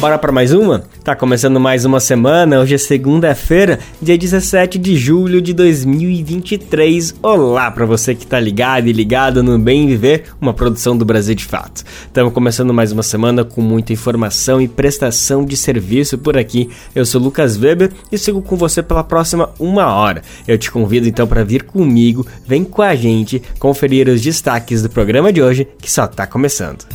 Bora 0.00 0.16
para 0.16 0.32
mais 0.32 0.50
uma? 0.50 0.82
Tá 1.04 1.14
começando 1.14 1.60
mais 1.60 1.84
uma 1.84 2.00
semana, 2.00 2.58
hoje 2.58 2.74
é 2.74 2.78
segunda-feira, 2.78 3.78
dia 4.00 4.16
17 4.16 4.78
de 4.78 4.96
julho 4.96 5.42
de 5.42 5.52
2023. 5.52 7.16
Olá 7.22 7.70
para 7.70 7.84
você 7.84 8.14
que 8.14 8.26
tá 8.26 8.40
ligado 8.40 8.86
e 8.86 8.94
ligado 8.94 9.42
no 9.42 9.58
Bem 9.58 9.86
Viver, 9.86 10.24
uma 10.40 10.54
produção 10.54 10.96
do 10.96 11.04
Brasil 11.04 11.34
de 11.34 11.44
Fato. 11.44 11.84
Estamos 12.06 12.32
começando 12.32 12.72
mais 12.72 12.92
uma 12.92 13.02
semana 13.02 13.44
com 13.44 13.60
muita 13.60 13.92
informação 13.92 14.58
e 14.58 14.66
prestação 14.66 15.44
de 15.44 15.54
serviço 15.54 16.16
por 16.16 16.34
aqui. 16.34 16.70
Eu 16.94 17.04
sou 17.04 17.20
Lucas 17.20 17.58
Weber 17.58 17.92
e 18.10 18.16
sigo 18.16 18.40
com 18.40 18.56
você 18.56 18.82
pela 18.82 19.04
próxima 19.04 19.50
uma 19.58 19.94
hora. 19.94 20.22
Eu 20.48 20.56
te 20.56 20.70
convido 20.70 21.08
então 21.08 21.26
para 21.26 21.44
vir 21.44 21.64
comigo, 21.64 22.26
vem 22.46 22.64
com 22.64 22.80
a 22.80 22.94
gente 22.94 23.42
conferir 23.58 24.08
os 24.08 24.22
destaques 24.22 24.82
do 24.82 24.88
programa 24.88 25.30
de 25.30 25.42
hoje 25.42 25.68
que 25.78 25.92
só 25.92 26.06
tá 26.06 26.26
começando. 26.26 26.86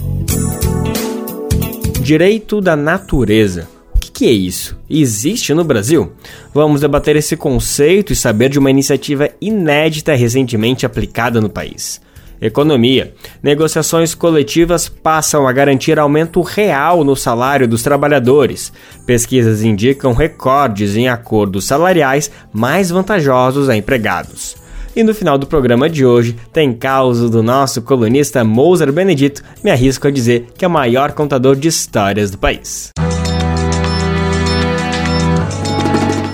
Direito 2.06 2.62
da 2.62 2.76
natureza. 2.76 3.68
O 3.96 4.00
que, 4.00 4.28
é 4.28 4.32
isso? 4.32 4.78
Existe 4.88 5.56
no 5.56 5.64
Brasil? 5.64 6.12
Vamos 6.54 6.82
debater 6.82 7.16
esse 7.16 7.36
conceito 7.36 8.14
e 8.14 8.16
saber 8.16 8.48
de 8.50 8.60
uma 8.60 8.70
iniciativa 8.70 9.28
inédita 9.42 10.14
recentemente 10.14 10.86
aplicada 10.86 11.42
no 11.42 11.50
país. 11.50 12.00
Economia. 12.40 13.16
Negociações 13.42 14.14
coletivas 14.14 14.88
passam 14.88 15.48
a 15.48 15.52
garantir 15.52 15.98
aumento 15.98 16.42
real 16.44 17.04
no 17.04 17.16
salário 17.16 17.68
dos 17.68 17.82
trabalhadores. 17.82 18.72
Pesquisas 19.08 19.64
indicam 19.64 20.14
recordes 20.14 20.96
em 20.96 21.10
acordos 21.10 21.66
salariais 21.66 22.30
mais 22.54 22.92
vantajosos 22.92 23.68
a 23.68 23.76
empregados. 23.76 24.56
E 24.96 25.04
no 25.04 25.14
final 25.14 25.38
do 25.38 25.46
programa 25.46 25.90
de 25.90 26.06
hoje 26.06 26.36
tem 26.54 26.74
causa 26.74 27.30
do 27.30 27.44
nosso 27.44 27.82
colunista 27.82 28.44
Moser 28.46 28.94
Benedito, 28.94 29.44
me 29.62 29.70
arrisco 29.70 30.08
a 30.08 30.12
dizer 30.12 30.48
que 30.58 30.64
é 30.64 30.68
o 30.68 30.72
maior 30.72 31.12
contador 31.12 31.56
de 31.58 31.68
histórias 31.68 32.32
do 32.32 32.38
país. 32.38 32.92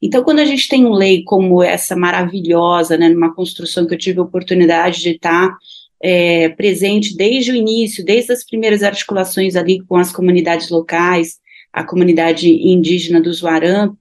Então, 0.01 0.23
quando 0.23 0.39
a 0.39 0.45
gente 0.45 0.69
tem 0.69 0.85
uma 0.85 0.97
lei 0.97 1.21
como 1.25 1.61
essa 1.61 1.97
maravilhosa, 1.97 2.97
né, 2.97 3.09
numa 3.09 3.35
construção 3.35 3.85
que 3.85 3.93
eu 3.93 3.97
tive 3.97 4.19
a 4.21 4.23
oportunidade 4.23 5.01
de 5.01 5.09
estar 5.09 5.53
é, 6.01 6.47
presente 6.47 7.13
desde 7.13 7.51
o 7.51 7.55
início, 7.55 8.05
desde 8.05 8.31
as 8.31 8.45
primeiras 8.45 8.83
articulações 8.83 9.57
ali 9.57 9.81
com 9.85 9.97
as 9.97 10.13
comunidades 10.13 10.69
locais, 10.69 11.42
a 11.73 11.83
comunidade 11.83 12.47
indígena 12.47 13.19
do 13.19 13.33
Zuarã, 13.33 13.91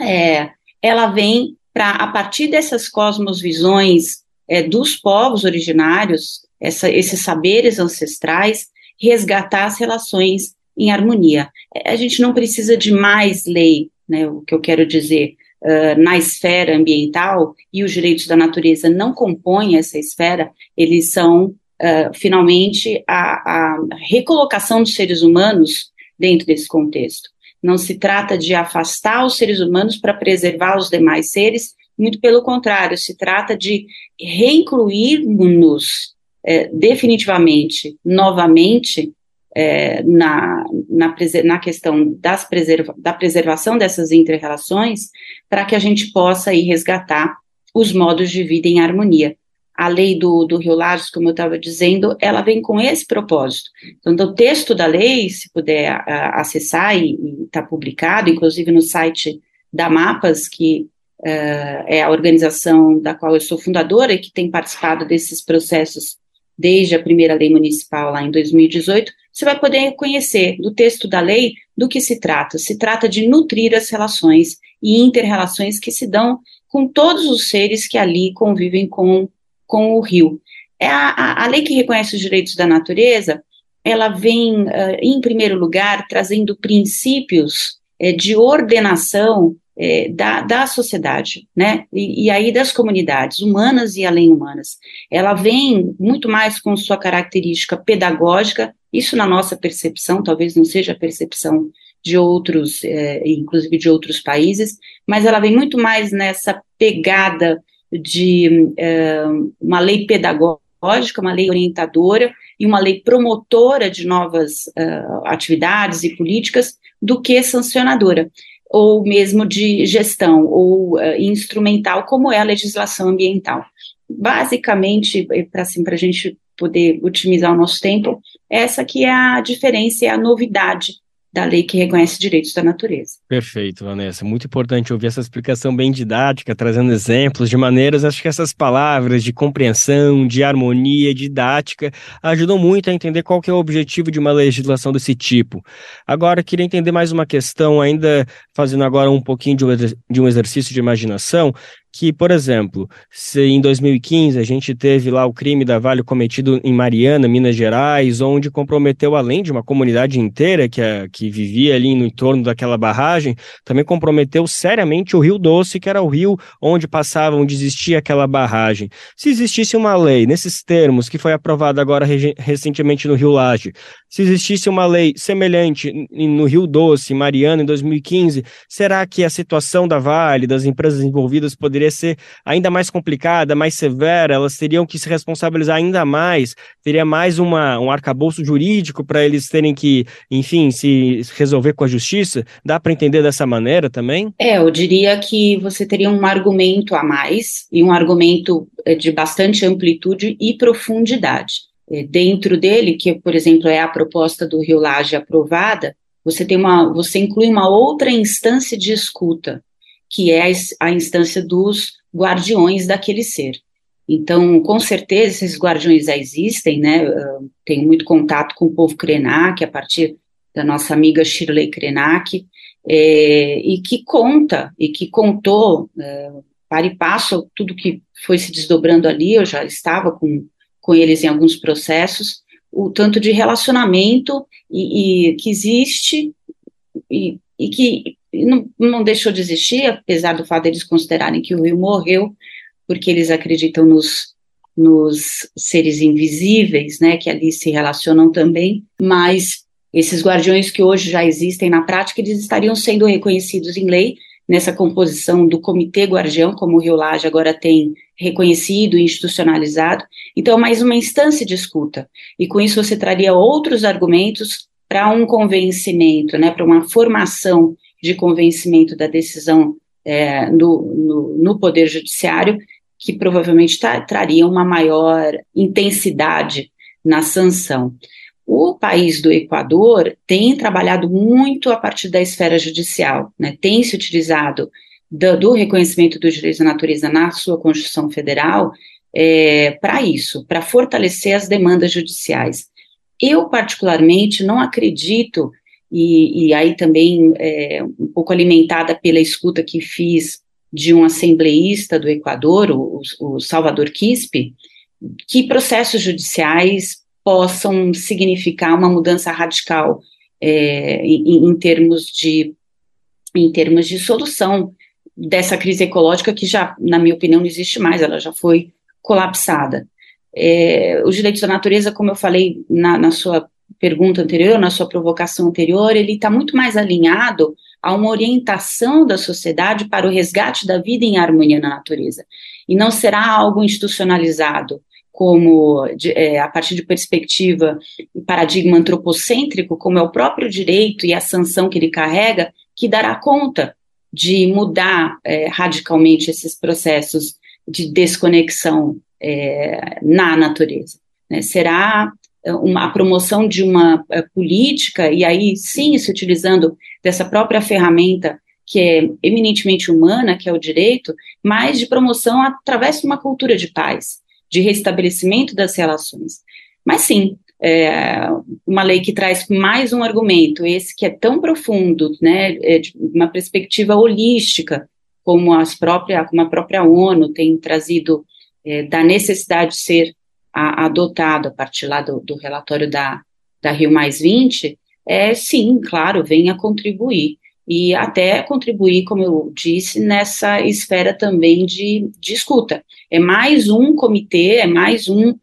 é, 0.00 0.50
ela 0.82 1.06
vem 1.06 1.56
para, 1.72 1.90
a 1.90 2.08
partir 2.08 2.48
dessas 2.48 2.88
cosmosvisões 2.88 4.24
é, 4.48 4.62
dos 4.62 4.96
povos 4.96 5.44
originários, 5.44 6.40
essa, 6.60 6.90
esses 6.90 7.22
saberes 7.22 7.78
ancestrais, 7.78 8.66
resgatar 9.00 9.66
as 9.66 9.78
relações 9.78 10.54
em 10.76 10.90
harmonia. 10.90 11.48
A 11.84 11.96
gente 11.96 12.20
não 12.20 12.34
precisa 12.34 12.76
de 12.76 12.90
mais 12.90 13.46
lei, 13.46 13.90
né, 14.08 14.26
o 14.28 14.40
que 14.40 14.54
eu 14.54 14.60
quero 14.60 14.86
dizer, 14.86 15.36
uh, 15.62 16.00
na 16.00 16.16
esfera 16.16 16.76
ambiental, 16.76 17.54
e 17.72 17.82
os 17.82 17.92
direitos 17.92 18.26
da 18.26 18.36
natureza 18.36 18.88
não 18.88 19.12
compõem 19.12 19.76
essa 19.76 19.98
esfera, 19.98 20.50
eles 20.76 21.12
são, 21.12 21.46
uh, 21.46 22.14
finalmente, 22.14 23.02
a, 23.06 23.74
a 23.74 23.78
recolocação 24.08 24.82
dos 24.82 24.94
seres 24.94 25.22
humanos 25.22 25.90
dentro 26.18 26.46
desse 26.46 26.66
contexto. 26.66 27.28
Não 27.62 27.78
se 27.78 27.98
trata 27.98 28.36
de 28.36 28.54
afastar 28.54 29.24
os 29.24 29.36
seres 29.36 29.60
humanos 29.60 29.96
para 29.96 30.14
preservar 30.14 30.76
os 30.78 30.88
demais 30.88 31.30
seres, 31.30 31.74
muito 31.98 32.20
pelo 32.20 32.42
contrário, 32.42 32.96
se 32.98 33.16
trata 33.16 33.56
de 33.56 33.86
reincluir-nos 34.20 36.14
é, 36.44 36.68
definitivamente, 36.68 37.96
novamente, 38.04 39.12
é, 39.54 40.02
na, 40.02 40.64
na, 40.88 41.16
na, 41.44 41.58
questão 41.58 42.12
das 42.20 42.46
preserva, 42.46 42.94
da 42.98 43.14
preservação 43.14 43.78
dessas 43.78 44.12
inter-relações, 44.12 45.08
para 45.48 45.64
que 45.64 45.74
a 45.74 45.78
gente 45.78 46.12
possa 46.12 46.50
aí 46.50 46.60
resgatar 46.60 47.34
os 47.74 47.92
modos 47.92 48.30
de 48.30 48.44
vida 48.44 48.68
em 48.68 48.80
harmonia. 48.80 49.34
A 49.76 49.88
lei 49.88 50.18
do, 50.18 50.44
do 50.44 50.56
Rio 50.56 50.74
Lages, 50.74 51.10
como 51.10 51.28
eu 51.28 51.32
estava 51.32 51.58
dizendo, 51.58 52.16
ela 52.20 52.42
vem 52.42 52.62
com 52.62 52.80
esse 52.80 53.06
propósito. 53.06 53.70
Então, 54.06 54.26
o 54.26 54.34
texto 54.34 54.74
da 54.74 54.86
lei, 54.86 55.28
se 55.28 55.50
puder 55.52 55.90
a, 55.90 56.40
acessar 56.40 56.96
e 56.96 57.18
está 57.44 57.62
publicado, 57.62 58.30
inclusive 58.30 58.70
no 58.72 58.80
site 58.80 59.40
da 59.72 59.90
Mapas, 59.90 60.48
que 60.48 60.86
uh, 61.20 61.84
é 61.86 62.02
a 62.02 62.10
organização 62.10 63.00
da 63.00 63.14
qual 63.14 63.34
eu 63.34 63.40
sou 63.40 63.58
fundadora 63.58 64.12
e 64.12 64.18
que 64.18 64.32
tem 64.32 64.50
participado 64.50 65.06
desses 65.06 65.44
processos 65.44 66.16
desde 66.58 66.94
a 66.94 67.02
primeira 67.02 67.34
lei 67.34 67.50
municipal 67.50 68.10
lá 68.10 68.22
em 68.22 68.30
2018, 68.30 69.12
você 69.30 69.44
vai 69.44 69.58
poder 69.58 69.92
conhecer 69.92 70.56
do 70.58 70.72
texto 70.72 71.06
da 71.06 71.20
lei 71.20 71.52
do 71.76 71.88
que 71.88 72.00
se 72.00 72.18
trata. 72.18 72.58
Se 72.58 72.78
trata 72.78 73.08
de 73.08 73.28
nutrir 73.28 73.74
as 73.74 73.90
relações 73.90 74.56
e 74.82 75.00
interrelações 75.00 75.78
que 75.78 75.90
se 75.90 76.06
dão 76.06 76.38
com 76.68 76.88
todos 76.88 77.26
os 77.26 77.48
seres 77.50 77.86
que 77.86 77.98
ali 77.98 78.32
convivem 78.32 78.88
com, 78.88 79.28
com 79.66 79.94
o 79.94 80.00
rio. 80.00 80.40
É 80.78 80.88
a, 80.88 81.08
a, 81.10 81.44
a 81.44 81.46
lei 81.46 81.62
que 81.62 81.74
reconhece 81.74 82.14
os 82.14 82.20
direitos 82.20 82.54
da 82.54 82.66
natureza, 82.66 83.42
ela 83.86 84.08
vem, 84.08 84.64
uh, 84.64 84.98
em 85.00 85.20
primeiro 85.20 85.56
lugar, 85.56 86.06
trazendo 86.08 86.56
princípios 86.56 87.78
uh, 88.02 88.16
de 88.16 88.36
ordenação 88.36 89.56
é, 89.78 90.08
da, 90.08 90.40
da 90.40 90.66
sociedade, 90.66 91.46
né? 91.54 91.84
E, 91.92 92.24
e, 92.24 92.30
aí 92.30 92.50
das 92.50 92.72
comunidades 92.72 93.40
humanas 93.40 93.94
e 93.94 94.06
além 94.06 94.32
humanas. 94.32 94.78
Ela 95.10 95.34
vem 95.34 95.94
muito 96.00 96.30
mais 96.30 96.58
com 96.58 96.74
sua 96.76 96.96
característica 96.96 97.76
pedagógica, 97.76 98.74
isso 98.90 99.14
na 99.14 99.26
nossa 99.26 99.54
percepção, 99.54 100.22
talvez 100.22 100.54
não 100.56 100.64
seja 100.64 100.92
a 100.92 100.98
percepção 100.98 101.70
de 102.02 102.16
outros, 102.16 102.82
inclusive 103.24 103.76
de 103.76 103.90
outros 103.90 104.20
países, 104.20 104.78
mas 105.06 105.26
ela 105.26 105.40
vem 105.40 105.54
muito 105.54 105.76
mais 105.76 106.10
nessa 106.10 106.62
pegada 106.78 107.62
de 107.98 108.72
é, 108.76 109.24
uma 109.60 109.80
lei 109.80 110.06
pedagógica, 110.06 111.20
uma 111.20 111.32
lei 111.32 111.48
orientadora 111.48 112.32
e 112.58 112.66
uma 112.66 112.78
lei 112.78 113.00
promotora 113.00 113.90
de 113.90 114.06
novas 114.06 114.66
uh, 114.68 115.26
atividades 115.26 116.02
e 116.04 116.16
políticas 116.16 116.78
do 117.00 117.20
que 117.20 117.42
sancionadora 117.42 118.30
ou 118.70 119.02
mesmo 119.02 119.46
de 119.46 119.86
gestão 119.86 120.46
ou 120.46 120.96
uh, 120.96 121.16
instrumental, 121.18 122.04
como 122.04 122.32
é 122.32 122.38
a 122.38 122.44
legislação 122.44 123.08
ambiental. 123.08 123.64
Basicamente, 124.08 125.26
para 125.50 125.62
assim, 125.62 125.84
a 125.86 125.96
gente 125.96 126.36
poder 126.56 126.98
otimizar 127.02 127.52
o 127.52 127.56
nosso 127.56 127.80
tempo, 127.80 128.20
essa 128.48 128.84
que 128.84 129.04
é 129.04 129.10
a 129.10 129.40
diferença, 129.40 130.06
é 130.06 130.08
a 130.08 130.18
novidade 130.18 130.94
da 131.36 131.44
lei 131.44 131.62
que 131.62 131.76
reconhece 131.76 132.18
direitos 132.18 132.54
da 132.54 132.62
natureza. 132.62 133.18
Perfeito, 133.28 133.84
Vanessa. 133.84 134.24
Muito 134.24 134.46
importante 134.46 134.90
ouvir 134.90 135.08
essa 135.08 135.20
explicação 135.20 135.76
bem 135.76 135.92
didática, 135.92 136.56
trazendo 136.56 136.90
exemplos 136.90 137.50
de 137.50 137.58
maneiras. 137.58 138.06
Acho 138.06 138.22
que 138.22 138.28
essas 138.28 138.54
palavras 138.54 139.22
de 139.22 139.34
compreensão, 139.34 140.26
de 140.26 140.42
harmonia, 140.42 141.14
didática, 141.14 141.92
ajudam 142.22 142.56
muito 142.56 142.88
a 142.88 142.92
entender 142.92 143.22
qual 143.22 143.42
que 143.42 143.50
é 143.50 143.52
o 143.52 143.58
objetivo 143.58 144.10
de 144.10 144.18
uma 144.18 144.32
legislação 144.32 144.92
desse 144.92 145.14
tipo. 145.14 145.62
Agora, 146.06 146.42
queria 146.42 146.64
entender 146.64 146.90
mais 146.90 147.12
uma 147.12 147.26
questão, 147.26 147.82
ainda 147.82 148.26
fazendo 148.54 148.84
agora 148.84 149.10
um 149.10 149.20
pouquinho 149.20 149.58
de 150.08 150.20
um 150.22 150.26
exercício 150.26 150.72
de 150.72 150.80
imaginação 150.80 151.52
que, 151.98 152.12
por 152.12 152.30
exemplo, 152.30 152.86
se 153.10 153.40
em 153.40 153.58
2015 153.58 154.38
a 154.38 154.42
gente 154.42 154.74
teve 154.74 155.10
lá 155.10 155.24
o 155.24 155.32
crime 155.32 155.64
da 155.64 155.78
Vale 155.78 156.02
cometido 156.02 156.60
em 156.62 156.72
Mariana, 156.72 157.26
Minas 157.26 157.56
Gerais, 157.56 158.20
onde 158.20 158.50
comprometeu, 158.50 159.16
além 159.16 159.42
de 159.42 159.50
uma 159.50 159.62
comunidade 159.62 160.20
inteira 160.20 160.68
que, 160.68 160.82
a, 160.82 161.08
que 161.10 161.30
vivia 161.30 161.74
ali 161.74 161.94
no 161.94 162.04
entorno 162.04 162.42
daquela 162.42 162.76
barragem, 162.76 163.34
também 163.64 163.82
comprometeu 163.82 164.46
seriamente 164.46 165.16
o 165.16 165.20
Rio 165.20 165.38
Doce, 165.38 165.80
que 165.80 165.88
era 165.88 166.02
o 166.02 166.08
rio 166.08 166.36
onde 166.60 166.86
passava, 166.86 167.34
onde 167.34 167.54
existia 167.54 167.98
aquela 167.98 168.26
barragem. 168.26 168.90
Se 169.16 169.30
existisse 169.30 169.74
uma 169.74 169.96
lei 169.96 170.26
nesses 170.26 170.62
termos, 170.62 171.08
que 171.08 171.16
foi 171.16 171.32
aprovada 171.32 171.80
agora 171.80 172.04
recentemente 172.36 173.08
no 173.08 173.14
Rio 173.14 173.30
Laje, 173.30 173.72
se 174.06 174.20
existisse 174.20 174.68
uma 174.68 174.84
lei 174.84 175.14
semelhante 175.16 175.90
no 176.10 176.44
Rio 176.44 176.66
Doce, 176.66 177.14
Mariana, 177.14 177.62
em 177.62 177.66
2015, 177.66 178.44
será 178.68 179.06
que 179.06 179.24
a 179.24 179.30
situação 179.30 179.88
da 179.88 179.98
Vale, 179.98 180.46
das 180.46 180.66
empresas 180.66 181.00
envolvidas, 181.02 181.54
poderia 181.54 181.85
ser 181.90 182.16
ainda 182.44 182.70
mais 182.70 182.90
complicada, 182.90 183.54
mais 183.54 183.74
severa, 183.74 184.34
elas 184.34 184.56
teriam 184.56 184.86
que 184.86 184.98
se 184.98 185.08
responsabilizar 185.08 185.76
ainda 185.76 186.04
mais, 186.04 186.54
teria 186.82 187.04
mais 187.04 187.38
uma, 187.38 187.78
um 187.78 187.90
arcabouço 187.90 188.44
jurídico 188.44 189.04
para 189.04 189.24
eles 189.24 189.48
terem 189.48 189.74
que, 189.74 190.04
enfim, 190.30 190.70
se 190.70 191.22
resolver 191.36 191.72
com 191.72 191.84
a 191.84 191.88
justiça? 191.88 192.44
Dá 192.64 192.78
para 192.78 192.92
entender 192.92 193.22
dessa 193.22 193.46
maneira 193.46 193.88
também? 193.90 194.32
É, 194.38 194.58
eu 194.58 194.70
diria 194.70 195.18
que 195.18 195.56
você 195.58 195.86
teria 195.86 196.10
um 196.10 196.24
argumento 196.24 196.94
a 196.94 197.02
mais 197.02 197.66
e 197.72 197.82
um 197.82 197.92
argumento 197.92 198.68
eh, 198.84 198.94
de 198.94 199.12
bastante 199.12 199.64
amplitude 199.64 200.36
e 200.40 200.54
profundidade. 200.56 201.54
Eh, 201.90 202.04
dentro 202.08 202.56
dele, 202.56 202.94
que, 202.94 203.14
por 203.14 203.34
exemplo, 203.34 203.68
é 203.68 203.80
a 203.80 203.88
proposta 203.88 204.46
do 204.46 204.60
Rio 204.60 204.78
Laje 204.78 205.16
aprovada, 205.16 205.94
você 206.24 206.44
tem 206.44 206.56
uma, 206.56 206.92
você 206.92 207.20
inclui 207.20 207.46
uma 207.46 207.68
outra 207.68 208.10
instância 208.10 208.76
de 208.76 208.92
escuta, 208.92 209.62
que 210.08 210.30
é 210.30 210.52
a 210.80 210.90
instância 210.90 211.44
dos 211.44 211.94
guardiões 212.14 212.86
daquele 212.86 213.22
ser. 213.22 213.60
Então, 214.08 214.60
com 214.60 214.78
certeza, 214.78 215.44
esses 215.44 215.58
guardiões 215.58 216.04
já 216.04 216.16
existem, 216.16 216.78
né? 216.78 217.04
Eu 217.06 217.50
tenho 217.64 217.86
muito 217.86 218.04
contato 218.04 218.54
com 218.54 218.66
o 218.66 218.74
povo 218.74 218.96
Krenak, 218.96 219.64
a 219.64 219.68
partir 219.68 220.16
da 220.54 220.64
nossa 220.64 220.94
amiga 220.94 221.24
Shirley 221.24 221.68
Krenak, 221.70 222.46
é, 222.88 223.58
e 223.58 223.82
que 223.82 224.04
conta, 224.04 224.72
e 224.78 224.88
que 224.88 225.08
contou, 225.08 225.90
é, 225.98 226.30
para 226.68 226.86
e 226.86 226.96
passo, 226.96 227.50
tudo 227.54 227.74
que 227.74 228.00
foi 228.24 228.38
se 228.38 228.52
desdobrando 228.52 229.08
ali, 229.08 229.34
eu 229.34 229.44
já 229.44 229.64
estava 229.64 230.12
com, 230.12 230.46
com 230.80 230.94
eles 230.94 231.24
em 231.24 231.28
alguns 231.28 231.56
processos, 231.56 232.42
o 232.72 232.90
tanto 232.90 233.18
de 233.18 233.32
relacionamento 233.32 234.46
e, 234.70 235.30
e 235.30 235.34
que 235.36 235.50
existe, 235.50 236.32
e, 237.10 237.38
e 237.58 237.68
que 237.68 238.16
não, 238.44 238.68
não 238.78 239.02
deixou 239.02 239.32
de 239.32 239.40
existir, 239.40 239.86
apesar 239.86 240.34
do 240.34 240.44
fato 240.44 240.64
deles 240.64 240.84
considerarem 240.84 241.42
que 241.42 241.54
o 241.54 241.62
rio 241.62 241.78
morreu, 241.78 242.34
porque 242.86 243.10
eles 243.10 243.30
acreditam 243.30 243.84
nos, 243.84 244.34
nos 244.76 245.48
seres 245.56 246.00
invisíveis, 246.00 247.00
né, 247.00 247.16
que 247.16 247.30
ali 247.30 247.50
se 247.50 247.70
relacionam 247.70 248.30
também, 248.30 248.84
mas 249.00 249.64
esses 249.92 250.22
guardiões 250.22 250.70
que 250.70 250.82
hoje 250.82 251.10
já 251.10 251.24
existem 251.24 251.70
na 251.70 251.82
prática, 251.82 252.20
eles 252.20 252.38
estariam 252.38 252.74
sendo 252.74 253.06
reconhecidos 253.06 253.76
em 253.76 253.86
lei 253.88 254.16
nessa 254.48 254.72
composição 254.72 255.46
do 255.46 255.60
Comitê 255.60 256.04
Guardião, 256.04 256.52
como 256.52 256.76
o 256.76 256.80
Rio 256.80 256.94
Laje 256.94 257.26
agora 257.26 257.52
tem 257.52 257.94
reconhecido 258.14 258.96
e 258.96 259.02
institucionalizado. 259.02 260.04
Então, 260.36 260.58
mais 260.58 260.80
uma 260.80 260.94
instância 260.94 261.44
de 261.44 261.54
escuta. 261.54 262.08
E 262.38 262.46
com 262.46 262.60
isso 262.60 262.82
você 262.82 262.96
traria 262.96 263.34
outros 263.34 263.84
argumentos 263.84 264.68
para 264.88 265.10
um 265.10 265.26
convencimento, 265.26 266.38
né, 266.38 266.50
para 266.50 266.64
uma 266.64 266.88
formação 266.88 267.76
de 268.02 268.14
convencimento 268.14 268.96
da 268.96 269.06
decisão 269.06 269.76
é, 270.04 270.48
no, 270.50 270.82
no, 270.82 271.38
no, 271.38 271.58
Poder 271.58 271.86
Judiciário, 271.86 272.58
que 272.98 273.12
provavelmente 273.12 273.78
tra 273.78 274.00
traria 274.00 274.46
uma 274.46 274.64
maior 274.64 275.36
intensidade 275.54 276.70
na 277.04 277.22
sanção. 277.22 277.94
O 278.46 278.74
país 278.74 279.20
do 279.20 279.32
Equador 279.32 280.16
tem 280.26 280.56
trabalhado 280.56 281.10
muito 281.10 281.70
a 281.70 281.76
partir 281.76 282.08
da 282.08 282.20
esfera 282.20 282.58
judicial, 282.58 283.32
né, 283.38 283.56
tem 283.60 283.82
se 283.82 283.96
utilizado 283.96 284.70
do, 285.10 285.36
do 285.36 285.52
reconhecimento 285.52 286.18
dos 286.18 286.34
direitos 286.34 286.58
da 286.58 286.64
natureza 286.64 287.08
na 287.08 287.30
sua 287.32 287.58
Constituição 287.58 288.08
Federal 288.08 288.70
é, 289.14 289.72
para 289.80 290.02
isso, 290.02 290.44
para 290.46 290.62
fortalecer 290.62 291.34
as 291.34 291.48
demandas 291.48 291.90
judiciais. 291.90 292.66
Eu, 293.20 293.48
particularmente, 293.48 294.44
não 294.44 294.60
acredito 294.60 295.50
e, 295.98 296.48
e 296.48 296.52
aí 296.52 296.76
também 296.76 297.32
é, 297.38 297.82
um 297.82 298.06
pouco 298.08 298.30
alimentada 298.30 298.94
pela 298.94 299.18
escuta 299.18 299.62
que 299.62 299.80
fiz 299.80 300.42
de 300.70 300.92
um 300.92 301.04
assembleísta 301.04 301.98
do 301.98 302.06
Equador, 302.06 302.70
o, 302.70 303.00
o 303.18 303.40
Salvador 303.40 303.88
Quispe, 303.88 304.52
que 305.26 305.44
processos 305.44 306.02
judiciais 306.02 306.98
possam 307.24 307.94
significar 307.94 308.76
uma 308.76 308.90
mudança 308.90 309.32
radical 309.32 310.02
é, 310.38 311.02
em, 311.02 311.46
em, 311.46 311.58
termos 311.58 312.04
de 312.08 312.54
em 313.34 313.50
termos 313.50 313.88
de 313.88 313.98
solução 313.98 314.74
dessa 315.16 315.56
crise 315.56 315.84
ecológica 315.84 316.34
que 316.34 316.44
já, 316.44 316.76
na 316.78 316.98
minha 316.98 317.14
opinião, 317.14 317.40
não 317.40 317.46
existe 317.46 317.78
mais, 317.78 318.02
ela 318.02 318.20
já 318.20 318.34
foi 318.34 318.70
colapsada. 319.00 319.88
É, 320.34 321.02
os 321.06 321.16
direitos 321.16 321.40
da 321.40 321.48
natureza, 321.48 321.90
como 321.90 322.10
eu 322.10 322.14
falei 322.14 322.64
na, 322.68 322.98
na 322.98 323.10
sua 323.10 323.48
pergunta 323.78 324.22
anterior, 324.22 324.58
na 324.58 324.70
sua 324.70 324.88
provocação 324.88 325.48
anterior, 325.48 325.94
ele 325.94 326.12
está 326.14 326.30
muito 326.30 326.56
mais 326.56 326.76
alinhado 326.76 327.54
a 327.82 327.94
uma 327.94 328.08
orientação 328.08 329.06
da 329.06 329.16
sociedade 329.16 329.88
para 329.88 330.06
o 330.06 330.10
resgate 330.10 330.66
da 330.66 330.78
vida 330.78 331.04
em 331.04 331.18
harmonia 331.18 331.60
na 331.60 331.68
natureza. 331.68 332.24
E 332.68 332.74
não 332.74 332.90
será 332.90 333.24
algo 333.26 333.62
institucionalizado, 333.62 334.80
como 335.12 335.86
de, 335.96 336.12
é, 336.12 336.38
a 336.40 336.48
partir 336.48 336.74
de 336.74 336.84
perspectiva 336.84 337.78
e 338.14 338.20
paradigma 338.20 338.76
antropocêntrico, 338.76 339.76
como 339.76 339.98
é 339.98 340.02
o 340.02 340.10
próprio 340.10 340.50
direito 340.50 341.06
e 341.06 341.14
a 341.14 341.20
sanção 341.20 341.68
que 341.68 341.78
ele 341.78 341.90
carrega, 341.90 342.52
que 342.74 342.88
dará 342.88 343.14
conta 343.14 343.74
de 344.12 344.46
mudar 344.48 345.18
é, 345.24 345.48
radicalmente 345.48 346.30
esses 346.30 346.54
processos 346.58 347.36
de 347.66 347.90
desconexão 347.90 348.96
é, 349.20 349.98
na 350.02 350.36
natureza. 350.36 350.98
Né? 351.30 351.42
Será 351.42 352.12
uma, 352.54 352.86
a 352.86 352.90
promoção 352.90 353.48
de 353.48 353.62
uma 353.62 353.96
uh, 353.96 354.30
política, 354.34 355.10
e 355.10 355.24
aí 355.24 355.56
sim 355.56 355.96
se 355.98 356.10
utilizando 356.10 356.76
dessa 357.02 357.24
própria 357.24 357.60
ferramenta 357.60 358.40
que 358.66 358.80
é 358.80 359.08
eminentemente 359.22 359.92
humana, 359.92 360.36
que 360.36 360.48
é 360.48 360.52
o 360.52 360.58
direito, 360.58 361.14
mas 361.42 361.78
de 361.78 361.86
promoção 361.86 362.42
através 362.42 363.00
de 363.00 363.06
uma 363.06 363.16
cultura 363.16 363.56
de 363.56 363.68
paz, 363.68 364.18
de 364.50 364.60
restabelecimento 364.60 365.54
das 365.54 365.76
relações. 365.76 366.40
Mas 366.84 367.02
sim, 367.02 367.38
é 367.62 368.28
uma 368.66 368.82
lei 368.82 369.00
que 369.00 369.12
traz 369.12 369.46
mais 369.48 369.92
um 369.92 370.02
argumento, 370.02 370.66
esse 370.66 370.94
que 370.94 371.06
é 371.06 371.10
tão 371.10 371.40
profundo, 371.40 372.10
né, 372.20 372.56
é 372.60 372.78
de 372.80 372.92
uma 372.96 373.28
perspectiva 373.28 373.94
holística, 373.94 374.88
como, 375.22 375.54
as 375.54 375.74
própria, 375.74 376.24
como 376.24 376.42
a 376.42 376.48
própria 376.48 376.84
ONU 376.84 377.32
tem 377.32 377.56
trazido 377.56 378.24
é, 378.64 378.82
da 378.82 379.02
necessidade 379.02 379.72
de 379.72 379.78
ser 379.78 380.15
a, 380.56 380.86
adotado 380.86 381.48
a 381.48 381.50
partir 381.50 381.86
lá 381.86 382.00
do, 382.00 382.18
do 382.20 382.34
relatório 382.36 382.90
da, 382.90 383.20
da 383.60 383.70
Rio 383.70 383.92
Mais 383.92 384.20
20, 384.20 384.78
é 385.06 385.34
sim, 385.34 385.78
claro, 385.84 386.24
vem 386.24 386.48
a 386.48 386.56
contribuir. 386.56 387.36
E 387.68 387.94
até 387.94 388.42
contribuir, 388.42 389.04
como 389.04 389.22
eu 389.22 389.52
disse, 389.54 390.00
nessa 390.00 390.60
esfera 390.62 391.12
também 391.12 391.66
de, 391.66 392.08
de 392.18 392.32
escuta. 392.32 392.82
É 393.10 393.18
mais 393.18 393.68
um 393.68 393.94
comitê, 393.94 394.56
é 394.56 394.66
mais 394.66 395.08
um 395.08 395.30
uh, 395.30 395.38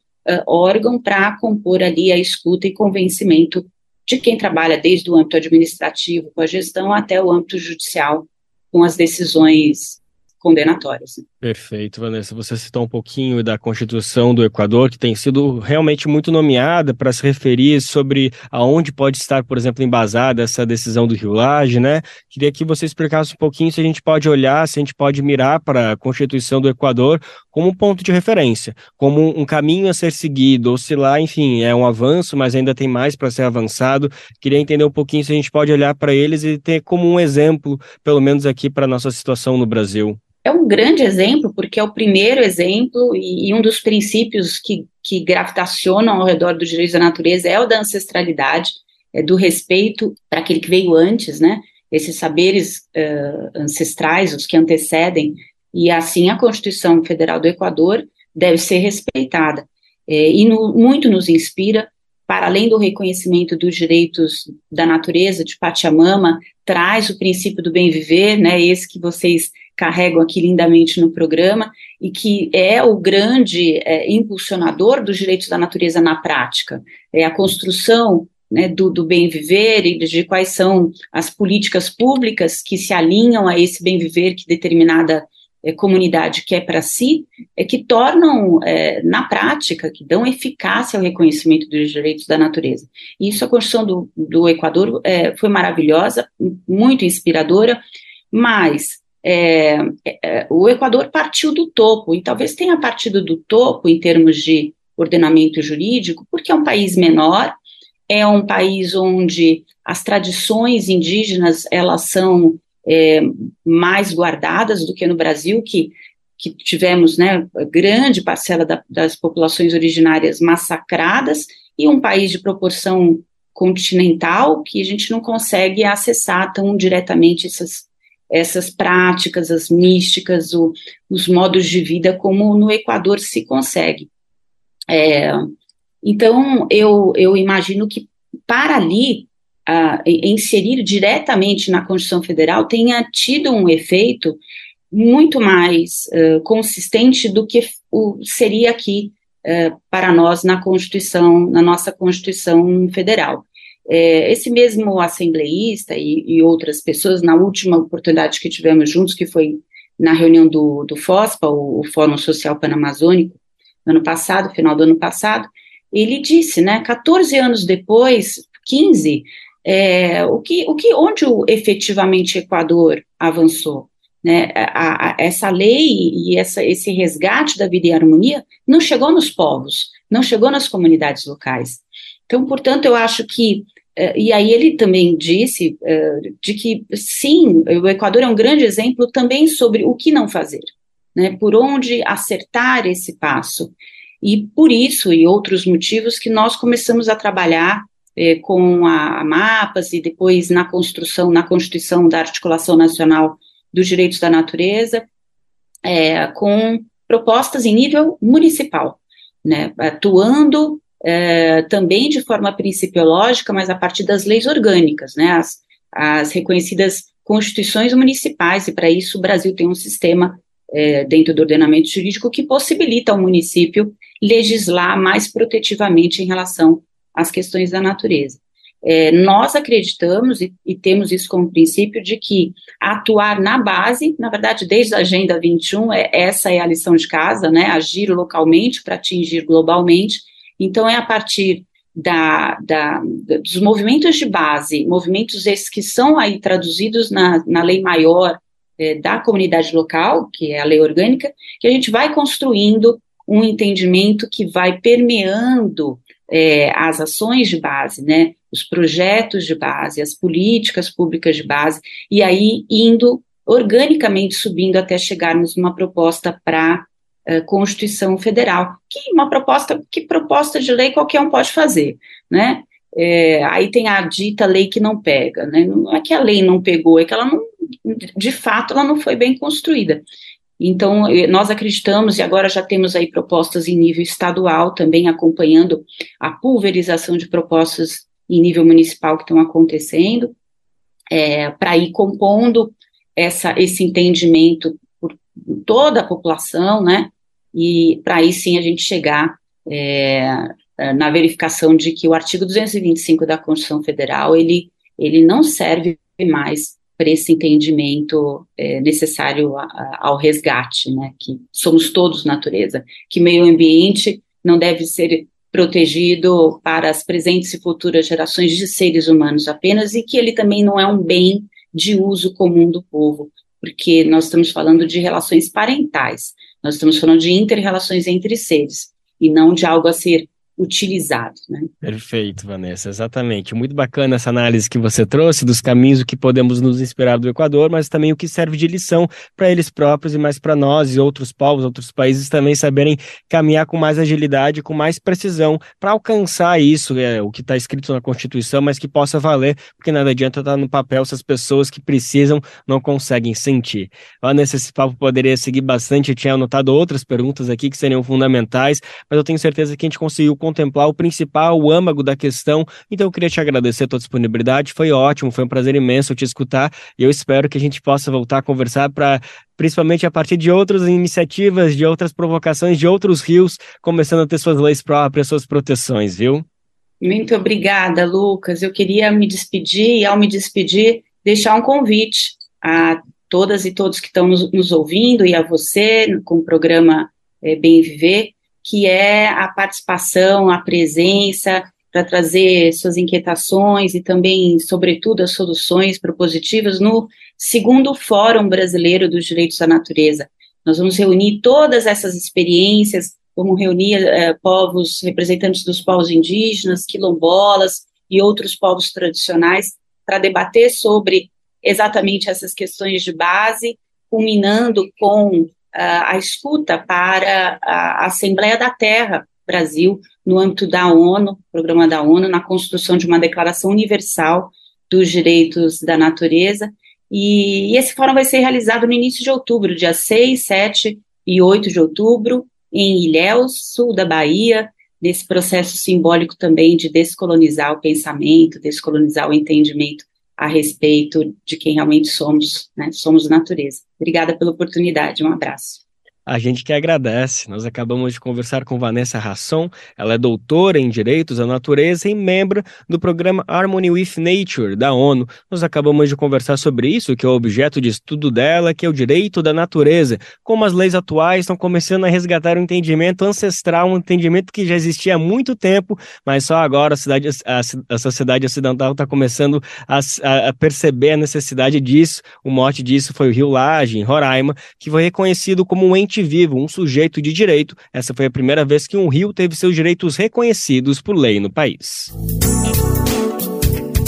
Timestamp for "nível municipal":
207.76-209.00, 288.40-289.18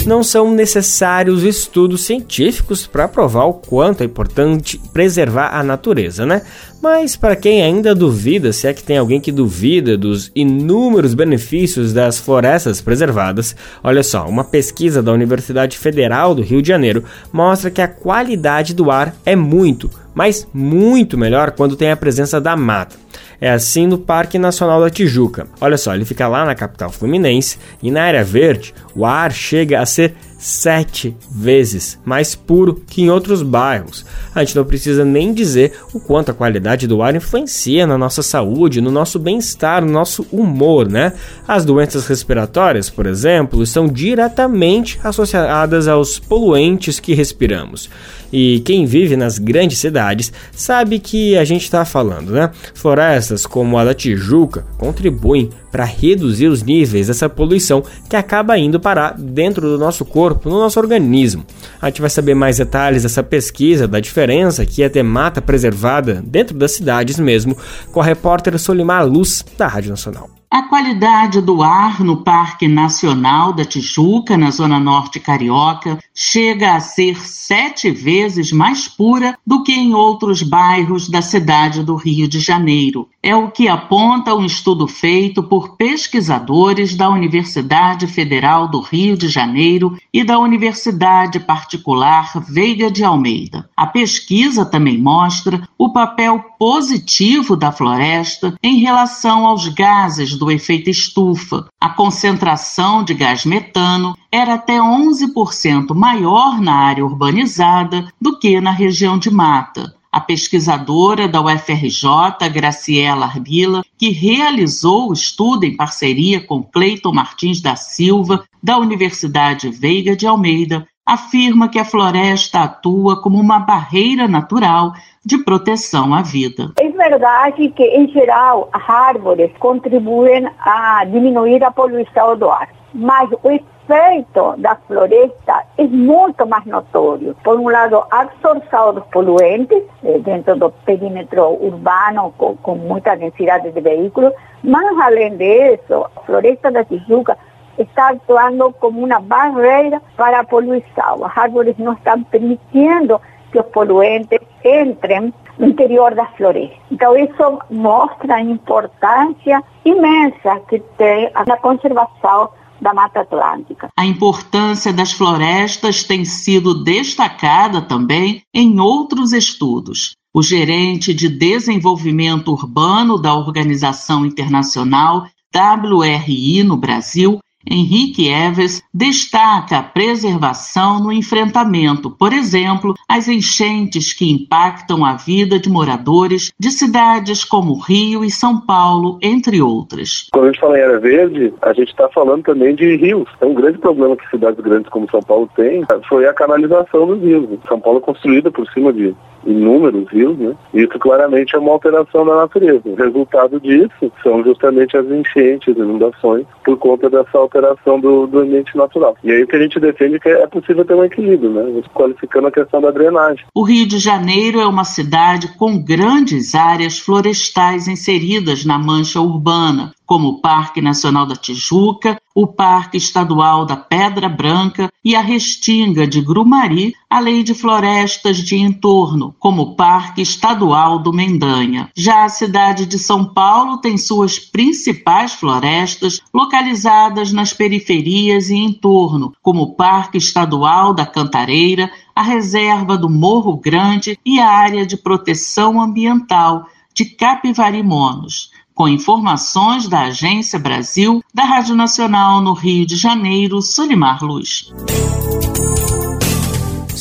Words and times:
não 0.05 0.23
são 0.23 0.51
necessários 0.51 1.43
estudos 1.43 2.05
científicos 2.05 2.85
para 2.85 3.07
provar 3.07 3.45
o 3.45 3.53
quanto 3.53 4.01
é 4.01 4.05
importante 4.05 4.79
preservar 4.93 5.49
a 5.57 5.63
natureza, 5.63 6.25
né? 6.25 6.43
Mas 6.81 7.15
para 7.15 7.35
quem 7.35 7.63
ainda 7.63 7.95
duvida, 7.95 8.53
se 8.53 8.67
é 8.67 8.73
que 8.73 8.83
tem 8.83 8.97
alguém 8.97 9.19
que 9.19 9.31
duvida 9.31 9.97
dos 9.97 10.31
inúmeros 10.35 11.15
benefícios 11.15 11.91
das 11.91 12.19
florestas 12.19 12.79
preservadas, 12.79 13.55
olha 13.83 14.03
só, 14.03 14.27
uma 14.27 14.43
pesquisa 14.43 15.01
da 15.01 15.11
Universidade 15.11 15.77
Federal 15.77 16.35
do 16.35 16.43
Rio 16.43 16.61
de 16.61 16.67
Janeiro 16.67 17.03
mostra 17.33 17.71
que 17.71 17.81
a 17.81 17.87
qualidade 17.87 18.73
do 18.73 18.91
ar 18.91 19.15
é 19.25 19.35
muito, 19.35 19.89
mas 20.15 20.47
muito 20.54 21.17
melhor 21.17 21.51
quando 21.51 21.75
tem 21.75 21.91
a 21.91 21.97
presença 21.97 22.41
da 22.41 22.56
mata. 22.56 22.95
É 23.39 23.51
assim 23.51 23.86
no 23.86 23.97
Parque 23.97 24.39
Nacional 24.39 24.80
da 24.80 24.89
Tijuca. 24.89 25.45
Olha 25.60 25.78
só, 25.78 25.93
ele 25.93 26.06
fica 26.06 26.28
lá 26.28 26.45
na 26.45 26.56
capital 26.56 26.89
fluminense 26.89 27.60
e 27.84 27.91
na 27.91 28.04
área 28.04 28.23
verde 28.23 28.73
o 28.95 29.05
ar 29.05 29.31
chega 29.31 29.81
a 29.81 29.86
ser 29.86 30.15
sete 30.38 31.15
vezes 31.31 31.97
mais 32.05 32.36
puro 32.36 32.81
que 32.88 33.01
em 33.01 33.10
outros 33.10 33.41
bairros. 33.41 34.05
A 34.34 34.43
gente 34.43 34.55
não 34.55 34.63
precisa 34.63 35.03
nem 35.03 35.34
dizer 35.34 35.73
o 35.93 35.99
quanto 35.99 36.29
a 36.29 36.34
qualidade 36.34 36.88
do 36.88 37.01
ar 37.01 37.15
influencia 37.15 37.88
na 37.88 37.97
nossa 37.97 38.21
saúde, 38.21 38.81
no 38.81 38.91
nosso 38.91 39.17
bem-estar, 39.17 39.84
no 39.84 39.91
nosso 39.91 40.25
humor, 40.31 40.88
né? 40.88 41.13
As 41.47 41.65
doenças 41.65 42.05
respiratórias, 42.05 42.89
por 42.89 43.05
exemplo, 43.05 43.63
estão 43.63 43.88
diretamente 43.88 44.99
associadas 45.03 45.88
aos 45.88 46.19
poluentes 46.19 46.99
que 46.99 47.13
respiramos. 47.13 47.89
E 48.31 48.60
quem 48.65 48.86
vive 48.86 49.15
nas 49.15 49.39
grandes 49.39 49.77
cidades 49.77 50.31
sabe 50.51 50.99
que 50.99 51.38
a 51.38 51.45
gente 51.45 51.63
está 51.63 51.86
falando, 51.86 52.31
né? 52.31 52.51
Florestas 52.73 53.45
como 53.45 53.77
a 53.77 53.86
da 53.86 53.93
Tijuca 53.93 54.65
contribuem 54.77 55.49
para 55.71 55.86
reduzir 55.86 56.47
os 56.47 56.63
níveis 56.63 57.08
dessa 57.08 57.29
poluição 57.29 57.84
que 58.10 58.15
acaba 58.15 58.58
indo 58.58 58.79
parar 58.85 59.15
dentro 59.17 59.67
do 59.67 59.79
nosso 59.79 60.05
corpo, 60.05 60.47
no 60.47 60.59
nosso 60.59 60.79
organismo. 60.79 61.43
A 61.81 61.87
gente 61.87 62.01
vai 62.01 62.09
saber 62.11 62.35
mais 62.35 62.57
detalhes 62.57 63.01
dessa 63.01 63.23
pesquisa, 63.23 63.87
da 63.87 63.99
diferença 63.99 64.63
que 64.63 64.83
é 64.83 64.89
ter 64.89 65.01
mata 65.01 65.41
preservada 65.41 66.21
dentro 66.23 66.55
das 66.55 66.73
cidades 66.73 67.17
mesmo, 67.17 67.57
com 67.91 67.99
a 67.99 68.03
repórter 68.03 68.59
Solimar 68.59 69.03
Luz, 69.07 69.43
da 69.57 69.67
Rádio 69.67 69.89
Nacional. 69.89 70.29
A 70.55 70.63
qualidade 70.63 71.41
do 71.41 71.61
ar 71.61 72.01
no 72.01 72.15
Parque 72.15 72.65
Nacional 72.65 73.51
da 73.51 73.65
Tijuca, 73.65 74.37
na 74.37 74.51
Zona 74.51 74.79
Norte 74.79 75.19
Carioca, 75.19 75.99
chega 76.13 76.75
a 76.75 76.79
ser 76.79 77.19
sete 77.19 77.91
vezes 77.91 78.53
mais 78.53 78.87
pura 78.87 79.37
do 79.45 79.63
que 79.63 79.73
em 79.73 79.93
outros 79.93 80.41
bairros 80.41 81.09
da 81.09 81.21
cidade 81.21 81.83
do 81.83 81.97
Rio 81.97 82.25
de 82.25 82.39
Janeiro. 82.39 83.09
É 83.21 83.35
o 83.35 83.51
que 83.51 83.67
aponta 83.67 84.33
um 84.33 84.45
estudo 84.45 84.87
feito 84.87 85.43
por 85.43 85.75
pesquisadores 85.75 86.95
da 86.95 87.09
Universidade 87.09 88.07
Federal 88.07 88.69
do 88.69 88.79
Rio 88.79 89.17
de 89.17 89.27
Janeiro 89.27 89.97
e 90.13 90.23
da 90.23 90.39
Universidade 90.39 91.37
Particular 91.37 92.31
Veiga 92.47 92.89
de 92.89 93.03
Almeida. 93.03 93.69
A 93.75 93.87
pesquisa 93.87 94.63
também 94.63 94.97
mostra 94.97 95.67
o 95.77 95.91
papel 95.91 96.39
positivo 96.57 97.57
da 97.57 97.73
floresta 97.73 98.55
em 98.63 98.77
relação 98.77 99.45
aos 99.45 99.67
gases 99.67 100.37
do 100.37 100.44
efeito 100.51 100.89
estufa. 100.89 101.67
A 101.79 101.89
concentração 101.89 103.03
de 103.03 103.13
gás 103.13 103.45
metano 103.45 104.17
era 104.31 104.55
até 104.55 104.79
11% 104.79 105.93
maior 105.93 106.60
na 106.62 106.73
área 106.73 107.05
urbanizada 107.05 108.12
do 108.19 108.38
que 108.38 108.60
na 108.60 108.71
região 108.71 109.17
de 109.17 109.29
mata. 109.29 109.95
A 110.12 110.19
pesquisadora 110.21 111.27
da 111.27 111.41
UFRJ, 111.41 112.49
Graciela 112.53 113.25
Arbila, 113.25 113.84
que 113.97 114.12
realizou 114.12 115.10
o 115.10 115.13
estudo 115.13 115.65
em 115.65 115.75
parceria 115.75 116.39
com 116.39 116.63
Cleiton 116.63 117.12
Martins 117.12 117.62
da 117.62 117.75
Silva, 117.75 118.45
da 118.63 118.77
Universidade 118.77 119.69
Veiga 119.69 120.15
de 120.15 120.25
Almeida, 120.25 120.88
afirma 121.05 121.69
que 121.69 121.77
a 121.77 121.85
floresta 121.85 122.63
atua 122.63 123.21
como 123.21 123.39
uma 123.39 123.59
barreira 123.59 124.27
natural 124.27 124.93
de 125.23 125.37
proteção 125.43 126.13
à 126.13 126.21
vida. 126.21 126.71
É 126.79 126.89
verdade 126.89 127.69
que, 127.69 127.83
em 127.83 128.07
geral, 128.07 128.69
as 128.73 128.89
árvores 128.89 129.51
contribuem 129.59 130.49
a 130.59 131.03
diminuir 131.05 131.63
a 131.63 131.71
poluição 131.71 132.35
do 132.37 132.49
ar, 132.49 132.69
mas 132.93 133.29
o 133.43 133.51
efeito 133.51 134.55
da 134.57 134.75
floresta 134.87 135.63
é 135.77 135.83
muito 135.83 136.45
mais 136.47 136.65
notório. 136.65 137.35
Por 137.43 137.59
um 137.59 137.69
lado, 137.69 138.03
a 138.09 138.21
absorção 138.21 138.95
dos 138.95 139.03
poluentes 139.05 139.83
eh, 140.03 140.19
dentro 140.19 140.55
do 140.55 140.71
perímetro 140.85 141.63
urbano 141.63 142.33
com, 142.37 142.55
com 142.57 142.75
muita 142.75 143.15
densidade 143.15 143.71
de 143.71 143.81
veículos, 143.81 144.33
mas 144.63 144.99
além 144.99 145.37
disso, 145.37 146.05
a 146.15 146.21
floresta 146.21 146.71
da 146.71 146.83
Tijuca 146.83 147.37
está 147.77 148.09
atuando 148.09 148.71
como 148.79 149.03
uma 149.03 149.19
barreira 149.19 150.01
para 150.15 150.39
a 150.39 150.43
poluição. 150.43 151.25
As 151.25 151.38
árvores 151.38 151.77
não 151.77 151.93
estão 151.93 152.23
permitindo 152.23 153.19
que 153.51 153.59
os 153.59 153.65
poluentes 153.67 154.39
entrem 154.63 155.33
no 155.57 155.67
interior 155.67 156.13
das 156.13 156.29
florestas. 156.35 156.77
Então, 156.91 157.15
isso 157.17 157.59
mostra 157.69 158.35
a 158.35 158.41
importância 158.41 159.63
imensa 159.85 160.59
que 160.67 160.79
tem 160.97 161.29
a 161.33 161.57
conservação 161.57 162.49
da 162.81 162.93
Mata 162.93 163.21
Atlântica. 163.21 163.89
A 163.97 164.05
importância 164.05 164.91
das 164.91 165.13
florestas 165.13 166.03
tem 166.03 166.25
sido 166.25 166.83
destacada 166.83 167.81
também 167.81 168.41
em 168.53 168.79
outros 168.79 169.31
estudos. 169.31 170.15
O 170.33 170.43
gerente 170.43 171.13
de 171.13 171.29
desenvolvimento 171.29 172.51
urbano 172.51 173.17
da 173.17 173.33
Organização 173.33 174.25
Internacional 174.25 175.27
WRI 175.55 176.63
no 176.63 176.75
Brasil, 176.75 177.39
Henrique 177.69 178.30
Eves 178.30 178.84
destaca 178.93 179.80
a 179.80 179.84
preservação 179.84 180.99
no 180.99 181.12
enfrentamento, 181.12 182.10
por 182.12 182.32
exemplo, 182.32 182.93
às 183.08 183.28
enchentes 183.28 184.13
que 184.13 184.32
impactam 184.32 185.04
a 185.04 185.13
vida 185.13 185.60
de 185.60 185.69
moradores 185.69 186.51
de 186.60 186.71
cidades 186.71 187.43
como 187.43 187.80
Rio 187.80 188.23
e 188.23 188.30
São 188.30 188.62
Paulo, 188.62 189.17
entre 189.21 189.62
outras. 189.62 190.28
Quando 190.32 190.45
a 190.45 190.47
gente 190.51 190.60
fala 190.60 190.78
em 190.78 190.84
área 190.84 190.99
verde, 190.99 191.54
a 191.62 191.73
gente 191.73 191.89
está 191.89 192.08
falando 192.10 192.43
também 192.43 192.75
de 192.75 192.95
rios. 192.97 193.28
É 193.41 193.45
um 193.45 193.54
grande 193.54 193.78
problema 193.78 194.15
que 194.15 194.30
cidades 194.30 194.63
grandes 194.63 194.89
como 194.89 195.10
São 195.10 195.21
Paulo 195.21 195.49
têm, 195.56 195.84
foi 196.08 196.28
a 196.28 196.34
canalização 196.34 197.08
dos 197.08 197.21
rios. 197.21 197.47
São 197.67 197.80
Paulo 197.80 197.99
é 197.99 198.01
construída 198.01 198.51
por 198.51 198.67
cima 198.71 198.93
de 198.93 199.15
inúmeros 199.45 200.08
rios, 200.10 200.38
né? 200.38 200.55
Isso 200.73 200.97
claramente 200.99 201.55
é 201.55 201.60
uma 201.60 201.71
alteração 201.71 202.25
da 202.25 202.36
natureza. 202.36 202.81
O 202.86 202.95
resultado 202.95 203.60
disso 203.60 204.12
são 204.23 204.43
justamente 204.43 204.97
as 204.97 205.05
enchentes, 205.05 205.75
inundações, 205.75 206.45
por 206.63 206.77
conta 206.77 207.10
dessa 207.10 207.38
alteração 207.38 207.99
do, 207.99 208.27
do 208.27 208.39
ambiente 208.39 208.75
natural. 208.75 209.15
E 209.23 209.31
aí 209.31 209.43
o 209.43 209.47
que 209.47 209.55
a 209.55 209.62
gente 209.62 209.79
defende 209.79 210.15
é 210.15 210.19
que 210.19 210.29
é 210.29 210.47
possível 210.47 210.86
ter 210.86 210.93
um 210.93 211.03
equilíbrio, 211.03 211.51
né? 211.51 211.81
Qualificando 211.93 212.47
a 212.47 212.51
questão 212.51 212.81
da 212.81 212.91
drenagem. 212.91 213.45
O 213.53 213.63
Rio 213.63 213.88
de 213.88 213.99
Janeiro 213.99 214.60
é 214.60 214.65
uma 214.65 214.84
cidade 214.84 215.55
com 215.58 215.81
grandes 215.81 216.55
áreas 216.55 216.99
florestais 216.99 217.88
inseridas 217.88 218.65
na 218.65 218.77
mancha 218.77 219.19
urbana, 219.21 219.91
como 220.05 220.29
o 220.29 220.41
Parque 220.41 220.81
Nacional 220.81 221.25
da 221.25 221.36
Tijuca, 221.36 222.17
o 222.35 222.45
Parque 222.45 222.97
Estadual 222.97 223.65
da 223.65 223.77
Pedra 223.77 224.27
Branca 224.27 224.91
e 225.01 225.15
a 225.15 225.21
Restinga 225.21 226.05
de 226.05 226.19
Grumari, 226.19 226.93
além 227.09 227.45
de 227.45 227.53
florestas 227.53 228.39
de 228.39 228.57
entorno, 228.57 229.33
como 229.39 229.61
o 229.61 229.75
Parque 229.75 230.21
Estadual 230.21 230.99
do 230.99 231.13
Mendanha. 231.13 231.89
Já 231.95 232.25
a 232.25 232.29
cidade 232.29 232.85
de 232.85 232.99
São 232.99 233.23
Paulo 233.23 233.77
tem 233.77 233.97
suas 233.97 234.37
principais 234.37 235.31
florestas 235.31 236.19
localizadas 236.33 237.31
nas 237.31 237.53
periferias 237.53 238.49
e 238.49 238.55
entorno, 238.55 239.33
como 239.41 239.61
o 239.61 239.73
Parque 239.73 240.17
Estadual 240.17 240.93
da 240.93 241.05
Cantareira, 241.05 241.89
a 242.13 242.21
Reserva 242.21 242.97
do 242.97 243.09
Morro 243.09 243.55
Grande 243.55 244.19
e 244.25 244.41
a 244.41 244.49
Área 244.49 244.85
de 244.85 244.97
Proteção 244.97 245.79
Ambiental 245.81 246.67
de 246.93 247.05
Capivarimonos 247.05 248.53
com 248.75 248.89
informações 248.89 249.88
da 249.88 250.01
Agência 250.01 250.59
Brasil, 250.59 251.23
da 251.33 251.45
Rádio 251.45 251.75
Nacional 251.75 252.41
no 252.41 252.53
Rio 252.53 252.85
de 252.85 252.97
Janeiro, 252.97 253.61
Solimar 253.61 254.21
Luz. 254.21 254.71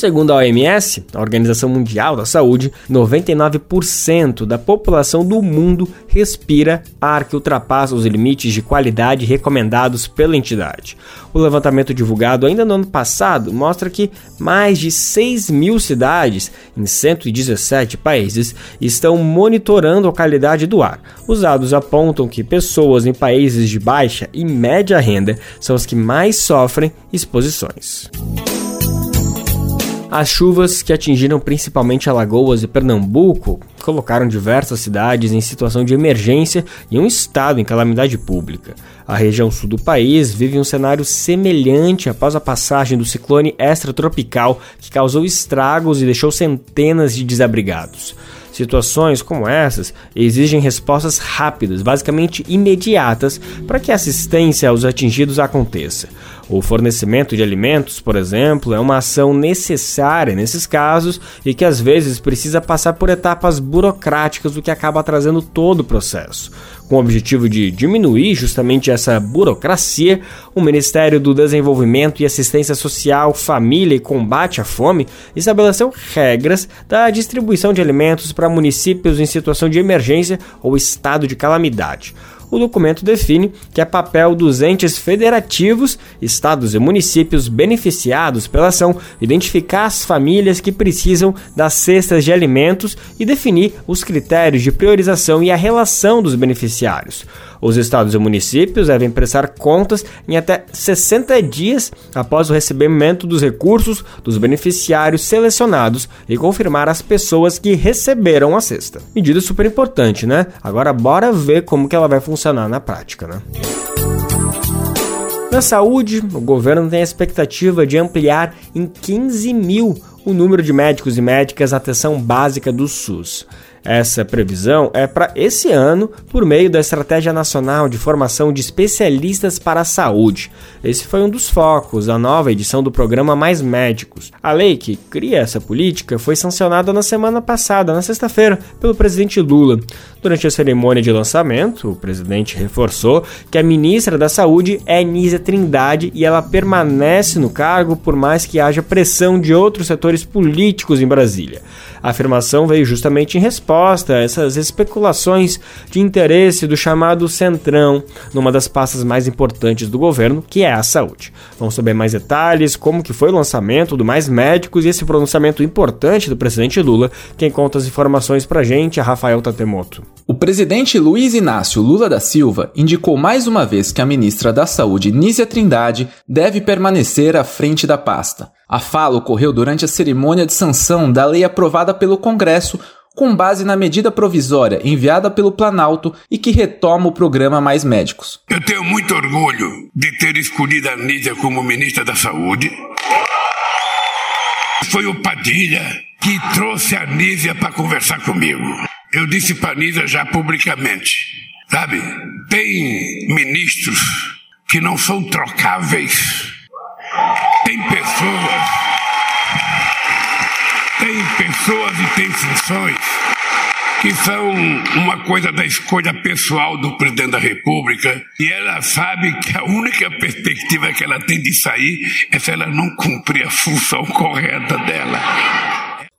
Segundo 0.05 0.35
a 0.35 0.37
OMS, 0.37 1.03
a 1.15 1.19
Organização 1.19 1.67
Mundial 1.67 2.15
da 2.15 2.27
Saúde, 2.27 2.71
99% 2.91 4.45
da 4.45 4.59
população 4.59 5.25
do 5.25 5.41
mundo 5.41 5.89
respira 6.07 6.83
ar 7.01 7.25
que 7.25 7.35
ultrapassa 7.35 7.95
os 7.95 8.05
limites 8.05 8.53
de 8.53 8.61
qualidade 8.61 9.25
recomendados 9.25 10.07
pela 10.07 10.37
entidade. 10.37 10.95
O 11.33 11.39
levantamento 11.39 11.95
divulgado 11.95 12.45
ainda 12.45 12.67
no 12.67 12.75
ano 12.75 12.87
passado 12.87 13.51
mostra 13.51 13.89
que 13.89 14.11
mais 14.39 14.79
de 14.79 14.91
6 14.91 15.49
mil 15.49 15.81
cidades 15.81 16.53
em 16.77 16.85
117 16.85 17.97
países 17.97 18.55
estão 18.79 19.17
monitorando 19.17 20.07
a 20.07 20.13
qualidade 20.13 20.67
do 20.67 20.83
ar. 20.83 21.01
Os 21.27 21.41
dados 21.41 21.73
apontam 21.73 22.29
que 22.29 22.45
pessoas 22.45 23.07
em 23.07 23.15
países 23.15 23.71
de 23.71 23.81
baixa 23.81 24.29
e 24.35 24.45
média 24.45 25.01
renda 25.01 25.39
são 25.59 25.75
as 25.75 25.87
que 25.87 25.97
mais 25.97 26.37
sofrem 26.37 26.93
exposições. 27.11 28.11
As 30.17 30.29
chuvas 30.29 30.81
que 30.81 30.93
atingiram 30.93 31.41
principalmente 31.41 32.09
Alagoas 32.09 32.63
e 32.63 32.69
Pernambuco 32.69 33.59
colocaram 33.83 34.29
diversas 34.29 34.79
cidades 34.79 35.33
em 35.33 35.41
situação 35.41 35.85
de 35.85 35.93
emergência 35.93 36.65
e 36.89 37.01
um 37.01 37.05
estado 37.05 37.59
em 37.59 37.65
calamidade 37.65 38.17
pública. 38.17 38.77
A 39.09 39.17
região 39.17 39.51
sul 39.51 39.69
do 39.69 39.77
país 39.77 40.33
vive 40.33 40.57
um 40.57 40.63
cenário 40.63 41.05
semelhante 41.05 42.09
após 42.09 42.37
a 42.37 42.41
passagem 42.41 42.97
do 42.97 43.05
ciclone 43.05 43.57
extratropical 43.59 44.61
que 44.79 44.89
causou 44.89 45.25
estragos 45.25 46.01
e 46.01 46.05
deixou 46.05 46.31
centenas 46.31 47.17
de 47.17 47.25
desabrigados. 47.25 48.15
Situações 48.53 49.21
como 49.21 49.49
essas 49.49 49.93
exigem 50.15 50.61
respostas 50.61 51.19
rápidas, 51.19 51.83
basicamente 51.83 52.45
imediatas, 52.47 53.41
para 53.67 53.81
que 53.81 53.91
a 53.91 53.97
assistência 53.97 54.69
aos 54.69 54.85
atingidos 54.85 55.41
aconteça. 55.41 56.09
O 56.49 56.61
fornecimento 56.61 57.35
de 57.35 57.43
alimentos, 57.43 58.01
por 58.01 58.17
exemplo, 58.17 58.75
é 58.75 58.79
uma 58.79 58.99
ação 58.99 59.33
necessária 59.33 60.35
nesses 60.35 60.67
casos 60.67 61.19
e 61.45 61.55
que 61.55 61.65
às 61.65 61.81
vezes 61.81 62.21
precisa 62.21 62.61
passar 62.61 62.93
por 62.93 63.09
etapas 63.09 63.59
burocráticas, 63.59 64.55
o 64.55 64.61
que 64.61 64.71
acaba 64.71 65.01
atrasando 65.01 65.41
todo 65.41 65.81
o 65.81 65.85
processo. 65.85 66.51
Com 66.87 66.97
o 66.97 66.99
objetivo 66.99 67.49
de 67.49 67.71
diminuir 67.71 68.35
justamente 68.35 68.91
essa 68.91 69.19
burocracia, 69.19 70.21
o 70.55 70.61
Ministério 70.61 71.19
do 71.19 71.33
Desenvolvimento 71.33 72.21
e 72.21 72.27
Assistência 72.27 72.75
Social, 72.75 73.33
Família 73.33 73.97
e 73.97 74.01
Combate 74.01 74.61
à 74.61 74.65
Fome 74.65 75.07
estabeleceu 75.35 75.91
regras 76.15 76.69
da 76.87 77.09
distribuição 77.09 77.73
de 77.73 77.81
alimentos 77.81 78.33
para 78.33 78.51
municípios 78.51 79.19
em 79.19 79.25
situação 79.25 79.67
de 79.67 79.79
emergência 79.79 80.39
ou 80.63 80.77
estado 80.77 81.27
de 81.27 81.35
calamidade 81.35 82.15
o 82.55 82.59
documento 82.59 83.05
define 83.05 83.53
que 83.73 83.81
é 83.81 83.85
papel 83.85 84.35
dos 84.37 84.63
entes 84.63 84.97
federativos, 84.97 85.99
estados 86.23 86.73
e 86.73 86.79
municípios 86.79 87.49
beneficiados 87.49 88.47
pela 88.47 88.69
ação 88.69 88.97
identificar 89.21 89.87
as 89.87 90.05
famílias 90.05 90.61
que 90.61 90.71
precisam 90.71 91.35
das 91.57 91.75
cestas 91.75 92.25
de 92.25 92.33
alimentos 92.33 92.97
e 93.19 93.25
definir 93.25 93.75
os 93.89 94.05
critérios 94.05 94.63
de 94.63 94.71
priorização 94.71 95.43
e 95.43 95.51
a 95.51 95.57
relação 95.57 96.23
dos 96.23 96.37
beneficiários. 96.37 97.27
Os 97.65 97.79
estados 97.79 98.13
e 98.13 98.19
municípios 98.19 98.89
devem 98.89 99.11
prestar 99.11 99.49
contas 99.49 100.05
em 100.29 100.37
até 100.37 100.67
60 100.71 101.43
dias 101.43 101.91
após 102.15 102.51
o 102.51 102.53
recebimento 102.53 103.27
dos 103.27 103.41
recursos 103.41 104.05
dos 104.23 104.37
beneficiários 104.37 105.23
selecionados 105.23 106.07
e 106.29 106.37
confirmar 106.37 106.91
as 106.91 107.01
pessoas 107.01 107.59
que 107.59 107.73
receberam 107.73 108.55
a 108.55 108.61
cesta. 108.61 109.01
Medida 109.15 109.41
super 109.41 109.65
importante, 109.65 110.27
né? 110.27 110.49
Agora 110.63 110.93
bora 110.93 111.33
ver 111.33 111.65
como 111.65 111.89
que 111.89 111.97
ela 111.97 112.07
vai 112.07 112.21
funcionar 112.21 112.69
na 112.69 112.81
prática, 112.81 113.27
né? 113.27 113.41
Na 115.51 115.63
saúde, 115.63 116.19
o 116.19 116.41
governo 116.43 116.91
tem 116.91 117.01
a 117.01 117.03
expectativa 117.03 117.87
de 117.87 117.97
ampliar 117.97 118.55
em 118.75 118.87
15 118.87 119.55
mil 119.55 119.97
o 120.23 120.35
número 120.35 120.63
de 120.63 120.73
médicos 120.73 121.17
e 121.17 121.23
médicas 121.23 121.73
atenção 121.73 122.21
básica 122.21 122.71
do 122.71 122.87
SUS. 122.87 123.47
Essa 123.85 124.25
previsão 124.25 124.91
é 124.95 125.07
para 125.07 125.31
esse 125.37 125.71
ano 125.71 126.11
por 126.31 126.47
meio 126.47 126.71
da 126.71 126.81
Estratégia 126.81 127.35
Nacional 127.35 127.87
de 127.87 127.99
Formação 127.99 128.51
de 128.51 128.63
Especialistas 128.63 129.59
para 129.59 129.83
a 129.83 129.85
Saúde. 129.85 130.51
Esse 130.83 131.05
foi 131.05 131.21
um 131.21 131.29
dos 131.29 131.51
focos 131.51 132.07
da 132.07 132.19
nova 132.19 132.51
edição 132.51 132.83
do 132.83 132.91
programa 132.91 133.37
Mais 133.37 133.61
Médicos. 133.61 134.33
A 134.43 134.53
lei 134.53 134.79
que 134.79 134.97
cria 134.97 135.39
essa 135.39 135.61
política 135.61 136.19
foi 136.19 136.35
sancionada 136.35 136.95
na 136.95 137.03
semana 137.03 137.43
passada, 137.43 137.93
na 137.93 138.01
sexta-feira, 138.01 138.59
pelo 138.81 138.95
presidente 138.95 139.39
Lula. 139.43 139.79
Durante 140.23 140.47
a 140.47 140.51
cerimônia 140.51 141.03
de 141.03 141.13
lançamento, 141.13 141.91
o 141.91 141.97
presidente 141.97 142.57
reforçou 142.57 143.23
que 143.51 143.59
a 143.59 143.63
ministra 143.63 144.17
da 144.17 144.31
Saúde 144.31 144.81
é 144.87 145.05
Nízia 145.05 145.39
Trindade 145.39 146.11
e 146.15 146.25
ela 146.25 146.41
permanece 146.41 147.39
no 147.39 147.51
cargo 147.51 147.97
por 147.97 148.17
mais 148.17 148.47
que 148.47 148.59
haja 148.59 148.83
pressão 148.83 149.39
de 149.39 149.53
outros 149.53 149.89
setores 149.89 150.25
políticos 150.25 151.03
em 151.03 151.07
Brasília. 151.07 151.61
A 152.03 152.11
afirmação 152.11 152.67
veio 152.67 152.85
justamente 152.87 153.37
em 153.37 153.41
resposta 153.41 153.74
essas 154.15 154.57
especulações 154.57 155.59
de 155.91 156.01
interesse 156.01 156.67
do 156.67 156.77
chamado 156.77 157.29
Centrão 157.29 158.03
numa 158.33 158.53
das 158.53 158.69
pastas 158.69 159.03
mais 159.03 159.27
importantes 159.27 159.89
do 159.89 159.99
governo, 159.99 160.45
que 160.49 160.63
é 160.63 160.73
a 160.73 160.83
saúde. 160.83 161.33
Vamos 161.59 161.75
saber 161.75 161.95
mais 161.95 162.13
detalhes, 162.13 162.77
como 162.77 163.03
que 163.03 163.13
foi 163.13 163.31
o 163.31 163.35
lançamento 163.35 163.97
do 163.97 164.05
Mais 164.05 164.29
Médicos 164.29 164.85
e 164.85 164.89
esse 164.89 165.05
pronunciamento 165.05 165.63
importante 165.63 166.29
do 166.29 166.37
presidente 166.37 166.81
Lula. 166.81 167.11
Quem 167.37 167.51
conta 167.51 167.79
as 167.79 167.87
informações 167.87 168.47
pra 168.47 168.63
gente 168.63 169.01
é 169.01 169.03
Rafael 169.03 169.43
Tatemoto. 169.43 170.03
O 170.27 170.35
presidente 170.35 170.99
Luiz 170.99 171.35
Inácio 171.35 171.83
Lula 171.83 172.09
da 172.09 172.21
Silva 172.21 172.71
indicou 172.75 173.17
mais 173.17 173.47
uma 173.47 173.67
vez 173.67 173.93
que 173.93 174.01
a 174.01 174.07
ministra 174.07 174.53
da 174.53 174.67
Saúde, 174.67 175.13
Nízia 175.13 175.47
Trindade, 175.47 176.09
deve 176.29 176.61
permanecer 176.61 177.37
à 177.37 177.45
frente 177.45 177.87
da 177.87 177.99
pasta. 177.99 178.51
A 178.69 178.81
fala 178.81 179.19
ocorreu 179.19 179.53
durante 179.53 179.85
a 179.85 179.89
cerimônia 179.89 180.47
de 180.47 180.53
sanção 180.53 181.13
da 181.13 181.27
lei 181.27 181.45
aprovada 181.45 181.93
pelo 181.93 182.17
Congresso 182.17 182.81
com 183.15 183.35
base 183.35 183.65
na 183.65 183.77
medida 183.77 184.11
provisória 184.11 184.81
enviada 184.85 185.31
pelo 185.31 185.53
Planalto 185.53 186.15
e 186.31 186.37
que 186.37 186.51
retoma 186.51 187.07
o 187.09 187.13
programa 187.13 187.61
Mais 187.61 187.85
Médicos. 187.85 188.41
Eu 188.51 188.61
tenho 188.61 188.85
muito 188.85 189.15
orgulho 189.15 189.91
de 189.95 190.19
ter 190.19 190.37
escolhido 190.37 190.89
a 190.91 190.97
Nízia 190.97 191.35
como 191.37 191.63
ministra 191.63 192.05
da 192.05 192.15
Saúde. 192.17 192.71
Foi 194.91 195.07
o 195.07 195.23
Padilha 195.23 195.83
que 196.21 196.39
trouxe 196.55 196.97
a 196.97 197.07
Nízia 197.07 197.55
para 197.55 197.73
conversar 197.73 198.21
comigo. 198.23 198.63
Eu 199.13 199.27
disse 199.27 199.55
para 199.55 199.73
a 199.73 199.75
Nízia 199.75 200.07
já 200.07 200.27
publicamente, 200.27 201.27
sabe? 201.71 202.03
Tem 202.49 203.29
ministros 203.29 203.99
que 204.69 204.81
não 204.81 204.99
são 204.99 205.23
trocáveis. 205.23 206.53
Tem 207.65 207.81
pessoas 207.89 208.94
tem 211.15 211.47
pessoas 211.47 211.97
e 212.01 212.17
tem 212.17 212.31
funções 212.31 212.97
que 214.03 214.13
são 214.17 214.51
uma 214.97 215.25
coisa 215.25 215.51
da 215.51 215.65
escolha 215.65 216.13
pessoal 216.23 216.77
do 216.77 216.99
presidente 216.99 217.31
da 217.31 217.39
República, 217.39 218.21
e 218.39 218.53
ela 218.53 218.83
sabe 218.83 219.33
que 219.41 219.57
a 219.57 219.65
única 219.65 220.11
perspectiva 220.19 220.93
que 220.93 221.03
ela 221.03 221.19
tem 221.21 221.41
de 221.41 221.55
sair 221.55 222.01
é 222.31 222.39
se 222.39 222.51
ela 222.51 222.67
não 222.67 222.95
cumprir 222.97 223.47
a 223.47 223.51
função 223.51 224.05
correta 224.05 224.77
dela. 224.79 225.19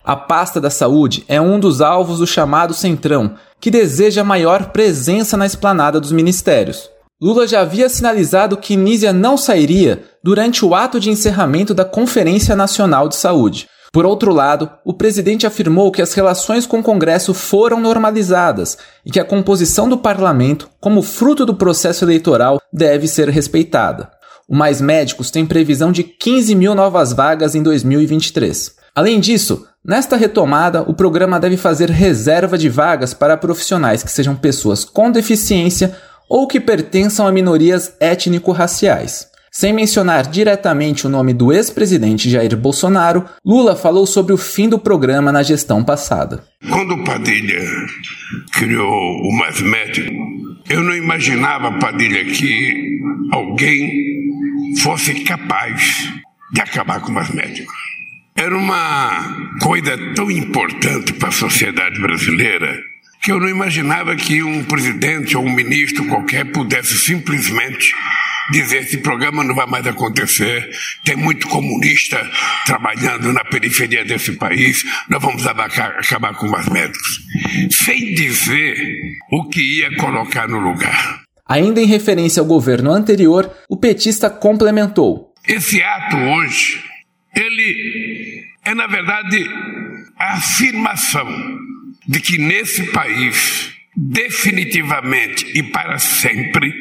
A 0.04 0.16
pasta 0.16 0.60
da 0.60 0.72
saúde 0.72 1.24
é 1.28 1.40
um 1.40 1.60
dos 1.60 1.80
alvos 1.80 2.18
do 2.18 2.26
chamado 2.26 2.74
Centrão, 2.74 3.36
que 3.62 3.70
deseja 3.70 4.24
maior 4.24 4.72
presença 4.72 5.38
na 5.38 5.46
esplanada 5.46 6.00
dos 6.00 6.12
ministérios. 6.12 6.90
Lula 7.22 7.48
já 7.48 7.62
havia 7.62 7.88
sinalizado 7.88 8.58
que 8.58 8.76
Nízia 8.76 9.14
não 9.14 9.38
sairia 9.38 10.04
durante 10.24 10.66
o 10.66 10.74
ato 10.74 11.00
de 11.00 11.12
encerramento 11.12 11.74
da 11.74 11.86
Conferência 11.86 12.56
Nacional 12.56 13.08
de 13.08 13.16
Saúde. 13.16 13.68
Por 13.96 14.06
outro 14.06 14.34
lado, 14.34 14.70
o 14.84 14.92
presidente 14.92 15.48
afirmou 15.48 15.90
que 15.90 16.02
as 16.02 16.14
relações 16.14 16.68
com 16.68 16.80
o 16.80 16.84
Congresso 16.84 17.34
foram 17.34 17.80
normalizadas 17.80 18.78
e 19.06 19.10
que 19.10 19.22
a 19.22 19.24
composição 19.24 19.88
do 19.88 19.98
parlamento, 19.98 20.70
como 20.82 21.02
fruto 21.02 21.46
do 21.46 21.56
processo 21.56 22.04
eleitoral, 22.04 22.60
deve 22.74 23.08
ser 23.08 23.30
respeitada. 23.30 24.12
O 24.50 24.54
Mais 24.54 24.82
Médicos 24.82 25.32
tem 25.32 25.46
previsão 25.46 25.94
de 25.94 26.04
15 26.04 26.56
mil 26.56 26.76
novas 26.76 27.14
vagas 27.14 27.56
em 27.56 27.64
2023. 27.64 28.76
Além 28.94 29.18
disso, 29.18 29.66
nesta 29.82 30.18
retomada, 30.18 30.82
o 30.82 30.94
programa 30.94 31.40
deve 31.40 31.56
fazer 31.56 31.90
reserva 31.90 32.58
de 32.58 32.68
vagas 32.68 33.14
para 33.14 33.38
profissionais 33.38 34.04
que 34.04 34.12
sejam 34.12 34.36
pessoas 34.36 34.84
com 34.84 35.10
deficiência 35.10 35.96
ou 36.28 36.48
que 36.48 36.60
pertençam 36.60 37.26
a 37.26 37.32
minorias 37.32 37.94
étnico-raciais. 38.02 39.34
Sem 39.56 39.72
mencionar 39.72 40.30
diretamente 40.30 41.08
o 41.08 41.10
nome 41.10 41.34
do 41.34 41.54
ex-presidente 41.54 42.30
Jair 42.30 42.58
Bolsonaro, 42.58 43.24
Lula 43.46 43.74
falou 43.74 44.06
sobre 44.06 44.34
o 44.34 44.38
fim 44.38 44.68
do 44.68 44.78
programa 44.78 45.32
na 45.32 45.41
gestão 45.44 45.82
passada. 45.82 46.44
Quando 46.70 47.02
Padilha 47.06 47.63
criou 48.52 48.91
o 48.91 49.32
Médico, 49.62 50.12
eu 50.70 50.84
não 50.84 50.94
imaginava, 50.94 51.72
Padilha, 51.80 52.26
que 52.26 53.00
alguém 53.32 53.89
fosse 54.80 55.22
capaz 55.24 56.12
de 56.52 56.60
acabar 56.60 57.00
com 57.00 57.13
o 57.13 57.34
Médico. 57.34 57.72
Era 58.36 58.58
uma 58.58 59.38
coisa 59.62 59.98
tão 60.15 60.30
importante 60.30 61.13
para 61.13 61.30
a 61.30 61.32
sociedade 61.32 61.98
brasileira 62.02 62.78
que 63.24 63.32
eu 63.32 63.39
não 63.39 63.48
imaginava 63.48 64.18
que 64.18 64.44
um 64.44 64.65
presidente 64.65 65.38
ou 65.38 65.46
um 65.46 65.56
ministro 65.56 66.06
qualquer 66.08 66.52
pudesse 66.52 66.98
simplesmente 66.98 67.94
dizer 68.52 68.84
esse 68.84 68.98
programa 68.98 69.44
não 69.44 69.56
vai 69.56 69.66
mais 69.66 69.86
acontecer, 69.88 70.70
tem 71.04 71.16
muito 71.16 71.48
comunista 71.48 72.30
trabalhando 72.66 73.32
na 73.34 73.44
periferia 73.44 74.06
desse 74.06 74.34
país, 74.34 74.84
nós 75.10 75.22
vamos 75.22 75.46
abacar, 75.48 75.98
acabar 75.98 76.34
com 76.36 76.46
os 76.46 76.66
médicos. 76.68 77.20
Sem 77.72 78.14
dizer 78.14 78.76
o 79.32 79.48
que 79.50 79.80
ia 79.80 79.96
colocar 79.98 80.48
no 80.48 80.60
lugar. 80.60 81.24
Ainda 81.48 81.82
em 81.82 81.86
referência 81.86 82.40
ao 82.40 82.46
governo 82.46 82.92
anterior, 82.92 83.52
o 83.70 83.78
petista 83.78 84.30
complementou. 84.30 85.34
Esse 85.48 85.82
ato 85.82 86.18
hoje, 86.18 86.84
ele 87.36 88.44
é 88.64 88.74
na 88.74 88.88
verdade 88.88 89.48
a 90.18 90.34
afirmação 90.34 91.28
de 92.08 92.20
que 92.20 92.38
nesse 92.38 92.86
país 92.92 93.76
definitivamente 93.96 95.46
e 95.58 95.64
para 95.64 95.98
sempre, 95.98 96.74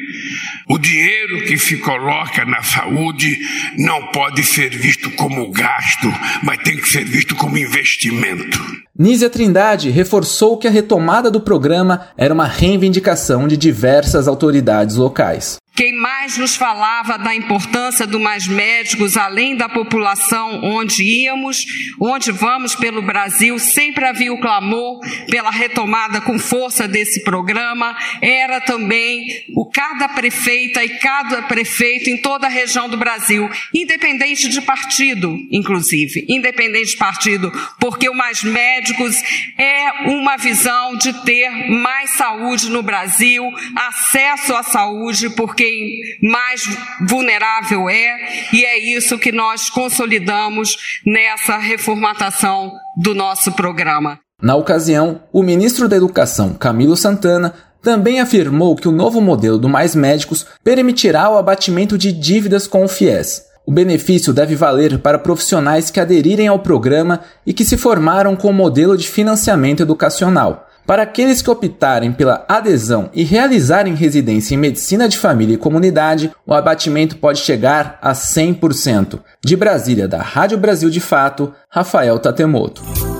o 0.67 0.77
dinheiro 0.77 1.43
que 1.45 1.57
se 1.57 1.77
coloca 1.77 2.43
na 2.45 2.61
saúde 2.63 3.37
não 3.77 4.07
pode 4.07 4.43
ser 4.43 4.69
visto 4.69 5.11
como 5.11 5.51
gasto, 5.51 6.07
mas 6.43 6.57
tem 6.63 6.77
que 6.77 6.89
ser 6.89 7.05
visto 7.05 7.35
como 7.35 7.57
investimento. 7.57 8.59
Nízia 8.97 9.29
Trindade 9.29 9.89
reforçou 9.89 10.57
que 10.57 10.67
a 10.67 10.71
retomada 10.71 11.29
do 11.29 11.41
programa 11.41 12.07
era 12.17 12.33
uma 12.33 12.47
reivindicação 12.47 13.47
de 13.47 13.57
diversas 13.57 14.27
autoridades 14.27 14.95
locais. 14.95 15.57
Quem 15.75 15.91
mais 15.91 16.37
nos 16.37 16.55
falava 16.55 17.17
da 17.17 17.35
importância 17.35 18.07
do 18.07 18.17
mais 18.17 18.47
médicos, 18.47 19.17
além 19.17 19.57
da 19.57 19.67
população 19.67 20.61
onde 20.63 21.03
íamos, 21.03 21.65
onde 21.99 22.31
vamos 22.31 22.73
pelo 22.75 23.01
Brasil, 23.01 23.59
sempre 23.59 24.05
havia 24.05 24.31
o 24.31 24.39
clamor 24.39 25.01
pela 25.29 25.51
retomada 25.51 26.21
com 26.21 26.39
força 26.39 26.87
desse 26.87 27.25
programa, 27.25 27.93
era 28.21 28.61
também 28.61 29.27
o 29.53 29.69
cada 29.69 30.07
prefeita 30.07 30.81
e 30.81 30.97
cada 30.97 31.41
prefeito 31.41 32.09
em 32.09 32.21
toda 32.21 32.47
a 32.47 32.49
região 32.49 32.87
do 32.87 32.95
Brasil, 32.95 33.49
independente 33.73 34.47
de 34.47 34.61
partido, 34.61 35.37
inclusive, 35.51 36.25
independente 36.29 36.91
de 36.91 36.97
partido, 36.97 37.51
porque 37.81 38.07
o 38.07 38.15
mais 38.15 38.41
médicos 38.43 39.21
é 39.57 40.09
uma 40.09 40.37
visão 40.37 40.95
de 40.95 41.11
ter 41.25 41.49
mais 41.69 42.11
saúde 42.11 42.69
no 42.69 42.81
Brasil, 42.81 43.43
acesso 43.75 44.55
à 44.55 44.63
saúde, 44.63 45.29
porque 45.31 45.64
quem 45.65 45.99
mais 46.21 46.61
vulnerável 47.09 47.89
é, 47.89 48.17
e 48.53 48.63
é 48.63 48.77
isso 48.77 49.17
que 49.17 49.31
nós 49.31 49.67
consolidamos 49.67 50.77
nessa 51.03 51.57
reformatação 51.57 52.71
do 52.95 53.15
nosso 53.15 53.51
programa. 53.51 54.19
Na 54.41 54.55
ocasião, 54.55 55.23
o 55.33 55.41
ministro 55.41 55.89
da 55.89 55.95
Educação, 55.95 56.53
Camilo 56.53 56.95
Santana, 56.95 57.53
também 57.81 58.19
afirmou 58.19 58.75
que 58.75 58.87
o 58.87 58.91
novo 58.91 59.19
modelo 59.19 59.57
do 59.57 59.69
Mais 59.69 59.95
Médicos 59.95 60.45
permitirá 60.63 61.29
o 61.29 61.37
abatimento 61.37 61.97
de 61.97 62.11
dívidas 62.11 62.67
com 62.67 62.83
o 62.83 62.87
FIES. 62.87 63.43
O 63.65 63.71
benefício 63.71 64.31
deve 64.31 64.55
valer 64.55 64.99
para 64.99 65.17
profissionais 65.17 65.89
que 65.89 65.99
aderirem 65.99 66.47
ao 66.47 66.59
programa 66.59 67.21
e 67.45 67.53
que 67.53 67.65
se 67.65 67.77
formaram 67.77 68.35
com 68.35 68.49
o 68.49 68.53
modelo 68.53 68.95
de 68.95 69.07
financiamento 69.07 69.81
educacional. 69.81 70.67
Para 70.85 71.01
aqueles 71.01 71.41
que 71.41 71.49
optarem 71.49 72.11
pela 72.11 72.45
adesão 72.47 73.09
e 73.13 73.23
realizarem 73.23 73.95
residência 73.95 74.53
em 74.53 74.57
medicina 74.57 75.09
de 75.09 75.17
família 75.17 75.55
e 75.55 75.57
comunidade, 75.57 76.31
o 76.45 76.53
abatimento 76.53 77.17
pode 77.17 77.39
chegar 77.39 77.97
a 78.01 78.13
100%. 78.13 79.19
De 79.43 79.55
Brasília, 79.55 80.07
da 80.07 80.21
Rádio 80.21 80.57
Brasil 80.57 80.89
de 80.89 80.99
Fato, 80.99 81.51
Rafael 81.69 82.19
Tatemoto. 82.19 83.14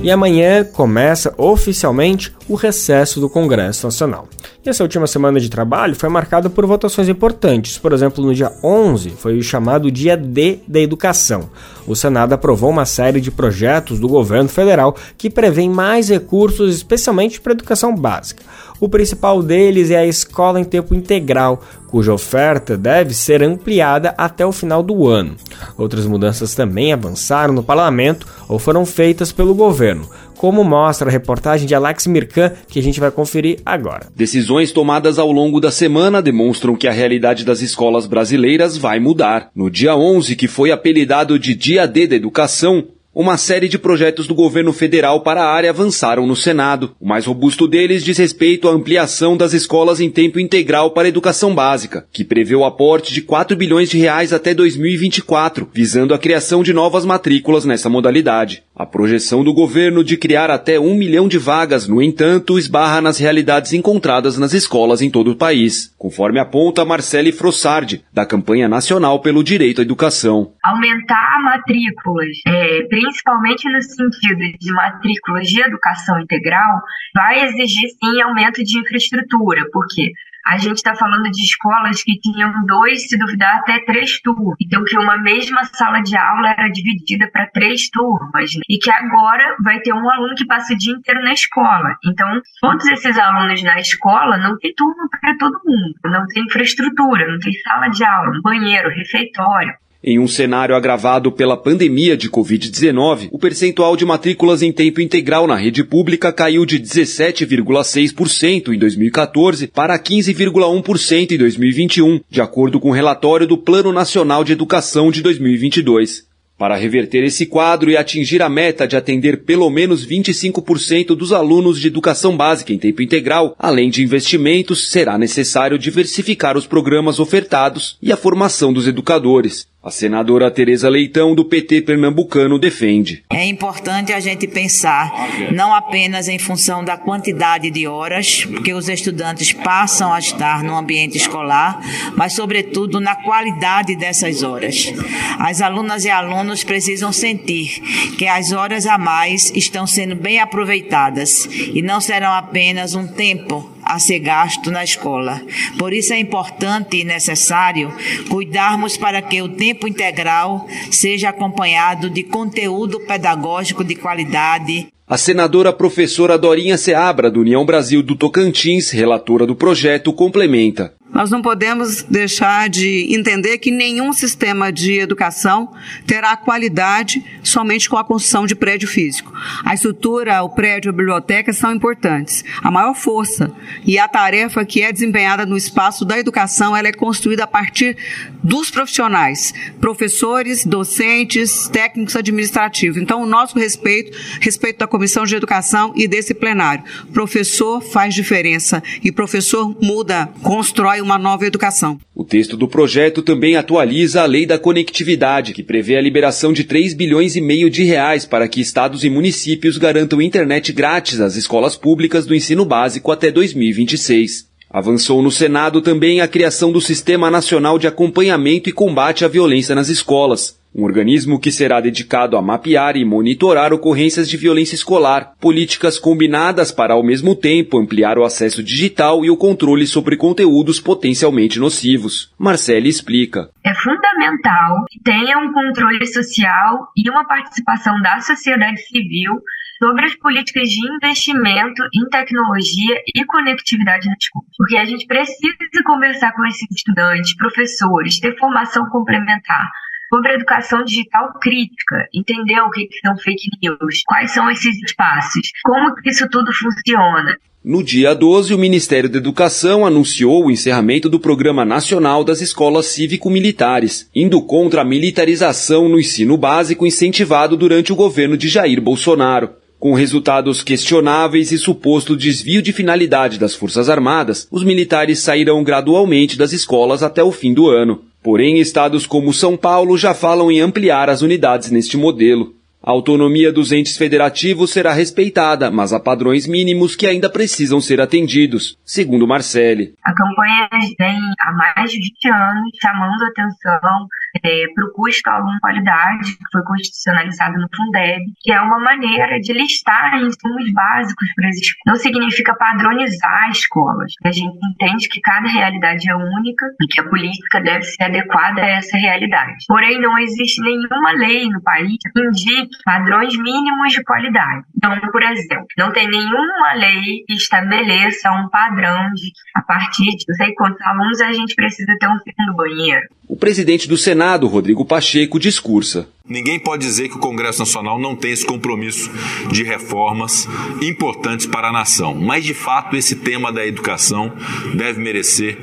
E 0.00 0.12
amanhã 0.12 0.64
começa 0.64 1.34
oficialmente 1.36 2.32
o 2.48 2.54
recesso 2.54 3.18
do 3.18 3.28
Congresso 3.28 3.84
Nacional. 3.84 4.28
E 4.64 4.68
essa 4.68 4.84
última 4.84 5.08
semana 5.08 5.40
de 5.40 5.50
trabalho 5.50 5.96
foi 5.96 6.08
marcada 6.08 6.48
por 6.48 6.64
votações 6.66 7.08
importantes. 7.08 7.78
Por 7.78 7.92
exemplo, 7.92 8.24
no 8.24 8.32
dia 8.32 8.52
11 8.62 9.10
foi 9.10 9.36
o 9.36 9.42
chamado 9.42 9.90
Dia 9.90 10.16
D 10.16 10.60
da 10.68 10.78
Educação. 10.78 11.50
O 11.84 11.96
Senado 11.96 12.32
aprovou 12.32 12.70
uma 12.70 12.86
série 12.86 13.20
de 13.20 13.32
projetos 13.32 13.98
do 13.98 14.06
governo 14.06 14.48
federal 14.48 14.94
que 15.16 15.28
prevêem 15.28 15.68
mais 15.68 16.08
recursos, 16.08 16.76
especialmente 16.76 17.40
para 17.40 17.52
a 17.52 17.56
educação 17.56 17.94
básica. 17.94 18.44
O 18.80 18.88
principal 18.88 19.42
deles 19.42 19.90
é 19.90 19.98
a 19.98 20.06
escola 20.06 20.60
em 20.60 20.64
tempo 20.64 20.94
integral, 20.94 21.60
cuja 21.88 22.12
oferta 22.12 22.76
deve 22.76 23.12
ser 23.12 23.42
ampliada 23.42 24.14
até 24.16 24.46
o 24.46 24.52
final 24.52 24.82
do 24.82 25.08
ano. 25.08 25.36
Outras 25.76 26.06
mudanças 26.06 26.54
também 26.54 26.92
avançaram 26.92 27.52
no 27.52 27.62
parlamento 27.62 28.26
ou 28.48 28.58
foram 28.58 28.86
feitas 28.86 29.32
pelo 29.32 29.54
governo, 29.54 30.08
como 30.36 30.62
mostra 30.62 31.08
a 31.08 31.12
reportagem 31.12 31.66
de 31.66 31.74
Alex 31.74 32.06
Mirkan, 32.06 32.52
que 32.68 32.78
a 32.78 32.82
gente 32.82 33.00
vai 33.00 33.10
conferir 33.10 33.58
agora. 33.66 34.06
Decisões 34.14 34.70
tomadas 34.70 35.18
ao 35.18 35.32
longo 35.32 35.60
da 35.60 35.70
semana 35.70 36.22
demonstram 36.22 36.76
que 36.76 36.86
a 36.86 36.92
realidade 36.92 37.44
das 37.44 37.60
escolas 37.60 38.06
brasileiras 38.06 38.76
vai 38.76 39.00
mudar. 39.00 39.50
No 39.54 39.68
dia 39.68 39.96
11, 39.96 40.36
que 40.36 40.46
foi 40.46 40.70
apelidado 40.70 41.38
de 41.38 41.54
Dia 41.54 41.86
D 41.86 42.06
da 42.06 42.14
Educação, 42.14 42.84
uma 43.18 43.36
série 43.36 43.66
de 43.66 43.80
projetos 43.80 44.28
do 44.28 44.34
governo 44.34 44.72
federal 44.72 45.22
para 45.22 45.42
a 45.42 45.52
área 45.52 45.70
avançaram 45.70 46.24
no 46.24 46.36
Senado. 46.36 46.94
O 47.00 47.08
mais 47.08 47.26
robusto 47.26 47.66
deles 47.66 48.04
diz 48.04 48.16
respeito 48.16 48.68
à 48.68 48.70
ampliação 48.70 49.36
das 49.36 49.52
escolas 49.52 49.98
em 49.98 50.08
tempo 50.08 50.38
integral 50.38 50.92
para 50.92 51.06
a 51.06 51.08
educação 51.08 51.52
básica, 51.52 52.06
que 52.12 52.22
prevê 52.22 52.54
o 52.54 52.64
aporte 52.64 53.12
de 53.12 53.20
4 53.20 53.56
bilhões 53.56 53.90
de 53.90 53.98
reais 53.98 54.32
até 54.32 54.54
2024, 54.54 55.68
visando 55.74 56.14
a 56.14 56.18
criação 56.18 56.62
de 56.62 56.72
novas 56.72 57.04
matrículas 57.04 57.64
nessa 57.64 57.90
modalidade. 57.90 58.62
A 58.72 58.86
projeção 58.86 59.42
do 59.42 59.52
governo 59.52 60.04
de 60.04 60.16
criar 60.16 60.48
até 60.48 60.78
um 60.78 60.94
milhão 60.94 61.26
de 61.26 61.38
vagas, 61.38 61.88
no 61.88 62.00
entanto, 62.00 62.56
esbarra 62.56 63.00
nas 63.00 63.18
realidades 63.18 63.72
encontradas 63.72 64.38
nas 64.38 64.54
escolas 64.54 65.02
em 65.02 65.10
todo 65.10 65.32
o 65.32 65.36
país, 65.36 65.92
conforme 65.98 66.38
aponta 66.38 66.84
Marcele 66.84 67.32
Frossardi, 67.32 68.04
da 68.14 68.24
campanha 68.24 68.68
nacional 68.68 69.20
pelo 69.20 69.42
direito 69.42 69.80
à 69.80 69.82
educação. 69.82 70.52
Aumentar 70.62 71.42
matrículas, 71.42 72.28
é, 72.46 72.86
principalmente 73.08 73.70
no 73.70 73.80
sentido 73.80 74.58
de 74.58 74.72
matrículas 74.72 75.48
de 75.48 75.60
educação 75.62 76.20
integral, 76.20 76.82
vai 77.14 77.44
exigir 77.44 77.88
sim 77.90 78.22
aumento 78.22 78.62
de 78.62 78.78
infraestrutura, 78.78 79.64
porque 79.72 80.12
a 80.46 80.56
gente 80.56 80.76
está 80.76 80.94
falando 80.94 81.30
de 81.30 81.42
escolas 81.42 82.02
que 82.02 82.18
tinham 82.20 82.50
dois, 82.64 83.06
se 83.06 83.18
duvidar, 83.18 83.58
até 83.58 83.80
três 83.80 84.18
turmas. 84.20 84.56
Então, 84.60 84.82
que 84.84 84.96
uma 84.96 85.18
mesma 85.18 85.64
sala 85.64 86.00
de 86.00 86.16
aula 86.16 86.54
era 86.56 86.68
dividida 86.68 87.28
para 87.30 87.46
três 87.48 87.90
turmas. 87.90 88.54
Né? 88.54 88.62
E 88.66 88.78
que 88.78 88.90
agora 88.90 89.56
vai 89.62 89.78
ter 89.80 89.92
um 89.92 90.08
aluno 90.08 90.34
que 90.34 90.46
passa 90.46 90.72
o 90.72 90.78
dia 90.78 90.94
inteiro 90.94 91.22
na 91.22 91.34
escola. 91.34 91.96
Então, 92.02 92.40
todos 92.62 92.86
esses 92.86 93.18
alunos 93.18 93.62
na 93.62 93.78
escola 93.78 94.38
não 94.38 94.56
tem 94.58 94.74
turma 94.74 95.06
para 95.20 95.36
todo 95.36 95.60
mundo. 95.66 95.94
Não 96.06 96.26
tem 96.28 96.44
infraestrutura, 96.44 97.30
não 97.30 97.38
tem 97.38 97.52
sala 97.62 97.88
de 97.88 98.02
aula, 98.04 98.40
banheiro, 98.42 98.88
refeitório. 98.88 99.74
Em 100.02 100.16
um 100.16 100.28
cenário 100.28 100.76
agravado 100.76 101.32
pela 101.32 101.56
pandemia 101.56 102.16
de 102.16 102.30
Covid-19, 102.30 103.30
o 103.32 103.38
percentual 103.38 103.96
de 103.96 104.04
matrículas 104.04 104.62
em 104.62 104.70
tempo 104.70 105.00
integral 105.00 105.44
na 105.44 105.56
rede 105.56 105.82
pública 105.82 106.32
caiu 106.32 106.64
de 106.64 106.78
17,6% 106.78 108.72
em 108.72 108.78
2014 108.78 109.66
para 109.66 109.98
15,1% 109.98 111.32
em 111.32 111.36
2021, 111.36 112.20
de 112.30 112.40
acordo 112.40 112.78
com 112.78 112.90
o 112.90 112.94
relatório 112.94 113.44
do 113.44 113.58
Plano 113.58 113.92
Nacional 113.92 114.44
de 114.44 114.52
Educação 114.52 115.10
de 115.10 115.20
2022. 115.20 116.28
Para 116.56 116.76
reverter 116.76 117.22
esse 117.22 117.46
quadro 117.46 117.88
e 117.88 117.96
atingir 117.96 118.42
a 118.42 118.48
meta 118.48 118.86
de 118.86 118.96
atender 118.96 119.44
pelo 119.44 119.70
menos 119.70 120.04
25% 120.04 121.14
dos 121.14 121.32
alunos 121.32 121.80
de 121.80 121.86
educação 121.86 122.36
básica 122.36 122.72
em 122.72 122.78
tempo 122.78 123.00
integral, 123.00 123.54
além 123.56 123.90
de 123.90 124.02
investimentos, 124.02 124.90
será 124.90 125.16
necessário 125.16 125.78
diversificar 125.78 126.56
os 126.56 126.66
programas 126.66 127.20
ofertados 127.20 127.96
e 128.02 128.12
a 128.12 128.16
formação 128.16 128.72
dos 128.72 128.88
educadores. 128.88 129.68
A 129.88 129.90
senadora 129.90 130.50
Tereza 130.50 130.86
Leitão, 130.86 131.34
do 131.34 131.46
PT 131.46 131.80
pernambucano, 131.80 132.58
defende. 132.58 133.24
É 133.30 133.46
importante 133.46 134.12
a 134.12 134.20
gente 134.20 134.46
pensar 134.46 135.10
não 135.50 135.72
apenas 135.72 136.28
em 136.28 136.38
função 136.38 136.84
da 136.84 136.98
quantidade 136.98 137.70
de 137.70 137.86
horas 137.86 138.44
que 138.62 138.74
os 138.74 138.86
estudantes 138.86 139.50
passam 139.54 140.12
a 140.12 140.18
estar 140.18 140.62
no 140.62 140.76
ambiente 140.76 141.16
escolar, 141.16 141.80
mas, 142.14 142.34
sobretudo, 142.34 143.00
na 143.00 143.16
qualidade 143.16 143.96
dessas 143.96 144.42
horas. 144.42 144.92
As 145.38 145.62
alunas 145.62 146.04
e 146.04 146.10
alunos 146.10 146.62
precisam 146.62 147.10
sentir 147.10 147.80
que 148.18 148.26
as 148.26 148.52
horas 148.52 148.84
a 148.84 148.98
mais 148.98 149.50
estão 149.56 149.86
sendo 149.86 150.14
bem 150.14 150.38
aproveitadas 150.38 151.48
e 151.72 151.80
não 151.80 151.98
serão 151.98 152.34
apenas 152.34 152.94
um 152.94 153.06
tempo 153.06 153.77
a 153.88 153.98
ser 153.98 154.18
gasto 154.18 154.70
na 154.70 154.84
escola. 154.84 155.40
Por 155.78 155.92
isso 155.92 156.12
é 156.12 156.18
importante 156.18 156.98
e 156.98 157.04
necessário 157.04 157.92
cuidarmos 158.28 158.96
para 158.96 159.22
que 159.22 159.40
o 159.40 159.48
tempo 159.48 159.88
integral 159.88 160.66
seja 160.90 161.30
acompanhado 161.30 162.10
de 162.10 162.22
conteúdo 162.22 163.00
pedagógico 163.00 163.82
de 163.82 163.94
qualidade. 163.94 164.88
A 165.06 165.16
senadora 165.16 165.72
professora 165.72 166.36
Dorinha 166.36 166.76
Seabra, 166.76 167.30
do 167.30 167.40
União 167.40 167.64
Brasil 167.64 168.02
do 168.02 168.14
Tocantins, 168.14 168.90
relatora 168.90 169.46
do 169.46 169.56
projeto, 169.56 170.12
complementa. 170.12 170.92
Nós 171.12 171.30
não 171.30 171.40
podemos 171.40 172.02
deixar 172.02 172.68
de 172.68 173.06
entender 173.14 173.58
que 173.58 173.70
nenhum 173.70 174.12
sistema 174.12 174.70
de 174.70 174.98
educação 174.98 175.72
terá 176.06 176.36
qualidade 176.36 177.24
somente 177.42 177.88
com 177.88 177.96
a 177.96 178.04
construção 178.04 178.46
de 178.46 178.54
prédio 178.54 178.86
físico. 178.86 179.32
A 179.64 179.74
estrutura, 179.74 180.42
o 180.42 180.50
prédio, 180.50 180.90
a 180.90 180.92
biblioteca 180.92 181.52
são 181.52 181.74
importantes. 181.74 182.44
A 182.62 182.70
maior 182.70 182.94
força 182.94 183.50
e 183.86 183.98
a 183.98 184.06
tarefa 184.06 184.64
que 184.64 184.82
é 184.82 184.92
desempenhada 184.92 185.46
no 185.46 185.56
espaço 185.56 186.04
da 186.04 186.18
educação, 186.18 186.76
ela 186.76 186.88
é 186.88 186.92
construída 186.92 187.44
a 187.44 187.46
partir 187.46 187.96
dos 188.42 188.70
profissionais, 188.70 189.52
professores, 189.80 190.64
docentes, 190.64 191.68
técnicos 191.68 192.16
administrativos. 192.16 192.98
Então, 192.98 193.22
o 193.22 193.26
nosso 193.26 193.58
respeito, 193.58 194.16
respeito 194.40 194.78
da 194.78 194.86
Comissão 194.86 195.24
de 195.24 195.34
Educação 195.34 195.92
e 195.96 196.06
desse 196.06 196.34
plenário. 196.34 196.84
Professor 197.12 197.80
faz 197.80 198.14
diferença 198.14 198.82
e 199.02 199.10
professor 199.10 199.76
muda, 199.80 200.28
constrói 200.42 200.97
uma 201.00 201.18
nova 201.18 201.46
educação. 201.46 201.98
O 202.14 202.24
texto 202.24 202.56
do 202.56 202.68
projeto 202.68 203.22
também 203.22 203.56
atualiza 203.56 204.22
a 204.22 204.26
Lei 204.26 204.44
da 204.44 204.58
Conectividade, 204.58 205.52
que 205.52 205.62
prevê 205.62 205.96
a 205.96 206.00
liberação 206.00 206.52
de 206.52 206.64
3 206.64 206.94
bilhões 206.94 207.36
e 207.36 207.40
meio 207.40 207.70
de 207.70 207.84
reais 207.84 208.26
para 208.26 208.48
que 208.48 208.60
estados 208.60 209.04
e 209.04 209.10
municípios 209.10 209.78
garantam 209.78 210.20
internet 210.20 210.72
grátis 210.72 211.20
às 211.20 211.36
escolas 211.36 211.76
públicas 211.76 212.26
do 212.26 212.34
ensino 212.34 212.64
básico 212.64 213.12
até 213.12 213.30
2026. 213.30 214.48
Avançou 214.70 215.22
no 215.22 215.30
Senado 215.30 215.80
também 215.80 216.20
a 216.20 216.28
criação 216.28 216.70
do 216.70 216.80
Sistema 216.80 217.30
Nacional 217.30 217.78
de 217.78 217.86
Acompanhamento 217.86 218.68
e 218.68 218.72
Combate 218.72 219.24
à 219.24 219.28
Violência 219.28 219.74
nas 219.74 219.88
Escolas, 219.88 220.57
um 220.74 220.84
organismo 220.84 221.40
que 221.40 221.50
será 221.50 221.80
dedicado 221.80 222.36
a 222.36 222.42
mapear 222.42 222.96
e 222.96 223.04
monitorar 223.04 223.72
ocorrências 223.72 224.28
de 224.28 224.36
violência 224.36 224.74
escolar, 224.74 225.32
políticas 225.40 225.98
combinadas 225.98 226.70
para 226.70 226.94
ao 226.94 227.02
mesmo 227.02 227.34
tempo 227.34 227.78
ampliar 227.78 228.18
o 228.18 228.24
acesso 228.24 228.62
digital 228.62 229.24
e 229.24 229.30
o 229.30 229.36
controle 229.36 229.86
sobre 229.86 230.16
conteúdos 230.16 230.80
potencialmente 230.80 231.58
nocivos. 231.58 232.32
Marcele 232.38 232.88
explica. 232.88 233.50
É 233.64 233.74
fundamental 233.74 234.84
que 234.88 235.00
tenha 235.02 235.38
um 235.38 235.52
controle 235.52 236.06
social 236.06 236.88
e 236.96 237.08
uma 237.10 237.26
participação 237.26 238.00
da 238.00 238.20
sociedade 238.20 238.80
civil 238.82 239.32
sobre 239.78 240.04
as 240.06 240.14
políticas 240.16 240.68
de 240.68 240.92
investimento 240.92 241.82
em 241.94 242.08
tecnologia 242.10 242.96
e 243.14 243.24
conectividade 243.24 244.08
na 244.08 244.14
escola. 244.20 244.44
Porque 244.56 244.76
a 244.76 244.84
gente 244.84 245.06
precisa 245.06 245.82
conversar 245.84 246.32
com 246.32 246.44
esses 246.46 246.66
estudantes, 246.70 247.36
professores, 247.36 248.18
ter 248.18 248.36
formação 248.36 248.88
complementar 248.90 249.70
sobre 250.08 250.34
educação 250.34 250.84
digital 250.84 251.32
crítica, 251.40 252.08
entender 252.14 252.60
o 252.60 252.70
que 252.70 252.88
são 253.04 253.16
fake 253.18 253.50
news, 253.62 254.02
quais 254.06 254.32
são 254.32 254.50
esses 254.50 254.76
espaços, 254.82 255.50
como 255.62 255.94
isso 256.04 256.28
tudo 256.30 256.52
funciona. 256.52 257.36
No 257.64 257.82
dia 257.82 258.14
12, 258.14 258.54
o 258.54 258.58
Ministério 258.58 259.10
da 259.10 259.18
Educação 259.18 259.84
anunciou 259.84 260.46
o 260.46 260.50
encerramento 260.50 261.08
do 261.08 261.18
Programa 261.18 261.64
Nacional 261.64 262.24
das 262.24 262.40
Escolas 262.40 262.86
Cívico-Militares, 262.86 264.08
indo 264.14 264.40
contra 264.40 264.82
a 264.82 264.84
militarização 264.84 265.88
no 265.88 265.98
ensino 265.98 266.36
básico 266.36 266.86
incentivado 266.86 267.56
durante 267.56 267.92
o 267.92 267.96
governo 267.96 268.38
de 268.38 268.48
Jair 268.48 268.80
Bolsonaro. 268.80 269.50
Com 269.78 269.94
resultados 269.94 270.60
questionáveis 270.60 271.52
e 271.52 271.58
suposto 271.58 272.16
desvio 272.16 272.60
de 272.60 272.72
finalidade 272.72 273.38
das 273.38 273.54
Forças 273.54 273.88
Armadas, 273.88 274.48
os 274.50 274.64
militares 274.64 275.20
sairão 275.20 275.62
gradualmente 275.62 276.36
das 276.36 276.52
escolas 276.52 277.04
até 277.04 277.22
o 277.22 277.30
fim 277.30 277.54
do 277.54 277.68
ano. 277.68 278.02
Porém, 278.20 278.58
estados 278.58 279.06
como 279.06 279.32
São 279.32 279.56
Paulo 279.56 279.96
já 279.96 280.12
falam 280.12 280.50
em 280.50 280.60
ampliar 280.60 281.08
as 281.08 281.22
unidades 281.22 281.70
neste 281.70 281.96
modelo. 281.96 282.56
A 282.82 282.90
autonomia 282.90 283.52
dos 283.52 283.70
entes 283.70 283.96
federativos 283.96 284.72
será 284.72 284.92
respeitada, 284.92 285.70
mas 285.70 285.92
há 285.92 286.00
padrões 286.00 286.46
mínimos 286.46 286.96
que 286.96 287.06
ainda 287.06 287.30
precisam 287.30 287.80
ser 287.80 288.00
atendidos, 288.00 288.76
segundo 288.84 289.28
Marcele. 289.28 289.94
A 290.04 290.12
campanha 290.12 290.68
vem 290.98 291.18
há 291.40 291.52
mais 291.52 291.90
de 291.90 291.98
20 291.98 292.28
anos 292.28 292.70
chamando 292.80 293.22
atenção 293.24 294.08
é, 294.44 294.64
para 294.74 294.84
o 294.84 294.92
custo 294.92 295.28
aluno 295.28 295.58
qualidade, 295.60 296.36
que 296.36 296.44
foi 296.52 296.62
constitucionalizado 296.62 297.58
no 297.58 297.68
Fundeb, 297.74 298.22
que 298.40 298.52
é 298.52 298.60
uma 298.60 298.78
maneira 298.78 299.40
de 299.40 299.52
listar 299.52 300.16
insumos 300.16 300.72
básicos 300.72 301.28
para 301.34 301.48
as 301.48 301.56
escolas. 301.56 301.82
Não 301.86 301.96
significa 301.96 302.54
padronizar 302.54 303.50
escolas. 303.50 304.12
A 304.24 304.32
gente 304.32 304.56
entende 304.72 305.08
que 305.08 305.20
cada 305.20 305.48
realidade 305.48 306.10
é 306.10 306.14
única 306.14 306.66
e 306.80 306.86
que 306.86 307.00
a 307.00 307.08
política 307.08 307.60
deve 307.60 307.82
ser 307.82 308.04
adequada 308.04 308.62
a 308.62 308.66
essa 308.66 308.96
realidade. 308.96 309.64
Porém, 309.66 310.00
não 310.00 310.18
existe 310.18 310.60
nenhuma 310.62 311.12
lei 311.12 311.48
no 311.48 311.62
país 311.62 311.96
que 312.12 312.20
indique 312.20 312.76
padrões 312.84 313.36
mínimos 313.36 313.92
de 313.92 314.02
qualidade. 314.02 314.64
Então, 314.76 314.98
por 315.10 315.22
exemplo, 315.22 315.66
não 315.76 315.92
tem 315.92 316.08
nenhuma 316.08 316.74
lei 316.74 317.24
que 317.26 317.34
estabeleça 317.34 318.30
um 318.32 318.48
padrão 318.48 319.10
de 319.14 319.32
a 319.54 319.62
partir 319.62 320.16
de 320.16 320.24
não 320.28 320.34
sei 320.36 320.54
quantos 320.54 320.80
alunos 320.82 321.20
a 321.20 321.32
gente 321.32 321.54
precisa 321.54 321.94
ter 321.98 322.08
um 322.08 322.18
segundo 322.18 322.54
banheiro. 322.56 323.06
O 323.28 323.36
presidente 323.36 323.86
do 323.86 323.96
Senado, 323.96 324.17
Rodrigo 324.46 324.84
Pacheco, 324.84 325.38
discursa. 325.38 326.08
Ninguém 326.28 326.58
pode 326.58 326.84
dizer 326.84 327.08
que 327.08 327.16
o 327.16 327.20
Congresso 327.20 327.60
Nacional 327.60 327.98
não 327.98 328.14
tem 328.14 328.32
esse 328.32 328.44
compromisso 328.44 329.10
de 329.50 329.62
reformas 329.62 330.46
importantes 330.82 331.46
para 331.46 331.68
a 331.68 331.72
nação. 331.72 332.14
Mas, 332.14 332.44
de 332.44 332.52
fato, 332.52 332.96
esse 332.96 333.16
tema 333.16 333.50
da 333.50 333.66
educação 333.66 334.30
deve 334.74 335.00
merecer 335.00 335.58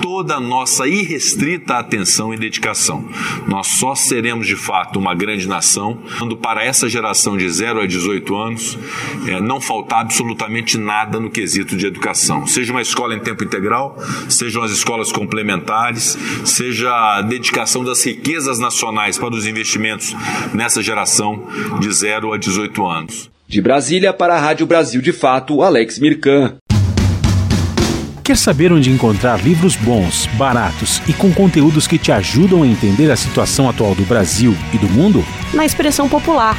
toda 0.00 0.36
a 0.36 0.40
nossa 0.40 0.88
irrestrita 0.88 1.74
atenção 1.74 2.32
e 2.32 2.38
dedicação. 2.38 3.06
Nós 3.46 3.66
só 3.66 3.94
seremos, 3.94 4.46
de 4.46 4.56
fato, 4.56 4.98
uma 4.98 5.14
grande 5.14 5.46
nação 5.46 5.98
quando, 6.18 6.34
para 6.34 6.64
essa 6.64 6.88
geração 6.88 7.36
de 7.36 7.46
0 7.48 7.82
a 7.82 7.86
18 7.86 8.36
anos, 8.36 8.78
é, 9.26 9.38
não 9.38 9.60
faltar 9.60 10.00
absolutamente 10.00 10.78
nada 10.78 11.20
no 11.20 11.28
quesito 11.28 11.76
de 11.76 11.86
educação. 11.86 12.46
Seja 12.46 12.72
uma 12.72 12.80
escola 12.80 13.14
em 13.14 13.20
tempo 13.20 13.44
integral, 13.44 13.98
sejam 14.30 14.62
as 14.62 14.70
escolas 14.70 15.12
complementares, 15.12 16.16
seja 16.42 16.90
a 16.90 17.20
dedicação 17.20 17.84
das 17.84 18.02
riquezas 18.02 18.58
nacionais 18.58 19.18
para 19.18 19.34
os 19.34 19.46
investimentos 19.46 20.05
nessa 20.52 20.82
geração 20.82 21.42
de 21.80 21.92
0 21.92 22.32
a 22.32 22.38
18 22.38 22.86
anos. 22.86 23.30
De 23.48 23.60
Brasília 23.60 24.12
para 24.12 24.34
a 24.34 24.40
Rádio 24.40 24.66
Brasil 24.66 25.00
de 25.00 25.12
Fato, 25.12 25.62
Alex 25.62 25.98
Mirkan. 25.98 26.56
Quer 28.24 28.36
saber 28.36 28.72
onde 28.72 28.90
encontrar 28.90 29.42
livros 29.42 29.76
bons, 29.76 30.26
baratos 30.36 31.00
e 31.08 31.12
com 31.12 31.32
conteúdos 31.32 31.86
que 31.86 31.96
te 31.96 32.10
ajudam 32.10 32.64
a 32.64 32.66
entender 32.66 33.08
a 33.08 33.16
situação 33.16 33.68
atual 33.68 33.94
do 33.94 34.02
Brasil 34.02 34.52
e 34.74 34.78
do 34.78 34.88
mundo? 34.88 35.24
Na 35.54 35.64
Expressão 35.64 36.08
Popular 36.08 36.58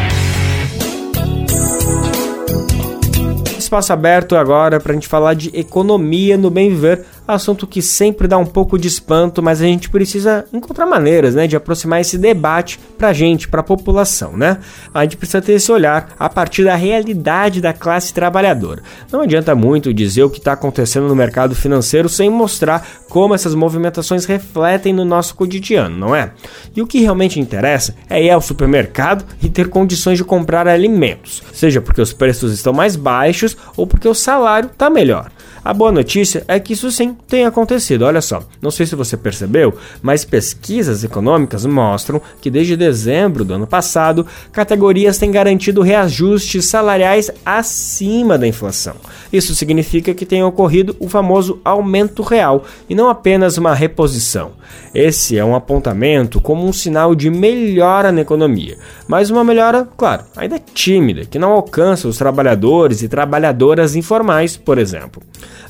Espaço 3.71 3.93
aberto 3.93 4.35
agora 4.35 4.81
para 4.81 4.91
a 4.91 4.95
gente 4.95 5.07
falar 5.07 5.33
de 5.33 5.49
economia 5.57 6.37
no 6.37 6.49
bem 6.49 6.69
viver, 6.69 7.05
assunto 7.27 7.67
que 7.67 7.81
sempre 7.81 8.27
dá 8.27 8.37
um 8.37 8.45
pouco 8.45 8.77
de 8.77 8.87
espanto, 8.87 9.41
mas 9.41 9.61
a 9.61 9.65
gente 9.65 9.89
precisa 9.89 10.45
encontrar 10.51 10.85
maneiras, 10.85 11.35
né, 11.35 11.47
de 11.47 11.55
aproximar 11.55 12.01
esse 12.01 12.17
debate 12.17 12.79
para 12.97 13.09
a 13.09 13.13
gente, 13.13 13.47
para 13.47 13.61
a 13.61 13.63
população, 13.63 14.35
né? 14.35 14.57
A 14.93 15.03
gente 15.03 15.17
precisa 15.17 15.41
ter 15.41 15.53
esse 15.53 15.71
olhar 15.71 16.13
a 16.19 16.29
partir 16.29 16.63
da 16.63 16.75
realidade 16.75 17.61
da 17.61 17.73
classe 17.73 18.13
trabalhadora. 18.13 18.83
Não 19.11 19.21
adianta 19.21 19.55
muito 19.55 19.93
dizer 19.93 20.23
o 20.23 20.29
que 20.29 20.39
está 20.39 20.53
acontecendo 20.53 21.07
no 21.07 21.15
mercado 21.15 21.55
financeiro 21.55 22.09
sem 22.09 22.29
mostrar 22.29 22.85
como 23.09 23.35
essas 23.35 23.53
movimentações 23.55 24.25
refletem 24.25 24.93
no 24.93 25.03
nosso 25.03 25.35
cotidiano, 25.35 25.97
não 25.97 26.15
é? 26.15 26.31
E 26.75 26.81
o 26.81 26.87
que 26.87 27.01
realmente 27.01 27.39
interessa 27.39 27.95
é 28.09 28.23
ir 28.23 28.29
ao 28.29 28.41
supermercado 28.41 29.25
e 29.41 29.49
ter 29.49 29.69
condições 29.69 30.17
de 30.17 30.23
comprar 30.23 30.67
alimentos, 30.67 31.43
seja 31.53 31.81
porque 31.81 32.01
os 32.01 32.13
preços 32.13 32.53
estão 32.53 32.73
mais 32.73 32.95
baixos 32.95 33.57
ou 33.75 33.85
porque 33.85 34.07
o 34.07 34.13
salário 34.13 34.69
está 34.71 34.89
melhor. 34.89 35.31
A 35.63 35.75
boa 35.75 35.91
notícia 35.91 36.43
é 36.47 36.59
que 36.59 36.73
isso 36.73 36.91
sim 36.91 37.15
tem 37.27 37.45
acontecido. 37.45 38.01
Olha 38.01 38.19
só, 38.19 38.41
não 38.59 38.71
sei 38.71 38.87
se 38.87 38.95
você 38.95 39.15
percebeu, 39.15 39.75
mas 40.01 40.25
pesquisas 40.25 41.03
econômicas 41.03 41.67
mostram 41.67 42.19
que 42.41 42.49
desde 42.49 42.75
dezembro 42.75 43.45
do 43.45 43.53
ano 43.53 43.67
passado, 43.67 44.25
categorias 44.51 45.19
têm 45.19 45.29
garantido 45.29 45.83
reajustes 45.83 46.65
salariais 46.65 47.29
acima 47.45 48.39
da 48.39 48.47
inflação. 48.47 48.95
Isso 49.31 49.53
significa 49.53 50.15
que 50.15 50.25
tem 50.25 50.43
ocorrido 50.43 50.95
o 50.99 51.07
famoso 51.07 51.61
aumento 51.63 52.23
real 52.23 52.63
e 52.89 52.95
não 52.95 53.07
apenas 53.07 53.57
uma 53.59 53.75
reposição. 53.75 54.53
Esse 54.95 55.37
é 55.37 55.45
um 55.45 55.55
apontamento 55.55 56.41
como 56.41 56.65
um 56.65 56.73
sinal 56.73 57.13
de 57.13 57.29
melhora 57.29 58.11
na 58.11 58.21
economia, 58.21 58.77
mas 59.07 59.29
uma 59.29 59.43
melhora, 59.43 59.87
claro, 59.95 60.23
ainda 60.35 60.59
tímida, 60.59 61.25
que 61.25 61.39
não 61.39 61.51
alcança 61.51 62.07
os 62.07 62.17
trabalhadores 62.17 63.01
e 63.01 63.07
trabalhadoras 63.07 63.95
informais, 63.95 64.57
por 64.57 64.77
exemplo. 64.77 65.21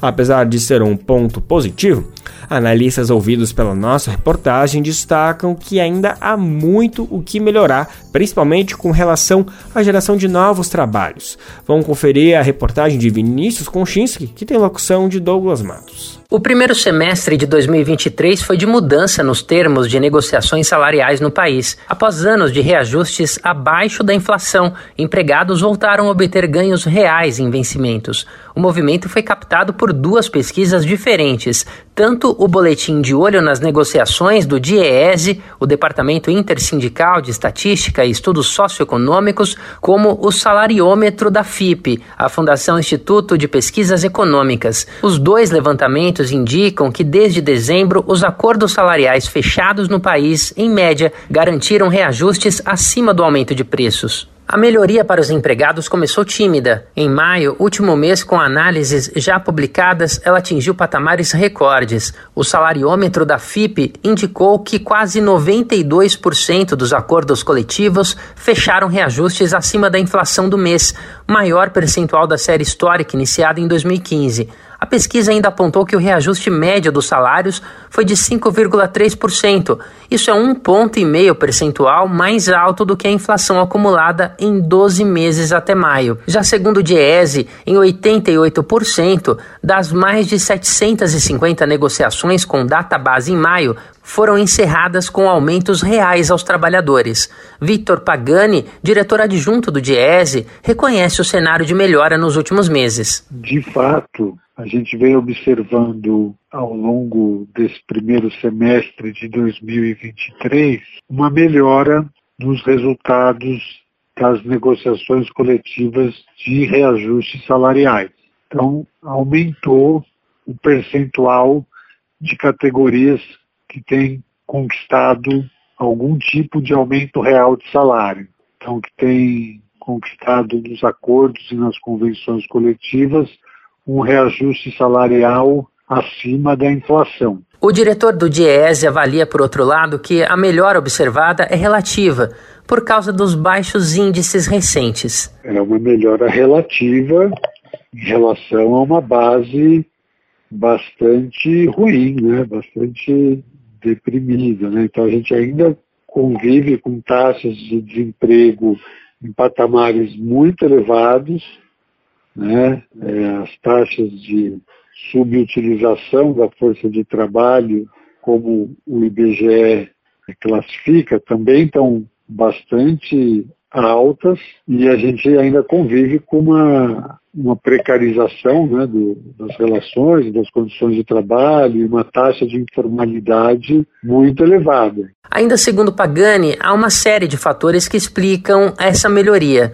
Apesar 0.02 0.46
de 0.46 0.60
ser 0.60 0.82
um 0.82 0.98
ponto 0.98 1.40
positivo, 1.40 2.12
analistas 2.52 3.10
ouvidos 3.10 3.54
pela 3.54 3.74
nossa 3.74 4.12
reportagem 4.12 4.82
destacam 4.82 5.56
que 5.56 5.80
ainda 5.80 6.18
há 6.20 6.36
muito 6.36 7.08
o 7.10 7.22
que 7.22 7.40
melhorar, 7.40 7.90
principalmente 8.12 8.76
com 8.76 8.92
relação 8.92 9.46
à 9.74 9.82
geração 9.82 10.18
de 10.18 10.28
novos 10.28 10.68
trabalhos. 10.68 11.38
Vamos 11.66 11.86
conferir 11.86 12.38
a 12.38 12.42
reportagem 12.42 13.00
de 13.00 13.10
Vinícius 13.10 13.70
Konchinski, 13.70 14.28
que 14.28 14.46
tem 14.46 14.58
locução 14.58 15.08
de 15.08 15.20
Douglas 15.20 15.62
Matos. 15.62 16.20
O 16.30 16.40
primeiro 16.40 16.74
semestre 16.74 17.36
de 17.36 17.46
2023 17.46 18.42
foi 18.42 18.56
de 18.56 18.66
mudança 18.66 19.22
nos 19.22 19.42
termos 19.42 19.90
de 19.90 20.00
negociações 20.00 20.66
salariais 20.66 21.20
no 21.20 21.30
país. 21.30 21.78
Após 21.90 22.26
anos 22.26 22.54
de 22.54 22.62
reajustes 22.62 23.38
abaixo 23.44 24.02
da 24.02 24.14
inflação, 24.14 24.74
empregados 24.98 25.60
voltaram 25.60 26.08
a 26.08 26.12
obter 26.12 26.48
ganhos 26.48 26.86
reais 26.86 27.38
em 27.38 27.50
vencimentos. 27.50 28.26
O 28.56 28.62
movimento 28.62 29.10
foi 29.10 29.22
captado 29.22 29.74
por 29.74 29.92
duas 29.92 30.30
pesquisas 30.30 30.86
diferentes, 30.86 31.66
tanto 31.94 32.36
o 32.40 32.48
boletim 32.48 33.02
de 33.02 33.14
olho 33.14 33.42
nas 33.42 33.60
negociações 33.60 34.46
do 34.46 34.60
DIEESE, 34.60 35.42
o 35.60 35.66
Departamento 35.66 36.32
Intersindical 36.32 37.22
de 37.22 37.32
Estatística 37.32 38.06
e 38.06 38.12
Estudos 38.12 38.48
Socioeconômicos, 38.48 39.58
como 39.82 40.18
o 40.22 40.32
salariômetro 40.32 41.30
da 41.30 41.44
FIP, 41.44 42.02
a 42.18 42.30
Fundação 42.30 42.80
Instituto 42.80 43.38
de 43.38 43.48
Pesquisas 43.48 44.04
Econômicas. 44.04 44.88
Os 45.02 45.20
dois 45.20 45.52
levantamentos 45.52 46.32
indicam 46.32 46.92
que 46.92 47.04
desde 47.04 47.42
dezembro 47.42 48.04
os 48.08 48.24
acordos 48.24 48.72
salariais 48.72 49.28
fechados 49.28 49.90
no 49.90 50.00
país, 50.00 50.54
em 50.56 50.70
média, 50.70 51.12
garantiram 51.30 51.90
reajustes 51.90 52.62
acima 52.66 53.14
do 53.14 53.24
aumento 53.24 53.54
de 53.54 53.64
preços. 53.64 54.31
A 54.52 54.58
melhoria 54.58 55.06
para 55.06 55.22
os 55.22 55.30
empregados 55.30 55.88
começou 55.88 56.26
tímida. 56.26 56.86
Em 56.94 57.10
maio, 57.10 57.56
último 57.58 57.96
mês 57.96 58.22
com 58.22 58.38
análises 58.38 59.10
já 59.16 59.40
publicadas, 59.40 60.20
ela 60.26 60.40
atingiu 60.40 60.76
patamares 60.76 61.32
recordes. 61.32 62.14
O 62.36 62.44
salariômetro 62.44 63.26
da 63.26 63.40
FIP 63.40 63.94
indicou 64.04 64.60
que 64.60 64.78
quase 64.78 65.22
92% 65.22 66.76
dos 66.76 66.92
acordos 66.92 67.44
coletivos 67.44 68.18
fecharam 68.36 68.90
reajustes 68.90 69.54
acima 69.54 69.90
da 69.90 69.98
inflação 69.98 70.50
do 70.50 70.58
mês, 70.58 70.94
maior 71.26 71.70
percentual 71.70 72.28
da 72.28 72.38
série 72.38 72.64
histórica 72.64 73.16
iniciada 73.16 73.62
em 73.62 73.70
2015. 73.70 74.50
A 74.82 74.86
pesquisa 74.88 75.32
ainda 75.32 75.50
apontou 75.50 75.86
que 75.86 75.96
o 75.96 76.00
reajuste 76.00 76.50
médio 76.50 76.92
dos 76.92 77.06
salários 77.06 77.62
foi 77.88 78.04
de 78.04 78.16
5,3%. 78.16 79.78
Isso 80.10 80.32
é 80.32 80.34
um 80.34 80.56
ponto 80.56 80.98
e 80.98 81.06
meio 81.06 81.36
percentual 81.36 82.08
mais 82.08 82.50
alto 82.50 82.84
do 82.84 82.98
que 82.98 83.08
a 83.08 83.12
inflação 83.12 83.62
acumulada 83.62 84.34
em 84.40 84.60
12 84.60 85.06
meses 85.06 85.52
até 85.52 85.76
maio. 85.76 86.18
Já 86.26 86.42
segundo 86.42 86.78
o 86.78 86.84
Diese, 86.84 87.48
em 87.64 87.76
88% 87.76 89.38
das 89.64 89.92
mais 89.92 90.26
de 90.26 90.40
750 90.40 91.64
negociações 91.68 92.44
com 92.44 92.66
data 92.66 92.98
base 92.98 93.32
em 93.32 93.38
maio, 93.38 93.78
foram 94.02 94.36
encerradas 94.36 95.12
com 95.12 95.30
aumentos 95.30 95.84
reais 95.84 96.32
aos 96.32 96.42
trabalhadores. 96.42 97.30
Victor 97.62 98.00
Pagani, 98.00 98.66
diretor 98.82 99.22
adjunto 99.22 99.70
do 99.70 99.80
Diese, 99.80 100.48
reconhece 100.64 101.22
o 101.22 101.24
cenário 101.24 101.68
de 101.68 101.76
melhora 101.76 102.18
nos 102.18 102.36
últimos 102.36 102.68
meses. 102.68 103.24
De 103.30 103.62
fato, 103.62 104.36
a 104.62 104.68
gente 104.68 104.96
vem 104.96 105.16
observando 105.16 106.36
ao 106.52 106.72
longo 106.72 107.48
desse 107.56 107.82
primeiro 107.88 108.30
semestre 108.34 109.12
de 109.12 109.28
2023 109.28 110.80
uma 111.10 111.32
melhora 111.32 112.08
nos 112.40 112.64
resultados 112.64 113.82
das 114.16 114.44
negociações 114.44 115.28
coletivas 115.32 116.14
de 116.38 116.66
reajustes 116.66 117.44
salariais. 117.46 118.12
Então, 118.46 118.86
aumentou 119.02 120.06
o 120.46 120.54
percentual 120.56 121.66
de 122.20 122.38
categorias 122.38 123.22
que 123.68 123.82
têm 123.82 124.24
conquistado 124.46 125.44
algum 125.76 126.20
tipo 126.20 126.62
de 126.62 126.72
aumento 126.72 127.20
real 127.20 127.56
de 127.58 127.68
salário. 127.72 128.28
Então, 128.58 128.80
que 128.80 128.92
tem 128.96 129.64
conquistado 129.80 130.62
nos 130.62 130.84
acordos 130.84 131.52
e 131.52 131.56
nas 131.56 131.80
convenções 131.80 132.46
coletivas 132.46 133.28
um 133.86 134.02
reajuste 134.02 134.76
salarial 134.78 135.68
acima 135.88 136.56
da 136.56 136.72
inflação. 136.72 137.42
O 137.60 137.72
diretor 137.72 138.16
do 138.16 138.30
DIEESE 138.30 138.88
avalia, 138.88 139.26
por 139.26 139.42
outro 139.42 139.64
lado, 139.64 140.00
que 140.00 140.24
a 140.24 140.36
melhora 140.36 140.80
observada 140.80 141.44
é 141.44 141.56
relativa, 141.56 142.30
por 142.68 142.84
causa 142.84 143.14
dos 143.14 143.36
baixos 143.36 143.96
índices 143.96 144.48
recentes. 144.48 145.32
É 145.44 145.62
uma 145.62 145.78
melhora 145.78 146.28
relativa 146.28 147.30
em 147.94 148.00
relação 148.00 148.74
a 148.74 148.82
uma 148.82 149.02
base 149.02 149.86
bastante 150.50 151.66
ruim, 151.68 152.16
né? 152.22 152.44
bastante 152.46 153.44
deprimida. 153.84 154.70
Né? 154.70 154.86
Então 154.86 155.04
a 155.04 155.10
gente 155.10 155.34
ainda 155.34 155.78
convive 156.08 156.78
com 156.78 157.00
taxas 157.00 157.56
de 157.56 157.82
desemprego 157.82 158.78
em 159.24 159.32
patamares 159.32 160.16
muito 160.18 160.66
elevados, 160.66 161.44
né? 162.42 162.84
É, 163.02 163.26
as 163.38 163.58
taxas 163.60 164.10
de 164.22 164.58
subutilização 165.12 166.34
da 166.34 166.50
força 166.60 166.90
de 166.90 167.04
trabalho, 167.04 167.88
como 168.22 168.76
o 168.86 169.04
IBGE 169.04 169.90
classifica, 170.40 171.20
também 171.20 171.66
estão 171.66 172.06
bastante 172.28 173.46
altas 173.72 174.40
e 174.68 174.88
a 174.88 174.96
gente 174.96 175.28
ainda 175.38 175.64
convive 175.64 176.20
com 176.20 176.40
uma, 176.40 177.20
uma 177.34 177.56
precarização 177.56 178.68
né, 178.68 178.86
do, 178.86 179.18
das 179.40 179.56
relações, 179.58 180.34
das 180.34 180.50
condições 180.50 180.96
de 180.96 181.04
trabalho 181.04 181.82
e 181.82 181.86
uma 181.86 182.04
taxa 182.04 182.46
de 182.46 182.58
informalidade 182.58 183.88
muito 184.04 184.44
elevada. 184.44 185.10
Ainda 185.30 185.56
segundo 185.56 185.94
Pagani, 185.94 186.58
há 186.60 186.74
uma 186.74 186.90
série 186.90 187.28
de 187.28 187.38
fatores 187.38 187.88
que 187.88 187.96
explicam 187.96 188.74
essa 188.78 189.08
melhoria. 189.08 189.72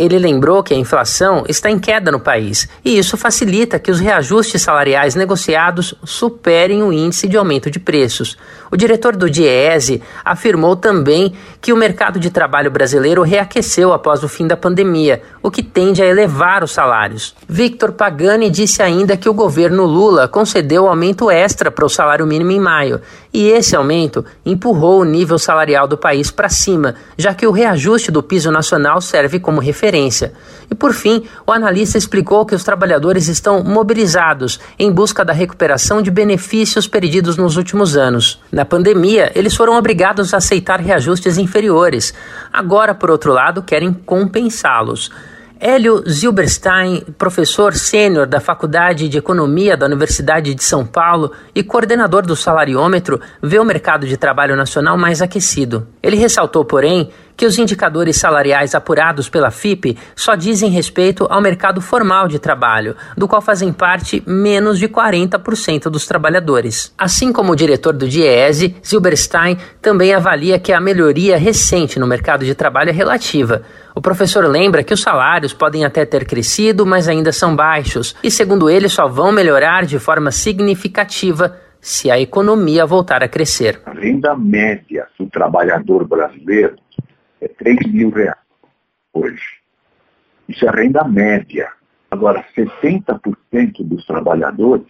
Ele 0.00 0.18
lembrou 0.18 0.62
que 0.62 0.72
a 0.72 0.78
inflação 0.78 1.44
está 1.46 1.70
em 1.70 1.78
queda 1.78 2.10
no 2.10 2.18
país 2.18 2.66
e 2.82 2.96
isso 2.96 3.18
facilita 3.18 3.78
que 3.78 3.90
os 3.90 4.00
reajustes 4.00 4.62
salariais 4.62 5.14
negociados 5.14 5.94
superem 6.02 6.82
o 6.82 6.90
índice 6.90 7.28
de 7.28 7.36
aumento 7.36 7.70
de 7.70 7.78
preços. 7.78 8.38
O 8.70 8.78
diretor 8.78 9.14
do 9.14 9.28
DIEESE 9.28 10.00
afirmou 10.24 10.74
também 10.74 11.34
que 11.60 11.70
o 11.70 11.76
mercado 11.76 12.18
de 12.18 12.30
trabalho 12.30 12.70
brasileiro 12.70 13.22
reaqueceu 13.22 13.92
após 13.92 14.22
o 14.22 14.28
fim 14.28 14.46
da 14.46 14.56
pandemia, 14.56 15.20
o 15.42 15.50
que 15.50 15.62
tende 15.62 16.02
a 16.02 16.06
elevar 16.06 16.64
os 16.64 16.72
salários. 16.72 17.34
Victor 17.46 17.92
Pagani 17.92 18.48
disse 18.48 18.82
ainda 18.82 19.18
que 19.18 19.28
o 19.28 19.34
governo 19.34 19.84
Lula 19.84 20.26
concedeu 20.26 20.88
aumento 20.88 21.30
extra 21.30 21.70
para 21.70 21.84
o 21.84 21.90
salário 21.90 22.26
mínimo 22.26 22.52
em 22.52 22.60
maio, 22.60 23.02
e 23.32 23.48
esse 23.48 23.76
aumento 23.76 24.24
empurrou 24.44 25.00
o 25.00 25.04
nível 25.04 25.38
salarial 25.38 25.86
do 25.86 25.96
país 25.96 26.30
para 26.30 26.48
cima, 26.48 26.96
já 27.16 27.32
que 27.32 27.46
o 27.46 27.52
reajuste 27.52 28.10
do 28.10 28.22
piso 28.22 28.50
nacional 28.50 29.00
serve 29.00 29.38
como 29.38 29.60
referência. 29.60 30.32
E 30.70 30.74
por 30.74 30.92
fim, 30.92 31.24
o 31.46 31.52
analista 31.52 31.96
explicou 31.96 32.44
que 32.44 32.54
os 32.54 32.64
trabalhadores 32.64 33.28
estão 33.28 33.62
mobilizados 33.62 34.58
em 34.78 34.90
busca 34.90 35.24
da 35.24 35.32
recuperação 35.32 36.02
de 36.02 36.10
benefícios 36.10 36.86
perdidos 36.86 37.36
nos 37.36 37.56
últimos 37.56 37.96
anos. 37.96 38.40
Na 38.50 38.64
pandemia, 38.64 39.30
eles 39.34 39.54
foram 39.54 39.76
obrigados 39.76 40.34
a 40.34 40.38
aceitar 40.38 40.80
reajustes 40.80 41.38
inferiores. 41.38 42.12
Agora, 42.52 42.94
por 42.94 43.10
outro 43.10 43.32
lado, 43.32 43.62
querem 43.62 43.92
compensá-los. 43.92 45.10
Hélio 45.62 46.02
Zilberstein, 46.08 47.02
professor 47.18 47.74
sênior 47.74 48.26
da 48.26 48.40
Faculdade 48.40 49.10
de 49.10 49.18
Economia 49.18 49.76
da 49.76 49.84
Universidade 49.84 50.54
de 50.54 50.64
São 50.64 50.86
Paulo 50.86 51.32
e 51.54 51.62
coordenador 51.62 52.22
do 52.22 52.34
salariômetro, 52.34 53.20
vê 53.42 53.58
o 53.58 53.64
mercado 53.64 54.06
de 54.06 54.16
trabalho 54.16 54.56
nacional 54.56 54.96
mais 54.96 55.20
aquecido. 55.20 55.86
Ele 56.02 56.16
ressaltou, 56.16 56.64
porém, 56.64 57.10
que 57.40 57.46
os 57.46 57.58
indicadores 57.58 58.18
salariais 58.18 58.74
apurados 58.74 59.30
pela 59.30 59.50
FIP 59.50 59.96
só 60.14 60.34
dizem 60.34 60.68
respeito 60.68 61.26
ao 61.30 61.40
mercado 61.40 61.80
formal 61.80 62.28
de 62.28 62.38
trabalho, 62.38 62.94
do 63.16 63.26
qual 63.26 63.40
fazem 63.40 63.72
parte 63.72 64.22
menos 64.26 64.78
de 64.78 64.86
40% 64.86 65.84
dos 65.84 66.06
trabalhadores. 66.06 66.94
Assim 66.98 67.32
como 67.32 67.52
o 67.52 67.56
diretor 67.56 67.94
do 67.94 68.06
DIEESE, 68.06 68.76
Zilberstein 68.86 69.56
também 69.80 70.12
avalia 70.12 70.58
que 70.58 70.70
a 70.70 70.82
melhoria 70.82 71.38
recente 71.38 71.98
no 71.98 72.06
mercado 72.06 72.44
de 72.44 72.54
trabalho 72.54 72.90
é 72.90 72.92
relativa. 72.92 73.62
O 73.94 74.02
professor 74.02 74.44
lembra 74.46 74.84
que 74.84 74.92
os 74.92 75.00
salários 75.00 75.54
podem 75.54 75.82
até 75.82 76.04
ter 76.04 76.26
crescido, 76.26 76.84
mas 76.84 77.08
ainda 77.08 77.32
são 77.32 77.56
baixos, 77.56 78.14
e 78.22 78.30
segundo 78.30 78.68
ele 78.68 78.86
só 78.86 79.08
vão 79.08 79.32
melhorar 79.32 79.86
de 79.86 79.98
forma 79.98 80.30
significativa 80.30 81.56
se 81.80 82.10
a 82.10 82.20
economia 82.20 82.84
voltar 82.84 83.22
a 83.22 83.28
crescer. 83.28 83.80
A 83.86 83.92
renda 83.92 84.36
média 84.36 85.06
do 85.18 85.26
trabalhador 85.26 86.06
brasileiro 86.06 86.76
é 87.40 87.48
3 87.48 87.92
mil 87.92 88.10
reais 88.10 88.38
hoje. 89.12 89.42
Isso 90.48 90.66
é 90.66 90.70
renda 90.70 91.04
média. 91.04 91.70
Agora, 92.10 92.44
70% 92.56 93.84
dos 93.84 94.04
trabalhadores 94.04 94.86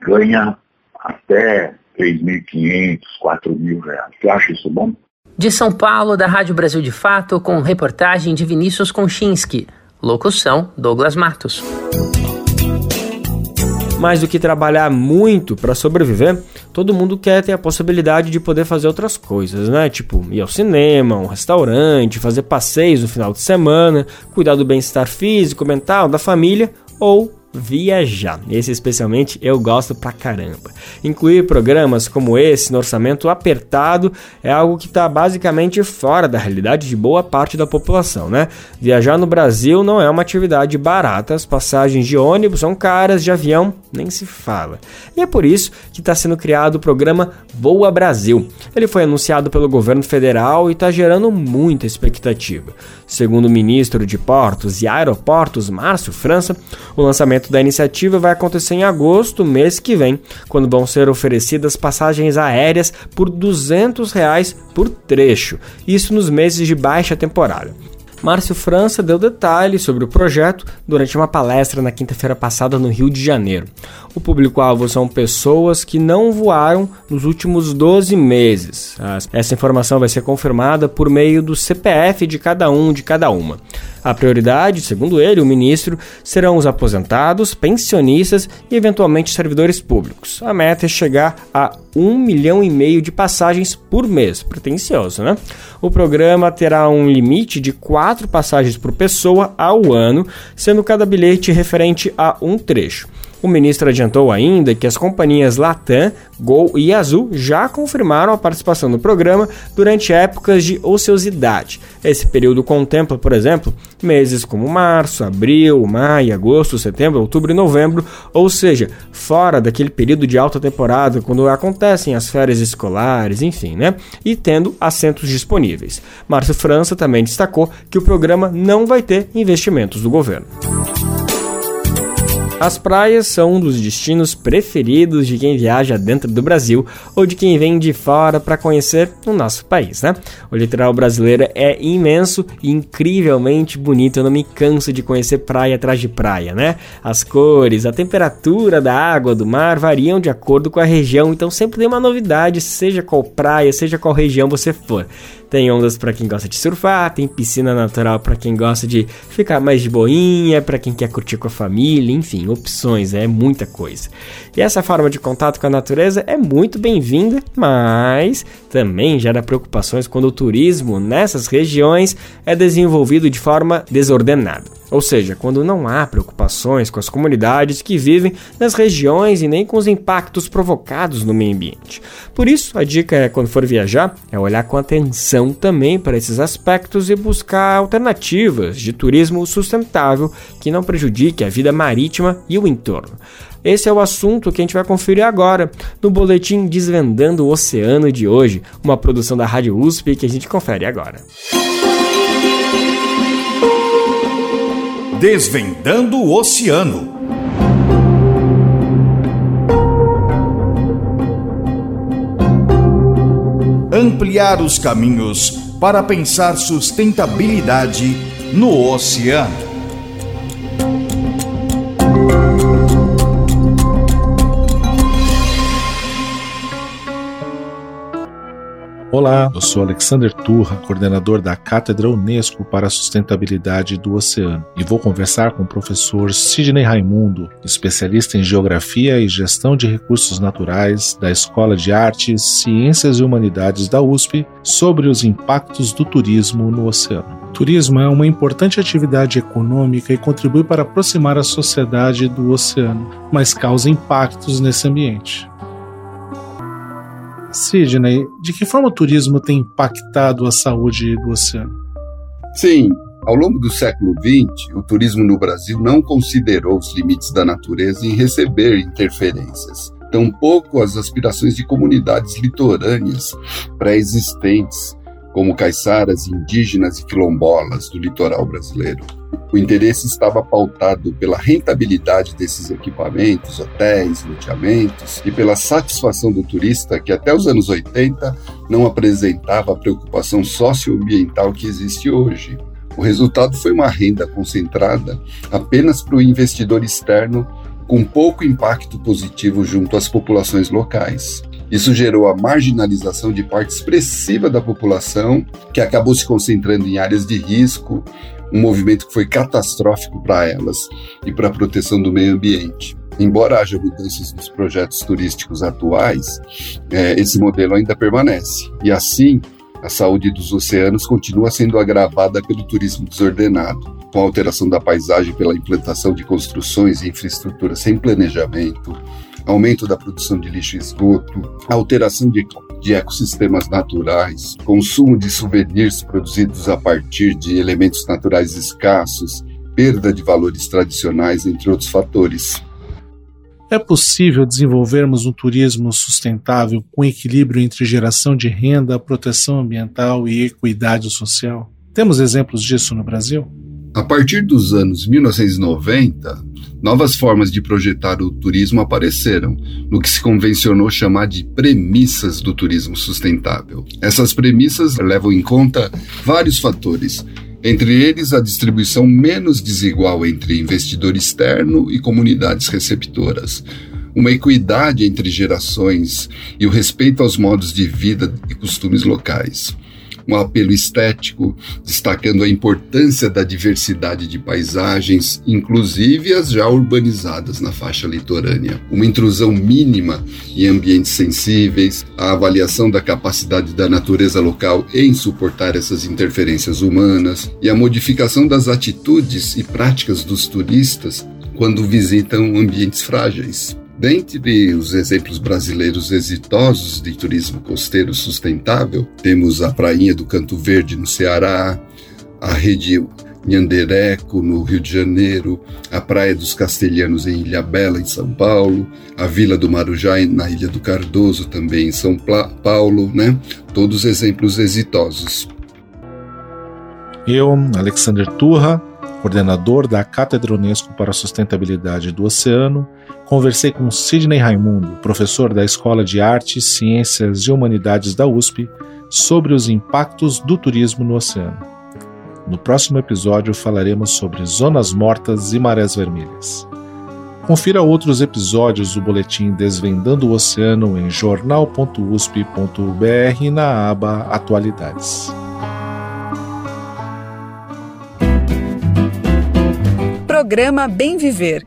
ganha 0.00 0.56
até 0.98 1.74
3.500, 1.98 3.00
4 3.20 3.54
mil 3.54 3.80
reais. 3.80 4.12
Você 4.20 4.28
acha 4.28 4.52
isso 4.52 4.68
bom? 4.70 4.92
De 5.36 5.50
São 5.50 5.70
Paulo, 5.70 6.16
da 6.16 6.26
Rádio 6.26 6.54
Brasil 6.54 6.82
de 6.82 6.90
Fato, 6.90 7.40
com 7.40 7.60
reportagem 7.60 8.34
de 8.34 8.44
Vinícius 8.44 8.90
Konchinski. 8.90 9.68
Locução: 10.02 10.72
Douglas 10.76 11.14
Matos. 11.14 11.62
Mais 13.98 14.20
do 14.20 14.28
que 14.28 14.38
trabalhar 14.38 14.90
muito 14.90 15.56
para 15.56 15.74
sobreviver, 15.74 16.40
todo 16.72 16.94
mundo 16.94 17.18
quer 17.18 17.42
ter 17.42 17.52
a 17.52 17.58
possibilidade 17.58 18.30
de 18.30 18.38
poder 18.38 18.64
fazer 18.64 18.86
outras 18.86 19.16
coisas, 19.16 19.68
né? 19.68 19.88
Tipo, 19.90 20.24
ir 20.30 20.40
ao 20.40 20.46
cinema, 20.46 21.16
um 21.16 21.26
restaurante, 21.26 22.20
fazer 22.20 22.42
passeios 22.42 23.02
no 23.02 23.08
final 23.08 23.32
de 23.32 23.40
semana, 23.40 24.06
cuidar 24.32 24.54
do 24.54 24.64
bem-estar 24.64 25.08
físico, 25.08 25.64
mental, 25.64 26.08
da 26.08 26.18
família 26.18 26.72
ou 27.00 27.37
viajar. 27.52 28.40
Esse 28.48 28.70
especialmente 28.70 29.38
eu 29.40 29.58
gosto 29.58 29.94
pra 29.94 30.12
caramba. 30.12 30.70
Incluir 31.02 31.46
programas 31.46 32.06
como 32.06 32.36
esse 32.36 32.70
no 32.70 32.78
orçamento 32.78 33.28
apertado 33.28 34.12
é 34.42 34.52
algo 34.52 34.76
que 34.76 34.86
está 34.86 35.08
basicamente 35.08 35.82
fora 35.82 36.28
da 36.28 36.38
realidade 36.38 36.88
de 36.88 36.96
boa 36.96 37.22
parte 37.22 37.56
da 37.56 37.66
população, 37.66 38.28
né? 38.28 38.48
Viajar 38.80 39.16
no 39.16 39.26
Brasil 39.26 39.82
não 39.82 40.00
é 40.00 40.08
uma 40.08 40.22
atividade 40.22 40.76
barata, 40.76 41.34
as 41.34 41.46
passagens 41.46 42.06
de 42.06 42.16
ônibus 42.16 42.60
são 42.60 42.74
caras, 42.74 43.24
de 43.24 43.30
avião 43.30 43.74
nem 43.92 44.10
se 44.10 44.26
fala. 44.26 44.78
E 45.16 45.20
é 45.20 45.26
por 45.26 45.44
isso 45.44 45.70
que 45.92 46.00
está 46.00 46.14
sendo 46.14 46.36
criado 46.36 46.76
o 46.76 46.80
programa 46.80 47.32
Voa 47.54 47.90
Brasil. 47.90 48.46
Ele 48.76 48.86
foi 48.86 49.04
anunciado 49.04 49.50
pelo 49.50 49.68
governo 49.68 50.02
federal 50.02 50.68
e 50.68 50.72
está 50.74 50.90
gerando 50.90 51.30
muita 51.30 51.86
expectativa. 51.86 52.72
Segundo 53.06 53.46
o 53.46 53.50
ministro 53.50 54.04
de 54.04 54.18
Portos 54.18 54.82
e 54.82 54.86
Aeroportos, 54.86 55.70
Márcio 55.70 56.12
França, 56.12 56.56
o 56.94 57.02
lançamento 57.02 57.37
da 57.40 57.60
iniciativa 57.60 58.18
vai 58.18 58.32
acontecer 58.32 58.74
em 58.74 58.84
agosto, 58.84 59.44
mês 59.44 59.78
que 59.78 59.94
vem, 59.94 60.18
quando 60.48 60.68
vão 60.68 60.86
ser 60.86 61.08
oferecidas 61.08 61.76
passagens 61.76 62.36
aéreas 62.36 62.92
por 63.14 63.30
200 63.30 64.12
reais 64.12 64.56
por 64.74 64.88
trecho, 64.88 65.58
isso 65.86 66.12
nos 66.14 66.28
meses 66.30 66.66
de 66.66 66.74
baixa 66.74 67.16
temporada. 67.16 67.74
Márcio 68.22 68.54
França 68.54 69.02
deu 69.02 69.18
detalhes 69.18 69.82
sobre 69.82 70.04
o 70.04 70.08
projeto 70.08 70.66
durante 70.86 71.16
uma 71.16 71.28
palestra 71.28 71.80
na 71.80 71.92
quinta-feira 71.92 72.34
passada 72.34 72.78
no 72.78 72.88
Rio 72.88 73.08
de 73.08 73.22
Janeiro. 73.22 73.66
O 74.14 74.20
público-alvo 74.20 74.88
são 74.88 75.06
pessoas 75.06 75.84
que 75.84 75.98
não 75.98 76.32
voaram 76.32 76.88
nos 77.08 77.24
últimos 77.24 77.72
12 77.72 78.16
meses. 78.16 78.96
Essa 79.32 79.54
informação 79.54 80.00
vai 80.00 80.08
ser 80.08 80.22
confirmada 80.22 80.88
por 80.88 81.08
meio 81.08 81.42
do 81.42 81.54
CPF 81.54 82.26
de 82.26 82.38
cada 82.38 82.68
um 82.70 82.92
de 82.92 83.02
cada 83.02 83.30
uma. 83.30 83.58
A 84.08 84.14
prioridade, 84.14 84.80
segundo 84.80 85.20
ele, 85.20 85.38
o 85.38 85.44
ministro, 85.44 85.98
serão 86.24 86.56
os 86.56 86.64
aposentados, 86.64 87.52
pensionistas 87.52 88.48
e 88.70 88.74
eventualmente 88.74 89.34
servidores 89.34 89.82
públicos. 89.82 90.42
A 90.42 90.54
meta 90.54 90.86
é 90.86 90.88
chegar 90.88 91.36
a 91.52 91.76
um 91.94 92.16
milhão 92.16 92.64
e 92.64 92.70
meio 92.70 93.02
de 93.02 93.12
passagens 93.12 93.74
por 93.74 94.08
mês. 94.08 94.42
Pretencioso, 94.42 95.22
né? 95.22 95.36
O 95.78 95.90
programa 95.90 96.50
terá 96.50 96.88
um 96.88 97.06
limite 97.06 97.60
de 97.60 97.70
quatro 97.70 98.26
passagens 98.26 98.78
por 98.78 98.92
pessoa 98.92 99.52
ao 99.58 99.92
ano, 99.92 100.26
sendo 100.56 100.82
cada 100.82 101.04
bilhete 101.04 101.52
referente 101.52 102.10
a 102.16 102.34
um 102.40 102.56
trecho. 102.56 103.08
O 103.40 103.46
ministro 103.46 103.88
adiantou 103.88 104.32
ainda 104.32 104.74
que 104.74 104.86
as 104.86 104.96
companhias 104.96 105.56
Latam, 105.56 106.10
Gol 106.40 106.72
e 106.76 106.92
Azul 106.92 107.28
já 107.32 107.68
confirmaram 107.68 108.32
a 108.32 108.38
participação 108.38 108.88
no 108.88 108.98
programa 108.98 109.48
durante 109.76 110.12
épocas 110.12 110.64
de 110.64 110.80
ociosidade. 110.82 111.80
Esse 112.02 112.26
período 112.26 112.64
contempla, 112.64 113.16
por 113.16 113.32
exemplo, 113.32 113.72
meses 114.02 114.44
como 114.44 114.68
março, 114.68 115.22
abril, 115.22 115.86
maio, 115.86 116.34
agosto, 116.34 116.78
setembro, 116.78 117.20
outubro 117.20 117.52
e 117.52 117.54
novembro, 117.54 118.04
ou 118.32 118.50
seja, 118.50 118.90
fora 119.12 119.60
daquele 119.60 119.90
período 119.90 120.26
de 120.26 120.36
alta 120.36 120.58
temporada 120.58 121.20
quando 121.20 121.48
acontecem 121.48 122.14
as 122.14 122.28
férias 122.28 122.58
escolares, 122.58 123.40
enfim, 123.42 123.76
né? 123.76 123.94
E 124.24 124.34
tendo 124.34 124.74
assentos 124.80 125.28
disponíveis. 125.28 126.02
Márcio 126.26 126.54
França 126.54 126.96
também 126.96 127.22
destacou 127.22 127.70
que 127.88 127.98
o 127.98 128.02
programa 128.02 128.48
não 128.48 128.86
vai 128.86 129.02
ter 129.02 129.28
investimentos 129.34 130.02
do 130.02 130.10
governo. 130.10 130.46
As 132.60 132.76
praias 132.76 133.28
são 133.28 133.54
um 133.54 133.60
dos 133.60 133.80
destinos 133.80 134.34
preferidos 134.34 135.28
de 135.28 135.38
quem 135.38 135.56
viaja 135.56 135.96
dentro 135.96 136.28
do 136.28 136.42
Brasil 136.42 136.84
ou 137.14 137.24
de 137.24 137.36
quem 137.36 137.56
vem 137.56 137.78
de 137.78 137.92
fora 137.92 138.40
para 138.40 138.56
conhecer 138.56 139.12
o 139.24 139.32
nosso 139.32 139.64
país, 139.64 140.02
né? 140.02 140.12
O 140.50 140.56
litoral 140.56 140.92
brasileiro 140.92 141.48
é 141.54 141.80
imenso 141.80 142.44
e 142.60 142.72
incrivelmente 142.72 143.78
bonito. 143.78 144.18
Eu 144.18 144.24
não 144.24 144.30
me 144.32 144.42
canso 144.42 144.92
de 144.92 145.04
conhecer 145.04 145.38
praia 145.38 145.76
atrás 145.76 146.00
de 146.00 146.08
praia, 146.08 146.52
né? 146.52 146.74
As 147.02 147.22
cores, 147.22 147.86
a 147.86 147.92
temperatura 147.92 148.80
da 148.80 148.92
água 148.92 149.36
do 149.36 149.46
mar 149.46 149.78
variam 149.78 150.18
de 150.18 150.28
acordo 150.28 150.68
com 150.68 150.80
a 150.80 150.84
região, 150.84 151.32
então 151.32 151.52
sempre 151.52 151.78
tem 151.78 151.86
uma 151.86 152.00
novidade, 152.00 152.60
seja 152.60 153.04
qual 153.04 153.22
praia, 153.22 153.72
seja 153.72 153.98
qual 153.98 154.12
região 154.12 154.48
você 154.48 154.72
for. 154.72 155.06
Tem 155.50 155.70
ondas 155.70 155.96
para 155.96 156.12
quem 156.12 156.28
gosta 156.28 156.48
de 156.48 156.56
surfar, 156.56 157.14
tem 157.14 157.26
piscina 157.26 157.74
natural 157.74 158.20
para 158.20 158.36
quem 158.36 158.54
gosta 158.54 158.86
de 158.86 159.06
ficar 159.30 159.60
mais 159.60 159.80
de 159.80 159.88
boinha, 159.88 160.60
para 160.60 160.78
quem 160.78 160.92
quer 160.92 161.08
curtir 161.08 161.38
com 161.38 161.46
a 161.46 161.50
família, 161.50 162.14
enfim, 162.14 162.48
opções, 162.48 163.14
é 163.14 163.26
muita 163.26 163.64
coisa. 163.64 164.10
E 164.56 164.60
essa 164.60 164.82
forma 164.82 165.08
de 165.08 165.18
contato 165.18 165.58
com 165.58 165.66
a 165.66 165.70
natureza 165.70 166.22
é 166.26 166.36
muito 166.36 166.78
bem-vinda, 166.78 167.42
mas 167.56 168.44
também 168.70 169.18
gera 169.18 169.42
preocupações 169.42 170.06
quando 170.06 170.26
o 170.26 170.32
turismo 170.32 171.00
nessas 171.00 171.46
regiões 171.46 172.14
é 172.44 172.54
desenvolvido 172.54 173.30
de 173.30 173.38
forma 173.38 173.84
desordenada. 173.90 174.77
Ou 174.90 175.00
seja, 175.00 175.36
quando 175.36 175.64
não 175.64 175.86
há 175.86 176.06
preocupações 176.06 176.90
com 176.90 176.98
as 176.98 177.08
comunidades 177.08 177.82
que 177.82 177.98
vivem 177.98 178.32
nas 178.58 178.74
regiões 178.74 179.42
e 179.42 179.48
nem 179.48 179.64
com 179.64 179.76
os 179.76 179.86
impactos 179.86 180.48
provocados 180.48 181.24
no 181.24 181.34
meio 181.34 181.54
ambiente. 181.54 182.00
Por 182.34 182.48
isso, 182.48 182.78
a 182.78 182.84
dica 182.84 183.16
é 183.16 183.28
quando 183.28 183.48
for 183.48 183.64
viajar, 183.66 184.14
é 184.32 184.38
olhar 184.38 184.64
com 184.64 184.76
atenção 184.76 185.52
também 185.52 185.98
para 185.98 186.16
esses 186.16 186.40
aspectos 186.40 187.10
e 187.10 187.16
buscar 187.16 187.76
alternativas 187.76 188.78
de 188.78 188.92
turismo 188.92 189.46
sustentável 189.46 190.32
que 190.60 190.70
não 190.70 190.82
prejudique 190.82 191.44
a 191.44 191.48
vida 191.48 191.72
marítima 191.72 192.38
e 192.48 192.58
o 192.58 192.66
entorno. 192.66 193.16
Esse 193.64 193.88
é 193.88 193.92
o 193.92 194.00
assunto 194.00 194.52
que 194.52 194.60
a 194.60 194.64
gente 194.64 194.74
vai 194.74 194.84
conferir 194.84 195.24
agora 195.24 195.70
no 196.00 196.10
boletim 196.10 196.66
Desvendando 196.66 197.44
o 197.44 197.50
Oceano 197.50 198.10
de 198.10 198.28
hoje, 198.28 198.62
uma 198.82 198.96
produção 198.96 199.36
da 199.36 199.44
Rádio 199.44 199.76
USP 199.76 200.16
que 200.16 200.26
a 200.26 200.28
gente 200.28 200.48
confere 200.48 200.86
agora. 200.86 201.20
Desvendando 205.20 206.16
o 206.16 206.32
Oceano. 206.32 207.18
Ampliar 213.92 214.62
os 214.62 214.78
caminhos 214.78 215.50
para 215.80 216.04
pensar 216.04 216.56
sustentabilidade 216.56 218.16
no 218.54 218.92
oceano. 218.92 219.67
Olá, 229.10 229.50
eu 229.54 229.60
sou 229.62 229.82
Alexander 229.82 230.30
Turra, 230.30 230.76
coordenador 230.76 231.40
da 231.40 231.56
Cátedra 231.56 232.10
Unesco 232.10 232.62
para 232.62 232.88
a 232.88 232.90
Sustentabilidade 232.90 233.96
do 233.96 234.12
Oceano, 234.12 234.62
e 234.76 234.84
vou 234.84 234.98
conversar 234.98 235.52
com 235.52 235.62
o 235.62 235.66
professor 235.66 236.30
Sidney 236.30 236.84
Raimundo, 236.84 237.48
especialista 237.64 238.36
em 238.36 238.42
Geografia 238.42 239.18
e 239.18 239.26
Gestão 239.26 239.78
de 239.78 239.86
Recursos 239.86 240.38
Naturais 240.38 241.16
da 241.18 241.30
Escola 241.30 241.74
de 241.74 241.90
Artes, 241.90 242.42
Ciências 242.60 243.18
e 243.18 243.24
Humanidades 243.24 243.88
da 243.88 244.02
USP, 244.02 244.46
sobre 244.62 245.08
os 245.08 245.24
impactos 245.24 245.90
do 245.94 246.04
turismo 246.04 246.70
no 246.70 246.86
oceano. 246.86 247.38
Turismo 247.54 247.98
é 248.00 248.08
uma 248.08 248.26
importante 248.26 248.78
atividade 248.78 249.38
econômica 249.38 250.12
e 250.12 250.18
contribui 250.18 250.64
para 250.64 250.82
aproximar 250.82 251.38
a 251.38 251.42
sociedade 251.42 252.28
do 252.28 252.50
oceano, 252.50 253.08
mas 253.32 253.54
causa 253.54 253.88
impactos 253.88 254.60
nesse 254.60 254.86
ambiente. 254.86 255.47
Sidney, 257.52 258.26
de 258.42 258.52
que 258.52 258.64
forma 258.64 258.88
o 258.88 258.92
turismo 258.92 259.40
tem 259.40 259.58
impactado 259.58 260.46
a 260.46 260.52
saúde 260.52 261.16
do 261.16 261.30
oceano? 261.30 261.72
Sim, 262.54 262.90
ao 263.26 263.34
longo 263.34 263.58
do 263.58 263.70
século 263.70 264.14
XX, 264.20 264.74
o 264.74 264.82
turismo 264.82 265.24
no 265.24 265.38
Brasil 265.38 265.78
não 265.80 266.02
considerou 266.02 266.78
os 266.78 266.94
limites 266.94 267.32
da 267.32 267.44
natureza 267.44 268.06
em 268.06 268.14
receber 268.14 268.78
interferências, 268.78 269.92
tampouco 270.10 270.82
as 270.82 270.96
aspirações 270.96 271.56
de 271.56 271.66
comunidades 271.66 272.38
litorâneas 272.38 273.36
pré-existentes, 273.78 274.96
como 275.32 275.54
caiçaras, 275.54 276.26
indígenas 276.26 276.98
e 276.98 277.06
quilombolas 277.06 277.88
do 277.90 277.98
litoral 277.98 278.44
brasileiro. 278.44 279.04
O 279.50 279.56
interesse 279.56 280.06
estava 280.06 280.42
pautado 280.42 281.12
pela 281.14 281.38
rentabilidade 281.38 282.36
desses 282.36 282.70
equipamentos, 282.70 283.58
hotéis, 283.58 284.24
loteamentos 284.24 285.22
e 285.24 285.30
pela 285.30 285.56
satisfação 285.56 286.30
do 286.30 286.42
turista 286.42 287.00
que 287.00 287.12
até 287.12 287.34
os 287.34 287.46
anos 287.46 287.68
80 287.68 288.36
não 288.68 288.84
apresentava 288.84 289.72
a 289.72 289.76
preocupação 289.76 290.44
socioambiental 290.44 291.52
que 291.52 291.66
existe 291.66 292.10
hoje. 292.10 292.58
O 292.96 293.00
resultado 293.00 293.56
foi 293.56 293.72
uma 293.72 293.88
renda 293.88 294.26
concentrada 294.26 295.18
apenas 295.50 296.02
para 296.02 296.16
o 296.16 296.22
investidor 296.22 296.84
externo 296.84 297.46
com 297.86 298.04
pouco 298.04 298.44
impacto 298.44 298.98
positivo 298.98 299.64
junto 299.64 299.96
às 299.96 300.08
populações 300.08 300.68
locais. 300.68 301.42
Isso 301.70 301.94
gerou 301.94 302.28
a 302.28 302.36
marginalização 302.36 303.32
de 303.32 303.42
parte 303.42 303.70
expressiva 303.70 304.48
da 304.48 304.60
população, 304.60 305.44
que 305.72 305.80
acabou 305.80 306.14
se 306.14 306.26
concentrando 306.26 306.86
em 306.86 306.98
áreas 306.98 307.26
de 307.26 307.38
risco, 307.38 308.02
um 308.52 308.60
movimento 308.60 309.06
que 309.06 309.14
foi 309.14 309.26
catastrófico 309.26 310.22
para 310.22 310.48
elas 310.48 310.88
e 311.24 311.32
para 311.32 311.48
a 311.48 311.52
proteção 311.52 312.00
do 312.00 312.12
meio 312.12 312.34
ambiente. 312.34 312.96
Embora 313.18 313.60
haja 313.60 313.78
mudanças 313.78 314.32
nos 314.32 314.48
projetos 314.48 315.00
turísticos 315.00 315.62
atuais, 315.62 316.40
é, 316.90 317.18
esse 317.18 317.38
modelo 317.38 317.74
ainda 317.74 317.96
permanece. 317.96 318.70
E 318.82 318.92
assim, 318.92 319.40
a 319.82 319.88
saúde 319.88 320.32
dos 320.32 320.52
oceanos 320.52 321.06
continua 321.06 321.50
sendo 321.50 321.78
agravada 321.78 322.40
pelo 322.42 322.62
turismo 322.64 323.08
desordenado, 323.08 323.96
com 324.12 324.20
a 324.20 324.22
alteração 324.22 324.68
da 324.68 324.80
paisagem 324.80 325.34
pela 325.34 325.54
implantação 325.54 326.14
de 326.14 326.24
construções 326.24 327.02
e 327.02 327.08
infraestruturas 327.08 327.80
sem 327.80 327.96
planejamento, 327.98 328.96
aumento 329.48 329.86
da 329.86 329.96
produção 329.96 330.38
de 330.38 330.48
lixo 330.50 330.76
e 330.76 330.78
esgoto, 330.78 331.40
alteração 331.68 332.30
de, 332.30 332.46
de 332.80 332.94
ecossistemas 332.94 333.68
naturais, 333.68 334.54
consumo 334.64 335.18
de 335.18 335.30
souvenirs 335.30 336.02
produzidos 336.02 336.68
a 336.68 336.76
partir 336.76 337.34
de 337.34 337.56
elementos 337.56 338.06
naturais 338.06 338.54
escassos, 338.54 339.42
perda 339.74 340.12
de 340.12 340.22
valores 340.22 340.68
tradicionais, 340.68 341.46
entre 341.46 341.70
outros 341.70 341.88
fatores. 341.88 342.62
É 343.70 343.78
possível 343.78 344.46
desenvolvermos 344.46 345.26
um 345.26 345.32
turismo 345.32 345.92
sustentável 345.92 346.82
com 346.90 347.04
equilíbrio 347.04 347.62
entre 347.62 347.84
geração 347.84 348.34
de 348.34 348.48
renda, 348.48 348.98
proteção 348.98 349.60
ambiental 349.60 350.26
e 350.26 350.46
equidade 350.46 351.10
social? 351.10 351.70
Temos 351.92 352.18
exemplos 352.18 352.62
disso 352.62 352.94
no 352.94 353.04
Brasil? 353.04 353.46
A 353.94 354.02
partir 354.02 354.42
dos 354.42 354.74
anos 354.74 355.06
1990, 355.06 356.44
novas 356.82 357.16
formas 357.16 357.50
de 357.50 357.60
projetar 357.60 358.22
o 358.22 358.30
turismo 358.30 358.80
apareceram, 358.80 359.56
no 359.90 360.00
que 360.00 360.08
se 360.08 360.20
convencionou 360.20 360.90
chamar 360.90 361.26
de 361.26 361.44
premissas 361.44 362.40
do 362.40 362.54
turismo 362.54 362.96
sustentável. 362.96 363.84
Essas 364.00 364.32
premissas 364.32 364.96
levam 364.98 365.32
em 365.32 365.42
conta 365.42 365.90
vários 366.24 366.58
fatores, 366.58 367.24
entre 367.62 368.02
eles 368.02 368.32
a 368.32 368.40
distribuição 368.40 369.06
menos 369.06 369.60
desigual 369.60 370.24
entre 370.24 370.60
investidor 370.60 371.16
externo 371.16 371.90
e 371.90 371.98
comunidades 371.98 372.68
receptoras, 372.68 373.64
uma 374.14 374.30
equidade 374.30 375.04
entre 375.04 375.30
gerações 375.30 376.28
e 376.60 376.66
o 376.66 376.70
respeito 376.70 377.22
aos 377.22 377.36
modos 377.36 377.72
de 377.72 377.86
vida 377.86 378.32
e 378.48 378.54
costumes 378.54 379.02
locais 379.02 379.76
um 380.28 380.36
apelo 380.36 380.72
estético, 380.72 381.56
destacando 381.82 382.44
a 382.44 382.48
importância 382.48 383.30
da 383.30 383.42
diversidade 383.42 384.26
de 384.26 384.38
paisagens, 384.38 385.42
inclusive 385.46 386.34
as 386.34 386.50
já 386.50 386.68
urbanizadas 386.68 387.60
na 387.60 387.72
faixa 387.72 388.06
litorânea, 388.06 388.80
uma 388.90 389.06
intrusão 389.06 389.50
mínima 389.50 390.22
em 390.54 390.66
ambientes 390.66 391.12
sensíveis, 391.12 392.04
a 392.16 392.32
avaliação 392.32 392.90
da 392.90 393.00
capacidade 393.00 393.72
da 393.72 393.88
natureza 393.88 394.40
local 394.40 394.86
em 394.92 395.14
suportar 395.14 395.74
essas 395.74 396.04
interferências 396.04 396.82
humanas 396.82 397.50
e 397.62 397.70
a 397.70 397.74
modificação 397.74 398.46
das 398.46 398.68
atitudes 398.68 399.56
e 399.56 399.64
práticas 399.64 400.22
dos 400.22 400.46
turistas 400.46 401.26
quando 401.56 401.84
visitam 401.84 402.56
ambientes 402.56 403.02
frágeis. 403.02 403.76
Dentre 403.98 404.74
os 404.74 404.94
exemplos 404.94 405.38
brasileiros 405.38 406.12
exitosos 406.12 407.02
de 407.02 407.16
turismo 407.16 407.60
costeiro 407.60 408.14
sustentável, 408.14 409.08
temos 409.20 409.60
a 409.60 409.72
Prainha 409.72 410.14
do 410.14 410.24
Canto 410.24 410.56
Verde, 410.56 410.94
no 410.94 411.04
Ceará, 411.04 411.76
a 412.40 412.52
rede 412.52 413.04
Nhandereco, 413.44 414.40
no 414.40 414.62
Rio 414.62 414.78
de 414.78 414.92
Janeiro, 414.92 415.60
a 415.90 416.00
Praia 416.00 416.32
dos 416.32 416.54
Castelhanos, 416.54 417.26
em 417.26 417.40
Ilha 417.40 417.60
Bela, 417.60 418.00
em 418.00 418.04
São 418.04 418.30
Paulo, 418.30 418.86
a 419.16 419.26
Vila 419.26 419.58
do 419.58 419.68
Marujá, 419.68 420.24
na 420.26 420.48
Ilha 420.48 420.68
do 420.68 420.78
Cardoso, 420.78 421.48
também 421.48 421.88
em 421.88 421.92
São 421.92 422.16
Paulo, 422.62 423.10
né? 423.12 423.36
Todos 423.74 424.04
exemplos 424.04 424.60
exitosos. 424.60 425.48
Eu, 427.26 427.52
Alexander 427.76 428.26
Turra, 428.34 428.80
coordenador 429.20 429.86
da 429.86 430.04
Cátedra 430.04 430.54
Unesco 430.54 430.92
para 430.94 431.10
a 431.10 431.14
Sustentabilidade 431.14 432.12
do 432.12 432.24
Oceano, 432.24 432.88
conversei 433.24 433.72
com 433.72 433.90
Sidney 433.90 434.38
Raimundo, 434.38 434.98
professor 435.02 435.52
da 435.52 435.64
Escola 435.64 436.04
de 436.04 436.20
Artes, 436.20 436.64
Ciências 436.64 437.40
e 437.40 437.52
Humanidades 437.52 438.14
da 438.14 438.26
USP, 438.26 438.68
sobre 439.10 439.54
os 439.54 439.68
impactos 439.68 440.40
do 440.40 440.56
turismo 440.56 441.04
no 441.04 441.14
oceano. 441.14 441.58
No 442.46 442.58
próximo 442.58 442.98
episódio 442.98 443.54
falaremos 443.54 444.10
sobre 444.10 444.44
zonas 444.44 444.92
mortas 444.92 445.52
e 445.52 445.58
marés 445.58 445.96
vermelhas. 445.96 446.66
Confira 447.46 447.80
outros 447.80 448.20
episódios 448.20 448.94
do 448.94 449.00
boletim 449.00 449.52
Desvendando 449.52 450.28
o 450.28 450.32
Oceano 450.32 450.98
em 450.98 451.08
jornal.usp.br 451.08 453.50
na 453.50 453.88
aba 453.88 454.26
Atualidades. 454.30 455.32
Programa 460.48 460.88
Bem 460.88 461.18
Viver 461.18 461.62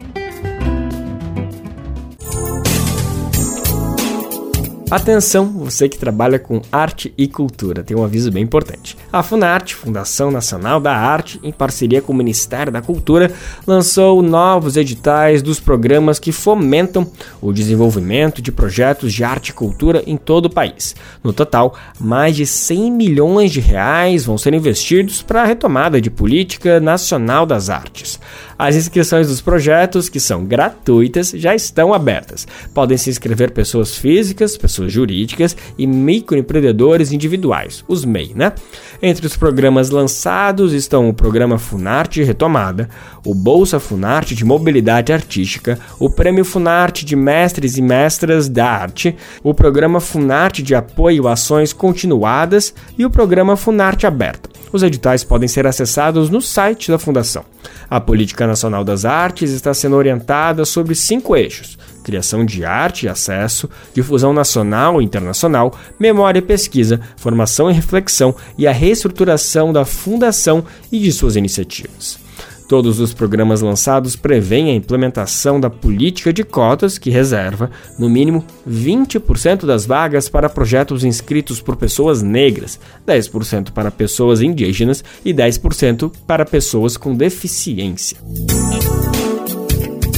Atenção, 4.91 5.45
você 5.45 5.87
que 5.87 5.97
trabalha 5.97 6.37
com 6.37 6.61
arte 6.69 7.13
e 7.17 7.25
cultura, 7.25 7.81
tem 7.81 7.95
um 7.95 8.03
aviso 8.03 8.29
bem 8.29 8.43
importante. 8.43 8.97
A 9.09 9.23
Funarte, 9.23 9.73
Fundação 9.73 10.29
Nacional 10.29 10.81
da 10.81 10.93
Arte, 10.93 11.39
em 11.41 11.51
parceria 11.53 12.01
com 12.01 12.11
o 12.11 12.15
Ministério 12.15 12.73
da 12.73 12.81
Cultura, 12.81 13.31
lançou 13.65 14.21
novos 14.21 14.75
editais 14.75 15.41
dos 15.41 15.61
programas 15.61 16.19
que 16.19 16.33
fomentam 16.33 17.09
o 17.39 17.53
desenvolvimento 17.53 18.41
de 18.41 18.51
projetos 18.51 19.13
de 19.13 19.23
arte 19.23 19.49
e 19.49 19.53
cultura 19.53 20.03
em 20.05 20.17
todo 20.17 20.47
o 20.47 20.53
país. 20.53 20.93
No 21.23 21.31
total, 21.31 21.73
mais 21.97 22.35
de 22.35 22.45
100 22.45 22.91
milhões 22.91 23.49
de 23.49 23.61
reais 23.61 24.25
vão 24.25 24.37
ser 24.37 24.53
investidos 24.53 25.21
para 25.21 25.43
a 25.43 25.45
retomada 25.45 26.01
de 26.01 26.09
política 26.09 26.81
nacional 26.81 27.45
das 27.45 27.69
artes. 27.69 28.19
As 28.61 28.75
inscrições 28.75 29.27
dos 29.27 29.41
projetos, 29.41 30.07
que 30.07 30.19
são 30.19 30.45
gratuitas, 30.45 31.31
já 31.31 31.55
estão 31.55 31.95
abertas. 31.95 32.47
Podem 32.75 32.95
se 32.95 33.09
inscrever 33.09 33.49
pessoas 33.49 33.97
físicas, 33.97 34.55
pessoas 34.55 34.91
jurídicas 34.91 35.57
e 35.79 35.87
microempreendedores 35.87 37.11
individuais, 37.11 37.83
os 37.87 38.05
MEI, 38.05 38.33
né? 38.35 38.53
Entre 39.01 39.25
os 39.25 39.35
programas 39.35 39.89
lançados 39.89 40.73
estão 40.73 41.09
o 41.09 41.13
Programa 41.13 41.57
Funarte 41.57 42.21
Retomada, 42.21 42.87
o 43.25 43.33
Bolsa 43.33 43.79
Funarte 43.79 44.35
de 44.35 44.45
Mobilidade 44.45 45.11
Artística, 45.11 45.79
o 45.97 46.07
Prêmio 46.07 46.45
Funarte 46.45 47.03
de 47.03 47.15
Mestres 47.15 47.77
e 47.77 47.81
Mestras 47.81 48.47
da 48.47 48.67
Arte, 48.67 49.15
o 49.43 49.55
Programa 49.55 49.99
Funarte 49.99 50.61
de 50.61 50.75
Apoio 50.75 51.27
a 51.27 51.33
Ações 51.33 51.73
Continuadas 51.73 52.75
e 52.95 53.07
o 53.07 53.09
Programa 53.09 53.55
Funarte 53.55 54.05
Aberta. 54.05 54.51
Os 54.71 54.83
editais 54.83 55.23
podem 55.23 55.47
ser 55.47 55.65
acessados 55.65 56.29
no 56.29 56.39
site 56.39 56.91
da 56.91 56.99
Fundação. 56.99 57.43
A 57.89 57.99
Política 57.99 58.47
Nacional 58.47 58.83
das 58.83 59.03
Artes 59.03 59.51
está 59.51 59.73
sendo 59.73 59.95
orientada 59.95 60.63
sobre 60.63 60.95
cinco 60.95 61.35
eixos: 61.35 61.77
criação 62.03 62.45
de 62.45 62.63
arte 62.63 63.05
e 63.05 63.09
acesso, 63.09 63.69
difusão 63.93 64.31
nacional 64.31 65.01
e 65.01 65.05
internacional, 65.05 65.77
memória 65.99 66.39
e 66.39 66.41
pesquisa, 66.41 67.01
formação 67.17 67.69
e 67.69 67.73
reflexão 67.73 68.35
e 68.57 68.67
a 68.67 68.71
reestruturação 68.71 69.73
da 69.73 69.83
Fundação 69.83 70.63
e 70.91 70.99
de 70.99 71.11
suas 71.11 71.35
iniciativas. 71.35 72.20
Todos 72.71 73.01
os 73.01 73.13
programas 73.13 73.59
lançados 73.59 74.15
prevêem 74.15 74.71
a 74.71 74.73
implementação 74.73 75.59
da 75.59 75.69
política 75.69 76.31
de 76.31 76.41
cotas 76.41 76.97
que 76.97 77.09
reserva, 77.09 77.69
no 77.99 78.09
mínimo, 78.09 78.45
20% 78.65 79.65
das 79.65 79.85
vagas 79.85 80.29
para 80.29 80.47
projetos 80.47 81.03
inscritos 81.03 81.59
por 81.59 81.75
pessoas 81.75 82.21
negras, 82.21 82.79
10% 83.05 83.71
para 83.71 83.91
pessoas 83.91 84.41
indígenas 84.41 85.03
e 85.25 85.33
10% 85.33 86.13
para 86.25 86.45
pessoas 86.45 86.95
com 86.95 87.13
deficiência. 87.13 88.17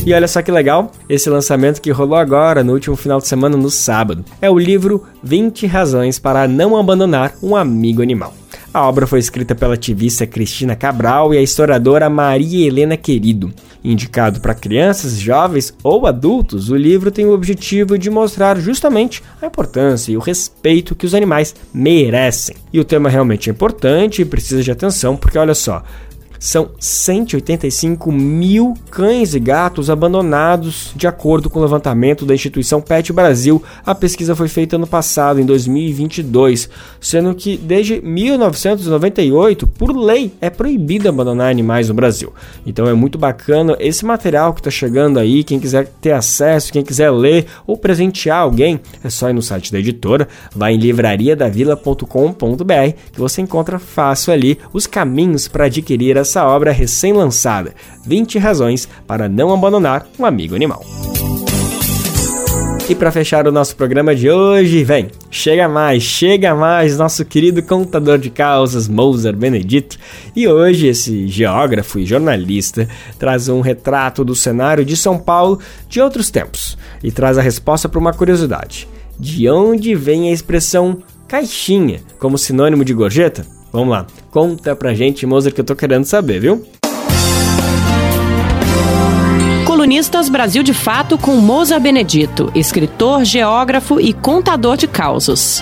E 0.05 0.13
olha 0.13 0.27
só 0.27 0.43
que 0.43 0.51
legal, 0.51 0.91
esse 1.09 1.31
lançamento 1.31 1.81
que 1.81 1.89
rolou 1.89 2.19
agora, 2.19 2.63
no 2.63 2.73
último 2.73 2.95
final 2.95 3.17
de 3.17 3.27
semana, 3.27 3.57
no 3.57 3.71
sábado, 3.71 4.23
é 4.39 4.47
o 4.47 4.59
livro 4.59 5.03
20 5.23 5.65
Razões 5.65 6.19
para 6.19 6.47
Não 6.47 6.77
Abandonar 6.77 7.33
um 7.41 7.55
Amigo 7.55 8.03
Animal. 8.03 8.42
A 8.73 8.87
obra 8.87 9.05
foi 9.05 9.19
escrita 9.19 9.53
pela 9.53 9.75
ativista 9.75 10.25
Cristina 10.25 10.75
Cabral 10.75 11.31
e 11.31 11.37
a 11.37 11.41
historiadora 11.43 12.09
Maria 12.09 12.65
Helena 12.65 12.97
Querido. 12.97 13.53
Indicado 13.83 14.41
para 14.41 14.55
crianças, 14.55 15.19
jovens 15.19 15.71
ou 15.83 16.07
adultos, 16.07 16.71
o 16.71 16.75
livro 16.75 17.11
tem 17.11 17.23
o 17.23 17.33
objetivo 17.33 17.99
de 17.99 18.09
mostrar 18.09 18.59
justamente 18.59 19.21
a 19.39 19.45
importância 19.45 20.11
e 20.11 20.17
o 20.17 20.19
respeito 20.19 20.95
que 20.95 21.05
os 21.05 21.13
animais 21.13 21.53
merecem. 21.71 22.55
E 22.73 22.79
o 22.79 22.83
tema 22.83 23.09
realmente 23.09 23.47
é 23.47 23.53
importante 23.53 24.23
e 24.23 24.25
precisa 24.25 24.63
de 24.63 24.71
atenção, 24.71 25.15
porque 25.15 25.37
olha 25.37 25.53
só, 25.53 25.83
são 26.43 26.71
185 26.77 28.11
mil 28.11 28.73
cães 28.91 29.33
e 29.33 29.39
gatos 29.39 29.89
abandonados, 29.89 30.91
de 30.93 31.07
acordo 31.07 31.49
com 31.49 31.57
o 31.57 31.61
levantamento 31.61 32.25
da 32.25 32.35
instituição 32.35 32.81
Pet 32.81 33.13
Brasil. 33.13 33.63
A 33.85 33.95
pesquisa 33.95 34.35
foi 34.35 34.49
feita 34.49 34.77
no 34.77 34.85
passado, 34.85 35.39
em 35.39 35.45
2022, 35.45 36.69
sendo 36.99 37.33
que 37.33 37.55
desde 37.55 38.01
1998, 38.01 39.65
por 39.65 39.95
lei, 39.95 40.33
é 40.41 40.49
proibido 40.49 41.07
abandonar 41.07 41.49
animais 41.49 41.87
no 41.87 41.93
Brasil. 41.93 42.33
Então 42.65 42.89
é 42.89 42.93
muito 42.93 43.17
bacana 43.17 43.77
esse 43.79 44.03
material 44.03 44.53
que 44.53 44.59
está 44.59 44.69
chegando 44.69 45.19
aí. 45.19 45.45
Quem 45.45 45.61
quiser 45.61 45.87
ter 46.01 46.11
acesso, 46.11 46.73
quem 46.73 46.83
quiser 46.83 47.09
ler 47.09 47.45
ou 47.65 47.77
presentear 47.77 48.39
alguém, 48.39 48.81
é 49.01 49.09
só 49.09 49.29
ir 49.29 49.33
no 49.33 49.41
site 49.41 49.71
da 49.71 49.79
editora, 49.79 50.27
vai 50.53 50.73
em 50.73 50.77
livrariadavila.com.br 50.77 52.03
que 53.13 53.19
você 53.19 53.41
encontra 53.41 53.79
fácil 53.79 54.33
ali 54.33 54.59
os 54.73 54.85
caminhos 54.85 55.47
para 55.47 55.67
adquirir 55.67 56.17
as 56.17 56.32
essa 56.33 56.47
obra 56.47 56.71
recém-lançada: 56.71 57.75
20 58.05 58.39
razões 58.39 58.89
para 59.05 59.29
não 59.29 59.53
abandonar 59.53 60.07
um 60.17 60.25
amigo 60.25 60.55
animal. 60.55 60.83
E 62.89 62.93
para 62.93 63.11
fechar 63.11 63.47
o 63.47 63.51
nosso 63.51 63.77
programa 63.77 64.13
de 64.13 64.29
hoje, 64.29 64.83
vem, 64.83 65.09
chega 65.31 65.69
mais, 65.69 66.03
chega 66.03 66.53
mais, 66.53 66.97
nosso 66.97 67.23
querido 67.23 67.63
contador 67.63 68.17
de 68.17 68.29
causas, 68.29 68.89
Moser 68.89 69.33
Benedito. 69.33 69.97
E 70.35 70.47
hoje 70.49 70.87
esse 70.87 71.27
geógrafo 71.27 71.97
e 71.97 72.05
jornalista 72.05 72.89
traz 73.17 73.47
um 73.47 73.61
retrato 73.61 74.25
do 74.25 74.35
cenário 74.35 74.83
de 74.83 74.97
São 74.97 75.17
Paulo 75.17 75.59
de 75.87 76.01
outros 76.01 76.29
tempos 76.29 76.77
e 77.01 77.09
traz 77.09 77.37
a 77.37 77.41
resposta 77.41 77.87
para 77.87 77.99
uma 77.99 78.11
curiosidade. 78.11 78.85
De 79.17 79.49
onde 79.49 79.95
vem 79.95 80.29
a 80.29 80.33
expressão 80.33 81.01
caixinha 81.25 82.01
como 82.19 82.37
sinônimo 82.37 82.83
de 82.83 82.93
gorjeta? 82.93 83.45
Vamos 83.73 83.89
lá, 83.89 84.05
conta 84.29 84.75
pra 84.75 84.93
gente, 84.93 85.25
Moser, 85.25 85.51
que 85.51 85.59
eu 85.59 85.65
tô 85.65 85.75
querendo 85.75 86.05
saber, 86.05 86.39
viu? 86.39 86.63
Colunistas 89.65 90.29
Brasil 90.29 90.61
de 90.61 90.75
Fato 90.75 91.17
com 91.17 91.37
Moza 91.37 91.79
Benedito, 91.79 92.51
escritor, 92.53 93.25
geógrafo 93.25 93.99
e 93.99 94.13
contador 94.13 94.77
de 94.77 94.87
causos. 94.87 95.59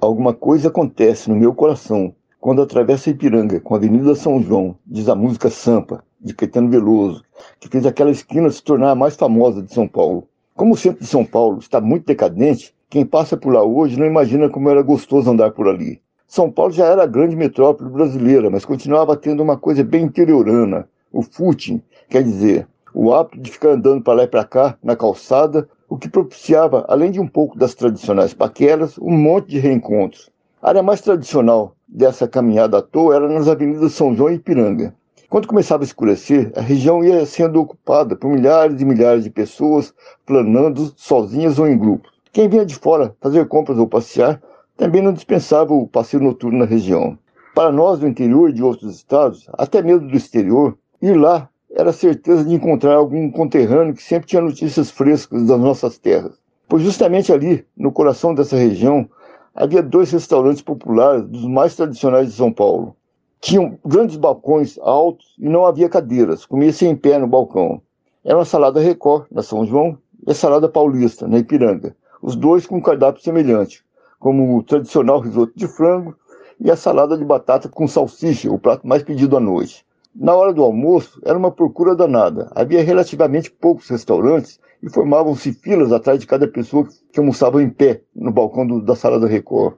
Alguma 0.00 0.32
coisa 0.32 0.68
acontece 0.68 1.28
no 1.28 1.36
meu 1.36 1.52
coração 1.52 2.14
quando 2.40 2.62
atravesso 2.62 3.10
a 3.10 3.12
Ipiranga 3.12 3.60
com 3.60 3.74
a 3.74 3.76
Avenida 3.76 4.14
São 4.14 4.42
João, 4.42 4.76
diz 4.86 5.10
a 5.10 5.14
música 5.14 5.50
Sampa, 5.50 6.02
de 6.18 6.32
Caetano 6.32 6.70
Veloso, 6.70 7.22
que 7.60 7.68
fez 7.68 7.84
aquela 7.84 8.10
esquina 8.10 8.48
se 8.48 8.62
tornar 8.62 8.92
a 8.92 8.94
mais 8.94 9.14
famosa 9.14 9.62
de 9.62 9.74
São 9.74 9.86
Paulo. 9.86 10.26
Como 10.54 10.72
o 10.72 10.76
centro 10.76 11.00
de 11.00 11.06
São 11.06 11.22
Paulo 11.22 11.58
está 11.58 11.82
muito 11.82 12.06
decadente, 12.06 12.72
quem 12.90 13.04
passa 13.04 13.36
por 13.36 13.52
lá 13.52 13.62
hoje 13.62 13.98
não 13.98 14.06
imagina 14.06 14.48
como 14.48 14.70
era 14.70 14.80
gostoso 14.80 15.30
andar 15.30 15.50
por 15.50 15.68
ali. 15.68 16.00
São 16.26 16.50
Paulo 16.50 16.72
já 16.72 16.86
era 16.86 17.02
a 17.02 17.06
grande 17.06 17.36
metrópole 17.36 17.90
brasileira, 17.90 18.48
mas 18.48 18.64
continuava 18.64 19.14
tendo 19.14 19.42
uma 19.42 19.58
coisa 19.58 19.84
bem 19.84 20.04
interiorana, 20.04 20.88
o 21.12 21.20
footing, 21.20 21.82
quer 22.08 22.22
dizer, 22.22 22.66
o 22.94 23.12
hábito 23.12 23.40
de 23.40 23.50
ficar 23.50 23.70
andando 23.70 24.02
para 24.02 24.14
lá 24.14 24.22
e 24.24 24.26
para 24.26 24.44
cá 24.44 24.78
na 24.82 24.96
calçada, 24.96 25.68
o 25.86 25.98
que 25.98 26.08
propiciava, 26.08 26.86
além 26.88 27.10
de 27.10 27.20
um 27.20 27.26
pouco 27.26 27.58
das 27.58 27.74
tradicionais 27.74 28.32
paqueras, 28.32 28.96
um 28.98 29.10
monte 29.10 29.48
de 29.48 29.58
reencontros. 29.58 30.30
A 30.62 30.70
área 30.70 30.82
mais 30.82 31.02
tradicional 31.02 31.74
dessa 31.86 32.26
caminhada 32.26 32.78
à 32.78 32.82
toa 32.82 33.16
era 33.16 33.28
nas 33.28 33.48
avenidas 33.48 33.92
São 33.92 34.14
João 34.14 34.30
e 34.30 34.36
Ipiranga. 34.36 34.94
Quando 35.28 35.46
começava 35.46 35.82
a 35.82 35.84
escurecer, 35.84 36.50
a 36.56 36.62
região 36.62 37.04
ia 37.04 37.26
sendo 37.26 37.60
ocupada 37.60 38.16
por 38.16 38.30
milhares 38.30 38.80
e 38.80 38.84
milhares 38.84 39.24
de 39.24 39.30
pessoas 39.30 39.92
planando 40.24 40.90
sozinhas 40.96 41.58
ou 41.58 41.68
em 41.68 41.76
grupos. 41.76 42.17
Quem 42.30 42.48
vinha 42.48 42.66
de 42.66 42.74
fora 42.74 43.16
fazer 43.20 43.48
compras 43.48 43.78
ou 43.78 43.86
passear 43.86 44.40
também 44.76 45.00
não 45.00 45.12
dispensava 45.12 45.72
o 45.72 45.88
passeio 45.88 46.22
noturno 46.22 46.58
na 46.58 46.66
região. 46.66 47.18
Para 47.54 47.72
nós 47.72 47.98
do 47.98 48.06
interior 48.06 48.50
e 48.50 48.52
de 48.52 48.62
outros 48.62 48.94
estados, 48.94 49.48
até 49.54 49.82
mesmo 49.82 50.08
do 50.08 50.16
exterior, 50.16 50.76
ir 51.00 51.14
lá 51.14 51.48
era 51.74 51.92
certeza 51.92 52.44
de 52.44 52.54
encontrar 52.54 52.94
algum 52.94 53.30
conterrâneo 53.30 53.94
que 53.94 54.02
sempre 54.02 54.28
tinha 54.28 54.42
notícias 54.42 54.90
frescas 54.90 55.46
das 55.46 55.58
nossas 55.58 55.98
terras. 55.98 56.38
Pois 56.68 56.82
justamente 56.82 57.32
ali, 57.32 57.64
no 57.76 57.90
coração 57.90 58.34
dessa 58.34 58.56
região, 58.56 59.08
havia 59.54 59.82
dois 59.82 60.12
restaurantes 60.12 60.62
populares 60.62 61.24
dos 61.24 61.46
mais 61.46 61.74
tradicionais 61.74 62.28
de 62.28 62.34
São 62.34 62.52
Paulo. 62.52 62.94
Tinham 63.40 63.78
grandes 63.84 64.16
balcões 64.16 64.78
altos 64.82 65.34
e 65.38 65.48
não 65.48 65.64
havia 65.64 65.88
cadeiras, 65.88 66.44
comia-se 66.44 66.86
em 66.86 66.94
pé 66.94 67.18
no 67.18 67.26
balcão. 67.26 67.80
Era 68.22 68.36
uma 68.36 68.44
salada 68.44 68.80
Record, 68.80 69.26
na 69.32 69.42
São 69.42 69.64
João, 69.64 69.96
e 70.26 70.30
a 70.30 70.34
salada 70.34 70.68
paulista, 70.68 71.26
na 71.26 71.38
Ipiranga 71.38 71.96
os 72.22 72.36
dois 72.36 72.66
com 72.66 72.76
um 72.76 72.80
cardápio 72.80 73.22
semelhante, 73.22 73.84
como 74.18 74.56
o 74.56 74.62
tradicional 74.62 75.20
risoto 75.20 75.52
de 75.54 75.66
frango 75.68 76.16
e 76.60 76.70
a 76.70 76.76
salada 76.76 77.16
de 77.16 77.24
batata 77.24 77.68
com 77.68 77.86
salsicha, 77.86 78.50
o 78.50 78.58
prato 78.58 78.86
mais 78.86 79.02
pedido 79.02 79.36
à 79.36 79.40
noite. 79.40 79.86
Na 80.14 80.34
hora 80.34 80.52
do 80.52 80.62
almoço, 80.62 81.20
era 81.24 81.38
uma 81.38 81.52
procura 81.52 81.94
danada. 81.94 82.50
Havia 82.54 82.82
relativamente 82.82 83.50
poucos 83.50 83.88
restaurantes 83.88 84.58
e 84.82 84.90
formavam-se 84.90 85.52
filas 85.52 85.92
atrás 85.92 86.18
de 86.18 86.26
cada 86.26 86.48
pessoa 86.48 86.88
que 87.12 87.20
almoçava 87.20 87.62
em 87.62 87.70
pé 87.70 88.02
no 88.14 88.32
balcão 88.32 88.66
do, 88.66 88.80
da 88.80 88.96
sala 88.96 89.20
da 89.20 89.26
Record. 89.26 89.74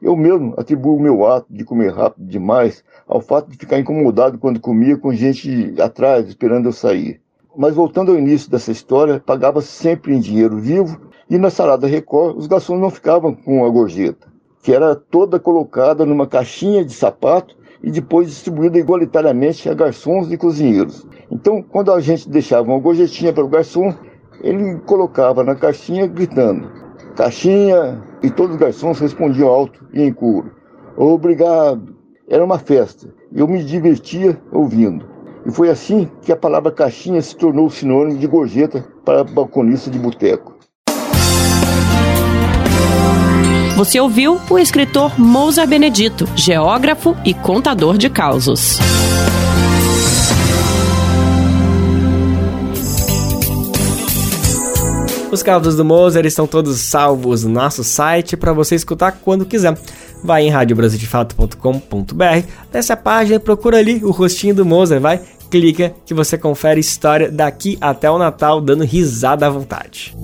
Eu 0.00 0.16
mesmo 0.16 0.54
atribuo 0.56 0.96
o 0.96 1.00
meu 1.00 1.26
ato 1.26 1.46
de 1.50 1.64
comer 1.64 1.92
rápido 1.92 2.26
demais 2.26 2.84
ao 3.06 3.20
fato 3.20 3.50
de 3.50 3.56
ficar 3.56 3.78
incomodado 3.78 4.38
quando 4.38 4.60
comia 4.60 4.96
com 4.96 5.12
gente 5.12 5.74
atrás 5.80 6.28
esperando 6.28 6.66
eu 6.66 6.72
sair. 6.72 7.20
Mas 7.56 7.74
voltando 7.74 8.12
ao 8.12 8.18
início 8.18 8.50
dessa 8.50 8.70
história, 8.70 9.20
pagava 9.20 9.60
sempre 9.60 10.14
em 10.14 10.20
dinheiro 10.20 10.56
vivo 10.56 11.09
e 11.30 11.38
na 11.38 11.48
salada 11.48 11.86
Record 11.86 12.36
os 12.36 12.48
garçons 12.48 12.80
não 12.80 12.90
ficavam 12.90 13.32
com 13.32 13.64
a 13.64 13.70
gorjeta, 13.70 14.26
que 14.62 14.72
era 14.72 14.96
toda 14.96 15.38
colocada 15.38 16.04
numa 16.04 16.26
caixinha 16.26 16.84
de 16.84 16.92
sapato 16.92 17.56
e 17.82 17.90
depois 17.90 18.28
distribuída 18.28 18.78
igualitariamente 18.78 19.68
a 19.68 19.74
garçons 19.74 20.30
e 20.30 20.36
cozinheiros. 20.36 21.06
Então, 21.30 21.62
quando 21.62 21.92
a 21.92 22.00
gente 22.00 22.28
deixava 22.28 22.68
uma 22.68 22.80
gorjetinha 22.80 23.32
para 23.32 23.44
o 23.44 23.48
garçom, 23.48 23.94
ele 24.42 24.78
colocava 24.80 25.44
na 25.44 25.54
caixinha 25.54 26.06
gritando: 26.08 26.68
Caixinha! 27.14 28.02
E 28.22 28.28
todos 28.28 28.56
os 28.56 28.60
garçons 28.60 28.98
respondiam 28.98 29.48
alto 29.48 29.86
e 29.94 30.02
em 30.02 30.12
coro: 30.12 30.50
Obrigado! 30.96 31.94
Era 32.28 32.44
uma 32.44 32.58
festa. 32.58 33.08
Eu 33.32 33.46
me 33.46 33.62
divertia 33.64 34.40
ouvindo. 34.52 35.04
E 35.46 35.50
foi 35.50 35.70
assim 35.70 36.10
que 36.22 36.32
a 36.32 36.36
palavra 36.36 36.70
caixinha 36.70 37.22
se 37.22 37.34
tornou 37.36 37.70
sinônimo 37.70 38.18
de 38.18 38.26
gorjeta 38.26 38.84
para 39.04 39.24
balconista 39.24 39.90
de 39.90 39.98
boteco. 39.98 40.59
Você 43.76 43.98
ouviu 43.98 44.38
o 44.50 44.58
escritor 44.58 45.18
Mousa 45.18 45.64
Benedito, 45.64 46.28
geógrafo 46.36 47.16
e 47.24 47.32
contador 47.32 47.96
de 47.96 48.10
causos. 48.10 48.78
Os 55.32 55.42
causos 55.42 55.76
do 55.76 55.84
Mozart 55.84 56.26
estão 56.26 56.46
todos 56.46 56.76
salvos 56.80 57.44
no 57.44 57.50
nosso 57.50 57.84
site 57.84 58.36
para 58.36 58.52
você 58.52 58.74
escutar 58.74 59.12
quando 59.22 59.46
quiser. 59.46 59.78
Vai 60.22 60.42
em 60.42 60.50
radiobrasildefato.com.br, 60.50 62.46
nessa 62.72 62.96
página 62.96 63.38
procura 63.38 63.78
ali 63.78 64.04
o 64.04 64.10
rostinho 64.10 64.54
do 64.54 64.66
Mozart, 64.66 65.00
vai, 65.00 65.20
clica 65.48 65.94
que 66.04 66.12
você 66.12 66.36
confere 66.36 66.80
história 66.80 67.30
daqui 67.30 67.78
até 67.80 68.10
o 68.10 68.18
Natal 68.18 68.60
dando 68.60 68.84
risada 68.84 69.46
à 69.46 69.50
vontade. 69.50 70.14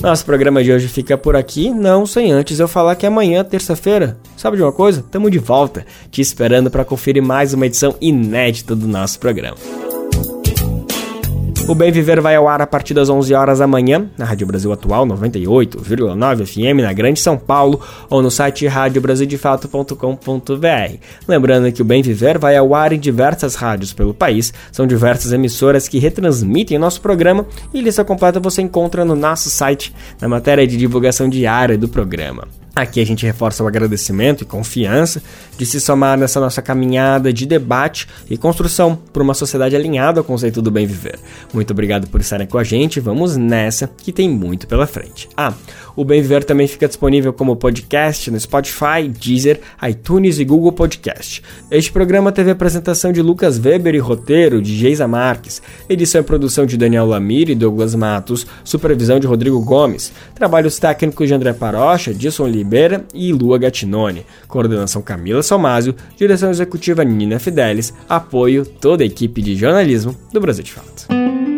Nosso 0.00 0.24
programa 0.24 0.62
de 0.62 0.72
hoje 0.72 0.86
fica 0.86 1.18
por 1.18 1.34
aqui, 1.34 1.70
não 1.70 2.06
sem 2.06 2.30
antes 2.30 2.60
eu 2.60 2.68
falar 2.68 2.94
que 2.94 3.04
amanhã, 3.04 3.42
terça-feira, 3.42 4.16
sabe 4.36 4.56
de 4.56 4.62
uma 4.62 4.72
coisa? 4.72 5.04
Tamo 5.10 5.28
de 5.28 5.38
volta, 5.38 5.84
te 6.10 6.20
esperando 6.20 6.70
para 6.70 6.84
conferir 6.84 7.22
mais 7.22 7.52
uma 7.52 7.66
edição 7.66 7.96
inédita 8.00 8.76
do 8.76 8.86
nosso 8.86 9.18
programa. 9.18 9.56
O 11.68 11.74
Bem 11.74 11.92
Viver 11.92 12.20
vai 12.22 12.34
ao 12.34 12.48
ar 12.48 12.62
a 12.62 12.66
partir 12.66 12.94
das 12.94 13.10
11 13.10 13.34
horas 13.34 13.58
da 13.58 13.66
manhã, 13.66 14.08
na 14.16 14.24
Rádio 14.24 14.46
Brasil 14.46 14.72
Atual 14.72 15.06
98,9 15.06 16.46
FM 16.46 16.80
na 16.80 16.94
Grande 16.94 17.20
São 17.20 17.36
Paulo 17.36 17.78
ou 18.08 18.22
no 18.22 18.30
site 18.30 18.66
radiobrasildefato.com.br. 18.66 20.96
Lembrando 21.28 21.70
que 21.70 21.82
o 21.82 21.84
Bem 21.84 22.00
Viver 22.00 22.38
vai 22.38 22.56
ao 22.56 22.74
ar 22.74 22.94
em 22.94 22.98
diversas 22.98 23.54
rádios 23.54 23.92
pelo 23.92 24.14
país, 24.14 24.50
são 24.72 24.86
diversas 24.86 25.30
emissoras 25.30 25.86
que 25.86 25.98
retransmitem 25.98 26.78
nosso 26.78 27.02
programa 27.02 27.44
e 27.74 27.82
lista 27.82 28.02
completa 28.02 28.40
você 28.40 28.62
encontra 28.62 29.04
no 29.04 29.14
nosso 29.14 29.50
site, 29.50 29.94
na 30.18 30.26
matéria 30.26 30.66
de 30.66 30.78
divulgação 30.78 31.28
diária 31.28 31.76
do 31.76 31.86
programa. 31.86 32.48
Aqui 32.78 33.00
a 33.00 33.04
gente 33.04 33.26
reforça 33.26 33.64
o 33.64 33.66
agradecimento 33.66 34.42
e 34.42 34.46
confiança 34.46 35.20
de 35.58 35.66
se 35.66 35.80
somar 35.80 36.16
nessa 36.16 36.38
nossa 36.38 36.62
caminhada 36.62 37.32
de 37.32 37.44
debate 37.44 38.06
e 38.30 38.36
construção 38.36 38.94
por 39.12 39.20
uma 39.20 39.34
sociedade 39.34 39.74
alinhada 39.74 40.20
ao 40.20 40.24
conceito 40.24 40.62
do 40.62 40.70
bem 40.70 40.86
viver. 40.86 41.18
Muito 41.52 41.72
obrigado 41.72 42.06
por 42.06 42.20
estarem 42.20 42.46
com 42.46 42.56
a 42.56 42.62
gente, 42.62 43.00
vamos 43.00 43.36
nessa 43.36 43.90
que 43.96 44.12
tem 44.12 44.30
muito 44.30 44.68
pela 44.68 44.86
frente. 44.86 45.28
Ah, 45.36 45.52
o 45.98 46.04
Bem 46.04 46.22
Viver 46.22 46.44
também 46.44 46.68
fica 46.68 46.86
disponível 46.86 47.32
como 47.32 47.56
podcast 47.56 48.30
no 48.30 48.38
Spotify, 48.38 49.08
Deezer, 49.08 49.60
iTunes 49.82 50.38
e 50.38 50.44
Google 50.44 50.70
Podcast. 50.70 51.42
Este 51.72 51.90
programa 51.90 52.30
teve 52.30 52.52
apresentação 52.52 53.10
de 53.10 53.20
Lucas 53.20 53.58
Weber 53.58 53.96
e 53.96 53.98
roteiro 53.98 54.62
de 54.62 54.76
Geisa 54.76 55.08
Marques, 55.08 55.60
edição 55.88 56.20
e 56.20 56.24
produção 56.24 56.64
de 56.64 56.76
Daniel 56.76 57.04
Lamir 57.04 57.50
e 57.50 57.54
Douglas 57.56 57.96
Matos, 57.96 58.46
supervisão 58.62 59.18
de 59.18 59.26
Rodrigo 59.26 59.60
Gomes, 59.60 60.12
trabalhos 60.36 60.78
técnicos 60.78 61.26
de 61.26 61.34
André 61.34 61.52
Parocha, 61.52 62.14
Dilson 62.14 62.46
Ribeira 62.46 63.04
e 63.12 63.32
Lua 63.32 63.58
Gattinone, 63.58 64.24
coordenação 64.46 65.02
Camila 65.02 65.42
Salmásio, 65.42 65.96
direção 66.16 66.48
executiva 66.48 67.02
Nina 67.02 67.40
Fidelis, 67.40 67.92
apoio 68.08 68.64
toda 68.64 69.02
a 69.02 69.06
equipe 69.06 69.42
de 69.42 69.56
jornalismo 69.56 70.16
do 70.32 70.40
Brasil 70.40 70.62
de 70.62 70.72
Fato. 70.72 71.57